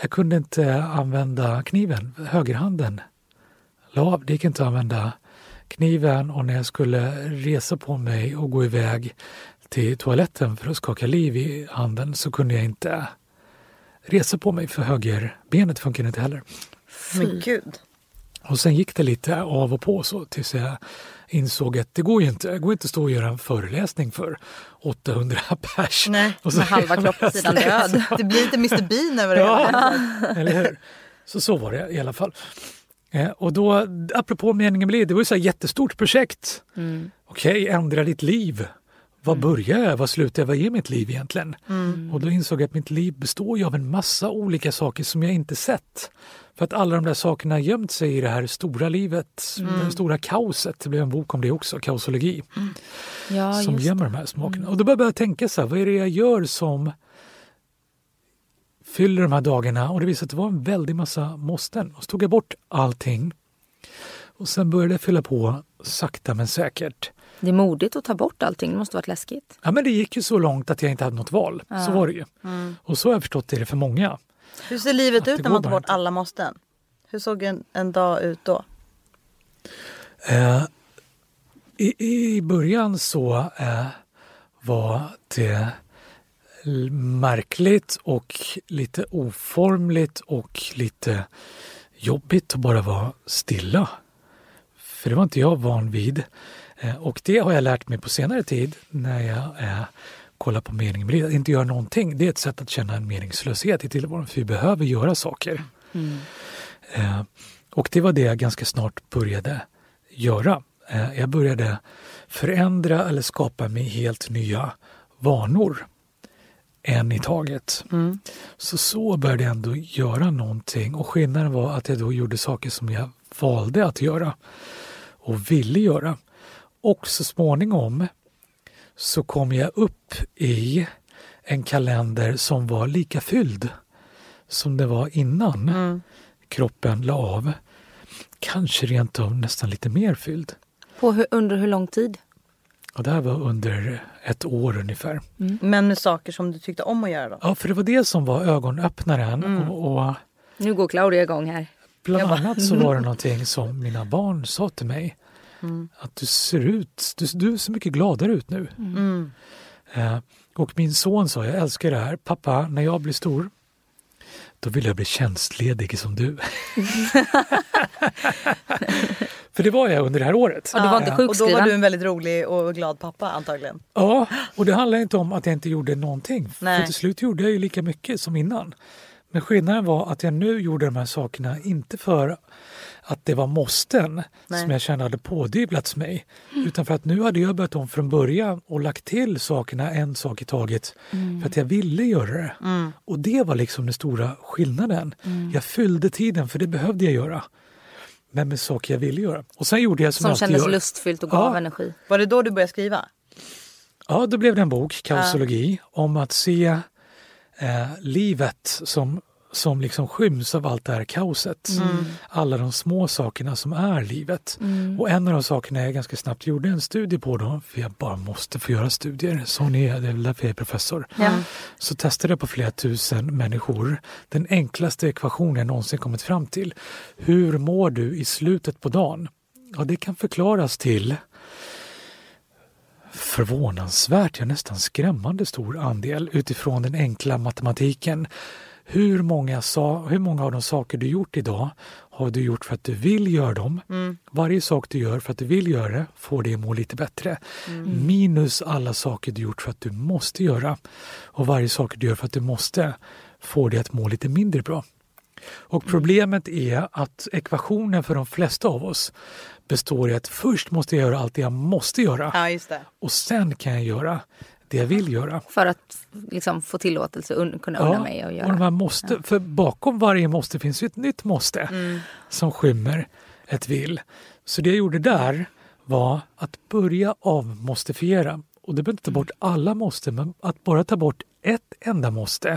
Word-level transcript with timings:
jag 0.00 0.10
kunde 0.10 0.36
inte 0.36 0.82
använda 0.82 1.62
kniven, 1.62 2.14
högerhanden 2.28 3.00
la 3.92 4.02
av. 4.02 4.24
Det 4.24 4.32
gick 4.32 4.44
inte 4.44 4.62
att 4.62 4.66
använda 4.66 5.12
kniven 5.68 6.30
och 6.30 6.44
när 6.44 6.54
jag 6.54 6.66
skulle 6.66 7.28
resa 7.28 7.76
på 7.76 7.96
mig 7.96 8.36
och 8.36 8.50
gå 8.50 8.64
iväg 8.64 9.14
till 9.68 9.96
toaletten 9.98 10.56
för 10.56 10.70
att 10.70 10.76
skaka 10.76 11.06
liv 11.06 11.36
i 11.36 11.68
handen 11.70 12.14
så 12.14 12.30
kunde 12.30 12.54
jag 12.54 12.64
inte 12.64 13.06
resa 14.02 14.38
på 14.38 14.52
mig 14.52 14.66
för 14.66 14.82
högerbenet 14.82 15.78
funkade 15.78 16.06
inte 16.08 16.20
heller. 16.20 16.42
Men 17.14 17.40
gud. 17.44 17.78
Och 18.42 18.60
sen 18.60 18.74
gick 18.74 18.94
det 18.94 19.02
lite 19.02 19.42
av 19.42 19.74
och 19.74 19.80
på 19.80 20.02
så 20.02 20.24
tills 20.24 20.54
jag 20.54 20.76
insåg 21.28 21.78
att 21.78 21.94
det 21.94 22.02
går 22.02 22.22
ju 22.22 22.28
inte. 22.28 22.50
Det 22.50 22.58
går 22.58 22.72
inte 22.72 22.84
att 22.84 22.90
stå 22.90 23.02
och 23.02 23.10
göra 23.10 23.28
en 23.28 23.38
föreläsning 23.38 24.10
för 24.12 24.38
800 24.82 25.38
pers. 25.76 26.06
Nej, 26.08 26.32
och 26.42 26.52
så 26.52 26.58
Med 26.58 26.66
halva 26.66 26.96
kroppssidan 26.96 27.54
död. 27.54 28.02
Det 28.18 28.24
blir 28.24 28.42
lite 28.42 28.56
Mr 28.56 28.88
Bean 28.88 29.18
över 29.18 29.36
det. 29.36 29.40
Ja, 29.40 29.94
eller 30.36 30.52
hur? 30.52 30.78
Så 31.24 31.40
så 31.40 31.56
var 31.56 31.72
det 31.72 31.90
i 31.90 32.00
alla 32.00 32.12
fall. 32.12 32.34
Eh, 33.10 33.28
och 33.28 33.52
då, 33.52 33.86
apropå 34.14 34.52
meningen 34.52 34.86
med 34.86 34.92
livet, 34.92 35.08
det 35.08 35.14
var 35.14 35.20
ju 35.20 35.24
så 35.24 35.34
här 35.34 35.42
jättestort 35.42 35.96
projekt. 35.96 36.62
Okej, 37.26 37.68
ändra 37.68 38.04
ditt 38.04 38.22
liv. 38.22 38.66
Var 39.22 39.36
börjar 39.36 39.78
jag? 39.78 39.96
Var 39.96 40.06
slutar 40.06 40.42
jag? 40.42 40.46
Vad 40.46 40.56
är 40.56 40.70
mitt 40.70 40.90
liv 40.90 41.10
egentligen? 41.10 41.56
Och 42.12 42.20
då 42.20 42.30
insåg 42.30 42.60
jag 42.60 42.66
att 42.66 42.74
mitt 42.74 42.90
liv 42.90 43.14
består 43.18 43.64
av 43.64 43.74
en 43.74 43.90
massa 43.90 44.30
olika 44.30 44.72
saker 44.72 45.04
som 45.04 45.22
jag 45.22 45.32
inte 45.32 45.56
sett. 45.56 46.10
För 46.54 46.64
att 46.64 46.72
alla 46.72 46.94
de 46.96 47.04
där 47.04 47.14
sakerna 47.14 47.54
har 47.54 47.60
gömt 47.60 47.90
sig 47.90 48.16
i 48.16 48.20
det 48.20 48.28
här 48.28 48.46
stora 48.46 48.88
livet, 48.88 49.58
det 49.84 49.90
stora 49.90 50.18
kaoset. 50.18 50.80
Det 50.80 50.88
blev 50.88 51.02
en 51.02 51.08
bok 51.08 51.34
om 51.34 51.40
det 51.40 51.50
också, 51.50 51.78
kaosologi 51.78 52.42
Ja, 53.30 53.52
som 53.52 53.78
gömmer 53.78 54.04
de 54.04 54.14
här 54.14 54.26
smakerna. 54.26 54.68
Och 54.68 54.76
då 54.76 54.84
började 54.84 55.04
jag 55.04 55.14
tänka 55.14 55.48
så 55.48 55.60
här, 55.60 55.68
vad 55.68 55.78
är 55.78 55.86
det 55.86 55.92
jag 55.92 56.08
gör 56.08 56.44
som 56.44 56.92
fyller 58.84 59.22
de 59.22 59.32
här 59.32 59.40
dagarna? 59.40 59.90
Och 59.90 60.00
det 60.00 60.06
visade 60.06 60.18
sig 60.18 60.26
att 60.26 60.30
det 60.30 60.36
var 60.36 60.48
en 60.48 60.62
väldig 60.62 60.96
massa 60.96 61.36
måsten. 61.36 61.92
Och 61.94 62.04
så 62.04 62.06
tog 62.06 62.22
jag 62.22 62.30
bort 62.30 62.54
allting. 62.68 63.32
Och 64.38 64.48
sen 64.48 64.70
började 64.70 64.94
jag 64.94 65.00
fylla 65.00 65.22
på 65.22 65.64
sakta 65.82 66.34
men 66.34 66.46
säkert. 66.46 67.10
Det 67.40 67.48
är 67.48 67.52
modigt 67.52 67.96
att 67.96 68.04
ta 68.04 68.14
bort 68.14 68.42
allting. 68.42 68.72
Det 68.72 68.78
måste 68.78 68.96
varit 68.96 69.08
läskigt. 69.08 69.58
Ja 69.62 69.70
men 69.70 69.84
det 69.84 69.90
gick 69.90 70.16
ju 70.16 70.22
så 70.22 70.38
långt 70.38 70.70
att 70.70 70.82
jag 70.82 70.90
inte 70.90 71.04
hade 71.04 71.16
något 71.16 71.32
val. 71.32 71.62
Så 71.86 71.92
var 71.92 72.06
det 72.06 72.12
ju. 72.12 72.24
Och 72.82 72.98
så 72.98 73.08
har 73.08 73.14
jag 73.14 73.22
förstått 73.22 73.48
det 73.48 73.66
för 73.66 73.76
många. 73.76 74.18
Hur 74.68 74.78
ser 74.78 74.92
livet 74.92 75.28
ut 75.28 75.42
när 75.42 75.50
man 75.50 75.62
tar 75.62 75.70
bort 75.70 75.82
inte. 75.82 75.92
alla 75.92 76.10
måsten? 76.10 76.54
Hur 77.10 77.18
såg 77.18 77.42
en, 77.42 77.64
en 77.72 77.92
dag 77.92 78.22
ut 78.22 78.38
då? 78.42 78.64
Eh, 80.28 80.64
i, 81.76 81.94
I 82.36 82.42
början 82.42 82.98
så 82.98 83.36
eh, 83.56 83.86
var 84.62 85.02
det 85.36 85.68
märkligt 87.20 87.98
och 88.02 88.36
lite 88.66 89.04
oformligt 89.10 90.20
och 90.20 90.60
lite 90.74 91.24
jobbigt 91.96 92.54
att 92.54 92.60
bara 92.60 92.82
vara 92.82 93.12
stilla. 93.26 93.88
För 94.76 95.10
det 95.10 95.16
var 95.16 95.22
inte 95.22 95.40
jag 95.40 95.56
van 95.56 95.90
vid. 95.90 96.24
Eh, 96.80 96.96
och 96.96 97.20
det 97.24 97.38
har 97.38 97.52
jag 97.52 97.64
lärt 97.64 97.88
mig 97.88 97.98
på 97.98 98.08
senare 98.08 98.42
tid 98.42 98.76
när 98.90 99.20
jag 99.20 99.68
eh, 99.68 99.82
kollar 100.38 100.60
på 100.60 100.74
meningen 100.74 101.06
med 101.06 101.14
livet. 101.14 101.28
Att 101.28 101.34
inte 101.34 101.52
göra 101.52 101.64
någonting, 101.64 102.18
det 102.18 102.26
är 102.26 102.30
ett 102.30 102.38
sätt 102.38 102.60
att 102.62 102.70
känna 102.70 102.94
en 102.96 103.06
meningslöshet 103.06 103.84
i 103.84 103.88
tillvaron. 103.88 104.26
För 104.26 104.34
vi 104.34 104.44
behöver 104.44 104.84
göra 104.84 105.14
saker. 105.14 105.62
Eh, 106.92 107.22
och 107.70 107.88
det 107.92 108.00
var 108.00 108.12
det 108.12 108.20
jag 108.20 108.38
ganska 108.38 108.64
snart 108.64 109.10
började 109.10 109.60
göra. 110.10 110.62
Eh, 110.88 111.18
jag 111.20 111.28
började 111.28 111.78
förändra 112.28 113.08
eller 113.08 113.22
skapa 113.22 113.68
mig 113.68 113.82
helt 113.82 114.30
nya 114.30 114.72
vanor. 115.18 115.86
En 116.82 117.12
i 117.12 117.18
taget. 117.18 117.84
Så 118.56 118.78
så 118.78 119.16
började 119.16 119.42
jag 119.44 119.50
ändå 119.50 119.76
göra 119.76 120.30
någonting 120.30 120.94
och 120.94 121.06
skillnaden 121.06 121.52
var 121.52 121.72
att 121.72 121.88
jag 121.88 121.98
då 121.98 122.12
gjorde 122.12 122.38
saker 122.38 122.70
som 122.70 122.88
jag 122.88 123.10
valde 123.40 123.86
att 123.86 124.02
göra. 124.02 124.34
och 125.20 125.50
ville 125.50 125.80
göra. 125.80 126.16
Och 126.80 127.06
så 127.08 127.24
småningom 127.24 128.06
så 128.96 129.22
kom 129.22 129.52
jag 129.52 129.70
upp 129.74 130.14
i 130.34 130.86
en 131.42 131.62
kalender 131.62 132.36
som 132.36 132.66
var 132.66 132.86
lika 132.86 133.20
fylld 133.20 133.68
som 134.48 134.76
det 134.76 134.86
var 134.86 135.16
innan 135.18 135.68
Mm. 135.68 136.02
kroppen 136.48 137.02
la 137.02 137.14
av. 137.14 137.52
Kanske 138.38 138.86
rent 138.86 139.18
av 139.20 139.36
nästan 139.36 139.70
lite 139.70 139.88
mer 139.88 140.14
fylld. 140.14 140.52
På 141.00 141.12
hur, 141.12 141.26
under 141.30 141.56
hur 141.56 141.66
lång 141.66 141.86
tid? 141.86 142.18
Och 142.94 143.02
det 143.02 143.10
här 143.10 143.20
var 143.20 143.42
under 143.42 144.04
ett 144.24 144.44
år 144.44 144.78
ungefär. 144.78 145.20
Men 145.60 145.88
med 145.88 145.98
saker 145.98 146.32
som 146.32 146.52
du 146.52 146.58
tyckte 146.58 146.82
om 146.82 147.04
att 147.04 147.10
göra 147.10 147.28
då? 147.28 147.38
Ja, 147.42 147.54
för 147.54 147.68
det 147.68 147.74
var 147.74 147.82
det 147.82 148.04
som 148.04 148.24
var 148.24 148.44
ögonöppnaren. 148.44 149.44
Och, 149.68 149.96
och 150.08 150.14
Nu 150.56 150.74
går 150.74 150.88
Claudia 150.88 151.22
igång 151.22 151.50
här. 151.50 151.66
bland 152.04 152.32
annat 152.32 152.62
så 152.62 152.76
var 152.76 152.94
det 152.94 153.00
någonting 153.08 153.46
som 153.46 153.80
mina 153.80 154.04
barn 154.04 154.46
sa 154.46 154.68
till 154.68 154.86
mig. 154.86 155.16
Att 155.98 156.16
du 156.16 156.26
ser 156.26 156.60
ut, 156.60 157.14
du, 157.16 157.26
du 157.34 157.58
ser 157.58 157.72
mycket 157.72 157.92
gladare 157.92 158.32
ut 158.32 158.50
nu. 158.50 158.68
Mm. 158.78 159.30
Eh, 159.94 160.18
och 160.56 160.72
min 160.76 160.94
son 160.94 161.28
sa, 161.28 161.44
jag 161.46 161.54
älskar 161.54 161.90
det 161.90 161.98
här. 161.98 162.16
Pappa, 162.16 162.68
när 162.68 162.82
jag 162.82 163.00
blir 163.00 163.12
stor, 163.12 163.50
då 164.60 164.70
vill 164.70 164.84
jag 164.84 164.96
bli 164.96 165.04
tjänstledig 165.04 165.98
som 165.98 166.14
du. 166.14 166.36
För 169.52 169.62
det 169.62 169.70
var 169.70 169.88
jag 169.88 170.06
under 170.06 170.18
det 170.20 170.24
här 170.26 170.34
året. 170.34 170.70
Ja, 170.74 170.82
du 170.82 170.88
var 170.88 170.96
inte 170.98 171.10
Eh, 171.10 171.18
Och 171.28 171.36
då 171.36 171.48
var 171.50 171.62
du 171.62 171.72
en 171.72 171.80
väldigt 171.80 172.02
rolig 172.02 172.48
och 172.48 172.74
glad 172.74 172.98
pappa 172.98 173.30
antagligen. 173.30 173.80
Ja, 173.94 174.26
och 174.56 174.64
det 174.66 174.74
handlar 174.74 174.98
inte 174.98 175.16
om 175.16 175.32
att 175.32 175.46
jag 175.46 175.52
inte 175.52 175.68
gjorde 175.68 175.94
någonting. 175.94 176.48
Nej. 176.58 176.78
För 176.78 176.86
till 176.86 176.94
slut 176.94 177.22
gjorde 177.22 177.42
jag 177.42 177.52
ju 177.52 177.58
lika 177.58 177.82
mycket 177.82 178.20
som 178.20 178.36
innan. 178.36 178.74
Men 179.32 179.42
skillnaden 179.42 179.84
var 179.84 180.12
att 180.12 180.22
jag 180.22 180.32
nu 180.32 180.60
gjorde 180.60 180.86
de 180.86 180.96
här 180.96 181.04
sakerna 181.04 181.56
inte 181.58 181.96
för 181.98 182.36
att 183.10 183.24
det 183.24 183.34
var 183.34 183.46
måsten 183.46 184.22
Nej. 184.46 184.60
som 184.62 184.70
jag 184.70 184.80
kände 184.80 185.04
hade 185.04 185.18
pådyvlats 185.18 185.96
mig. 185.96 186.26
Utan 186.56 186.86
för 186.86 186.94
att 186.94 187.04
nu 187.04 187.22
hade 187.22 187.40
jag 187.40 187.54
börjat 187.56 187.74
om 187.76 187.88
från 187.88 188.08
början 188.08 188.60
och 188.66 188.80
lagt 188.80 189.04
till 189.04 189.40
sakerna 189.40 189.90
en 189.90 190.14
sak 190.14 190.42
i 190.42 190.44
taget 190.44 190.94
för 191.42 191.48
att 191.48 191.56
jag 191.56 191.64
ville 191.64 192.02
göra 192.04 192.32
det. 192.42 192.52
Och 193.04 193.18
det 193.18 193.42
var 193.42 193.54
liksom 193.54 193.86
den 193.86 193.92
stora 193.92 194.36
skillnaden. 194.42 195.14
Jag 195.54 195.64
fyllde 195.64 196.10
tiden 196.10 196.48
för 196.48 196.58
det 196.58 196.66
behövde 196.66 197.04
jag 197.04 197.14
göra. 197.14 197.42
Men 198.30 198.48
med 198.48 198.60
saker 198.60 198.94
jag 198.94 198.98
ville 198.98 199.20
göra. 199.20 199.44
Och 199.56 199.66
sen 199.66 199.82
gjorde 199.82 200.02
jag 200.02 200.14
som, 200.14 200.22
Som 200.22 200.30
jag 200.30 200.38
kändes 200.38 200.62
gör. 200.62 200.70
lustfyllt 200.70 201.22
och 201.22 201.30
gav 201.30 201.52
Ja. 201.52 201.56
energi. 201.56 201.92
Var 202.08 202.18
det 202.18 202.26
då 202.26 202.42
du 202.42 202.50
började 202.50 202.68
skriva? 202.70 203.04
Ja, 204.08 204.26
då 204.26 204.36
blev 204.38 204.54
det 204.54 204.62
en 204.62 204.68
bok, 204.68 205.00
Kausologi, 205.04 205.80
om 205.92 206.16
att 206.16 206.32
se 206.32 206.64
eh, 207.58 207.86
livet 208.00 208.80
som, 208.84 209.20
som 209.52 209.80
liksom 209.80 210.08
skyms 210.08 210.54
av 210.54 210.66
allt 210.66 210.84
det 210.84 210.92
här 210.92 211.04
kaoset. 211.04 211.68
Alla 212.28 212.58
de 212.58 212.72
små 212.72 213.08
sakerna 213.08 213.56
som 213.56 213.72
är 213.72 214.02
livet. 214.02 214.58
Och 214.98 215.10
en 215.10 215.28
av 215.28 215.34
de 215.34 215.42
sakerna 215.42 215.80
jag 215.80 215.94
ganska 215.94 216.16
snabbt 216.16 216.46
gjorde 216.46 216.68
en 216.68 216.80
studie 216.80 217.18
på 217.18 217.36
då, 217.36 217.60
för 217.66 217.80
jag 217.80 217.90
bara 217.90 218.16
måste 218.16 218.58
få 218.58 218.72
göra 218.72 218.90
studier, 218.90 219.42
sån 219.44 219.74
är 219.74 219.88
jag, 219.88 220.02
det 220.02 220.08
är 220.08 220.12
väl 220.12 220.22
därför 220.22 220.44
jag 220.44 220.50
är 220.50 220.54
professor. 220.54 221.06
Ja. 221.18 221.30
Så 221.78 221.94
testade 221.94 222.32
jag 222.32 222.40
på 222.40 222.46
flera 222.46 222.70
tusen 222.70 223.36
människor 223.36 224.00
den 224.28 224.46
enklaste 224.50 225.08
ekvationen 225.08 225.56
jag 225.56 225.66
någonsin 225.66 225.98
kommit 225.98 226.22
fram 226.22 226.46
till. 226.46 226.74
Hur 227.16 227.58
mår 227.58 227.90
du 227.90 228.16
i 228.16 228.24
slutet 228.24 228.80
på 228.80 228.88
dagen? 228.88 229.28
Ja, 229.76 229.84
det 229.84 229.96
kan 229.96 230.16
förklaras 230.16 230.78
till 230.78 231.16
förvånansvärt, 233.12 234.38
ja 234.38 234.44
nästan 234.44 234.78
skrämmande 234.78 235.46
stor 235.46 235.78
andel 235.78 236.30
utifrån 236.32 236.82
den 236.82 236.94
enkla 236.94 237.38
matematiken. 237.38 238.26
Hur 238.90 239.22
många, 239.22 239.62
sa, 239.62 240.06
hur 240.06 240.18
många 240.18 240.44
av 240.44 240.52
de 240.52 240.62
saker 240.62 240.98
du 240.98 241.06
gjort 241.06 241.36
idag 241.36 241.70
har 242.10 242.30
du 242.30 242.40
gjort 242.40 242.64
för 242.64 242.74
att 242.74 242.84
du 242.84 242.94
vill 242.94 243.34
göra 243.34 243.54
dem? 243.54 243.80
Varje 244.30 244.60
sak 244.60 244.88
du 244.88 244.98
gör 244.98 245.20
för 245.20 245.32
att 245.32 245.38
du 245.38 245.44
vill 245.44 245.68
göra 245.68 245.88
det 245.88 246.06
får 246.16 246.42
dig 246.42 246.54
att 246.54 246.60
må 246.60 246.72
lite 246.72 246.96
bättre. 246.96 247.38
Minus 247.86 248.62
alla 248.62 248.92
saker 248.94 249.32
du 249.32 249.42
gjort 249.42 249.62
för 249.62 249.70
att 249.70 249.80
du 249.80 249.90
måste 249.90 250.44
göra. 250.44 250.76
Och 251.24 251.46
varje 251.46 251.68
sak 251.68 251.94
du 251.96 252.06
gör 252.06 252.14
för 252.14 252.26
att 252.26 252.32
du 252.32 252.40
måste 252.40 252.94
får 253.40 253.70
dig 253.70 253.80
att 253.80 253.92
må 253.92 254.08
lite 254.08 254.28
mindre 254.28 254.62
bra. 254.62 254.84
Och 255.50 255.86
problemet 255.86 256.48
är 256.48 256.88
att 256.92 257.28
ekvationen 257.32 258.02
för 258.02 258.14
de 258.14 258.26
flesta 258.26 258.68
av 258.68 258.84
oss 258.84 259.12
består 259.68 260.10
i 260.10 260.14
att 260.14 260.28
först 260.28 260.70
måste 260.70 260.96
jag 260.96 261.06
göra 261.06 261.18
allt 261.18 261.34
det 261.34 261.40
jag 261.40 261.52
måste 261.52 262.02
göra 262.02 262.30
Ja, 262.34 262.78
och 263.00 263.12
sen 263.12 263.54
kan 263.54 263.72
jag 263.72 263.84
göra 263.84 264.20
det 264.70 264.76
jag 264.76 264.86
vill 264.86 265.12
göra. 265.12 265.40
För 265.48 265.66
att 265.66 266.06
liksom, 266.30 266.62
få 266.62 266.78
tillåtelse 266.78 267.34
och 267.34 267.62
kunna 267.62 267.78
unna 267.78 268.00
mig 268.02 268.20
att 268.20 268.26
och 268.26 268.32
de 268.32 268.58
göra. 268.58 268.70
måste, 268.70 269.22
för 269.22 269.38
bakom 269.38 269.98
varje 269.98 270.28
måste 270.28 270.58
finns 270.58 270.82
ju 270.82 270.86
ett 270.86 270.96
nytt 270.96 271.24
måste 271.24 271.60
Mm. 271.60 271.98
som 272.28 272.52
skymmer 272.52 273.08
ett 273.46 273.68
vill. 273.68 274.00
Så 274.44 274.62
det 274.62 274.70
jag 274.70 274.76
gjorde 274.76 274.98
där 274.98 275.46
var 275.84 276.20
att 276.36 276.58
börja 276.68 277.14
avmåstifiera. 277.20 278.42
Och 278.62 278.74
det 278.74 278.82
behöver 278.82 278.92
inte 278.94 279.02
ta 279.02 279.10
bort 279.10 279.30
alla 279.38 279.74
måste, 279.74 280.12
men 280.12 280.34
att 280.42 280.64
bara 280.64 280.84
ta 280.84 280.96
bort 280.96 281.22
ett 281.42 281.74
enda 281.80 282.10
måste 282.10 282.48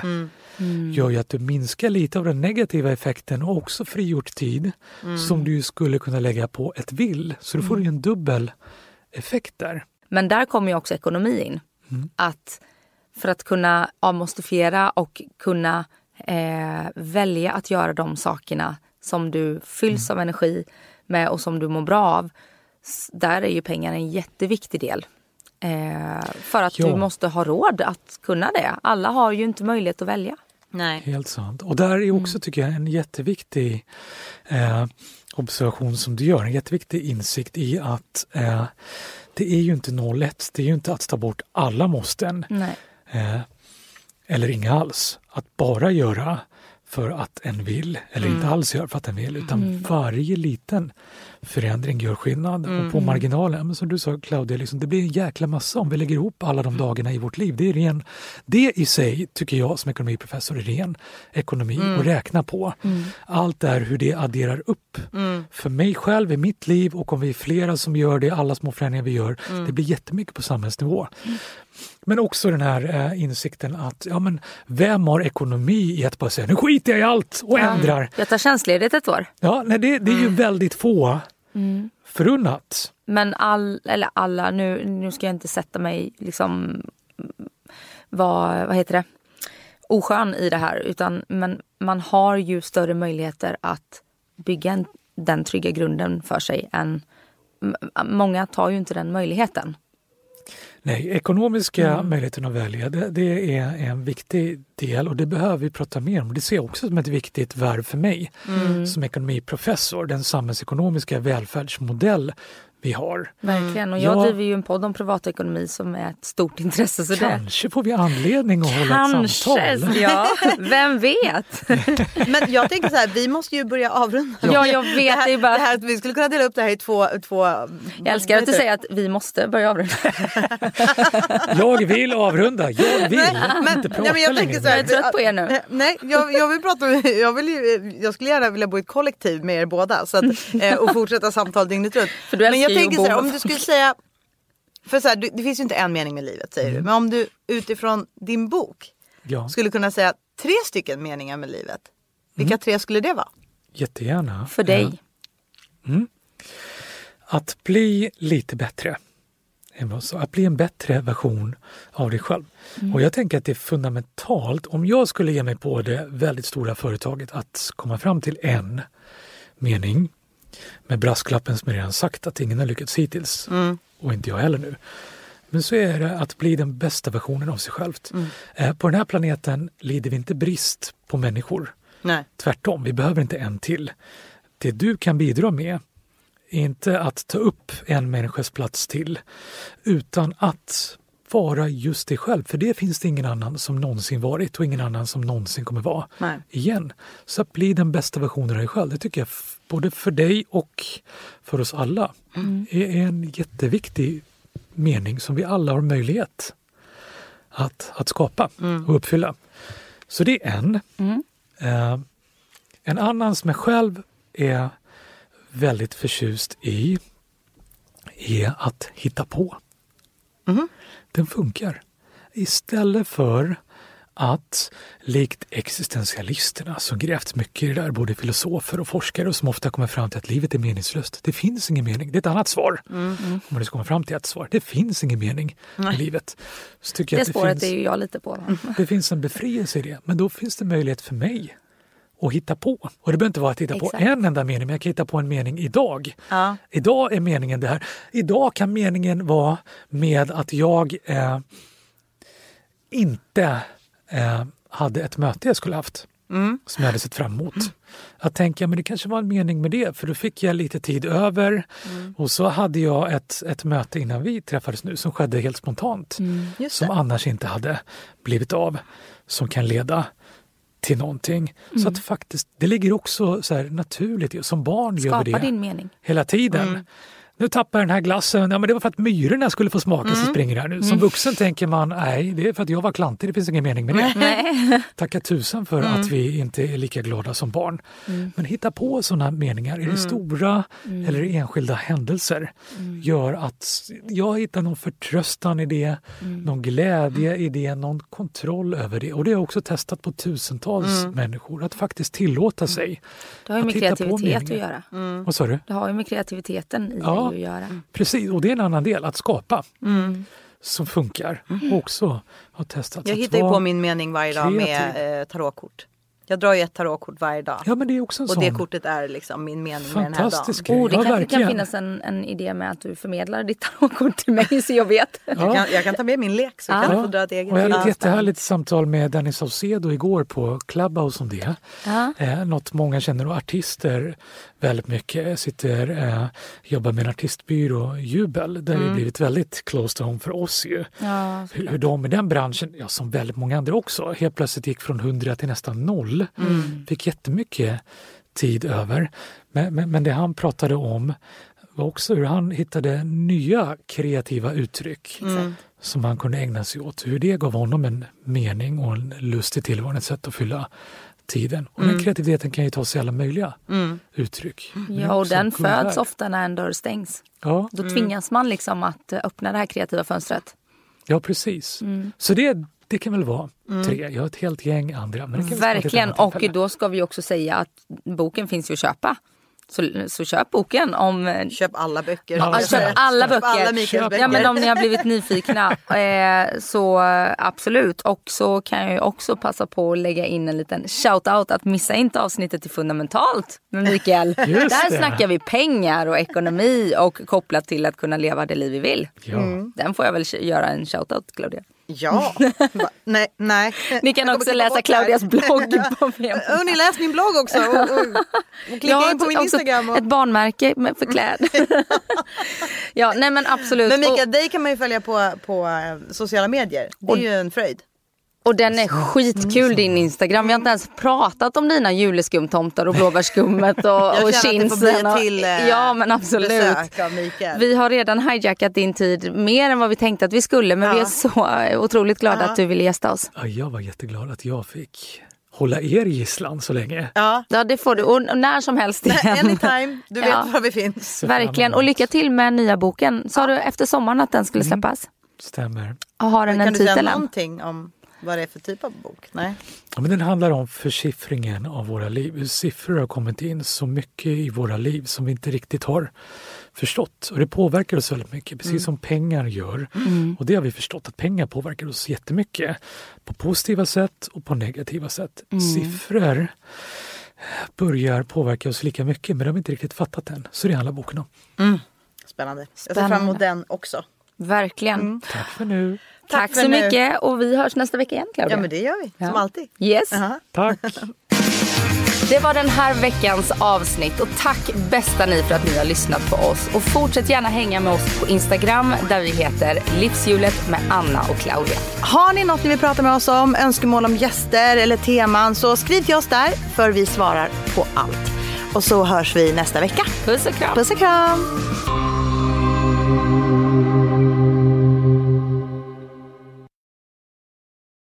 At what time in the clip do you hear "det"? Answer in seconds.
28.54-28.76, 39.34-39.54, 40.54-40.62, 54.80-54.88, 57.56-57.70, 58.46-58.72, 63.98-64.14, 68.20-68.30, 69.66-69.72, 79.80-80.00, 80.00-80.12, 88.94-89.04, 90.50-90.58, 102.90-103.10, 103.10-103.58, 105.16-105.26, 106.34-106.42, 117.14-117.20, 124.96-125.12, 125.28-125.34, 125.58-125.60, 126.56-126.62, 145.34-145.44, 153.00-153.14, 163.46-163.52, 165.82-166.08, 176.00-176.20, 184.58-184.72, 192.58-192.78, 193.00-193.08, 198.90-198.98, 210.24-210.46, 227.74-227.82, 231.24-231.32, 232.12-232.18, 234.52-234.62, 237.20-237.22, 237.28-237.40, 238.78-238.86, 239.82-240.00, 240.56-240.66, 243.12-243.18, 247.60-247.68, 258.78-258.84, 259.72-259.98, 266.88-266.94, 272.58-272.68, 275.40-275.40, 278.68-278.74, 282.32-282.48, 283.30-283.34, 283.96-284.14, 289.86-289.98, 295.66-295.96, 297.50-297.76, 299.00-299.14, 299.24-299.32, 303.48-303.54, 305.68-305.74, 308.42-308.48, 317.88-317.98, 318.44-318.52, 320.90-320.96, 331.30-331.56, 338.78-338.88, 350.04-350.12, 357.20-357.38, 364.96-365.04, 369.52-369.58, 372.34-372.58, 372.88-372.98, 394.92-394.98, 398.46-398.56, 417.00-417.14, 424.64-424.70, 437.64-437.78, 448.38-448.42, 457.40-457.48, 460.46-460.56, 469.46-469.52, 470.68-470.74, 478.70-478.78, 482.30-482.40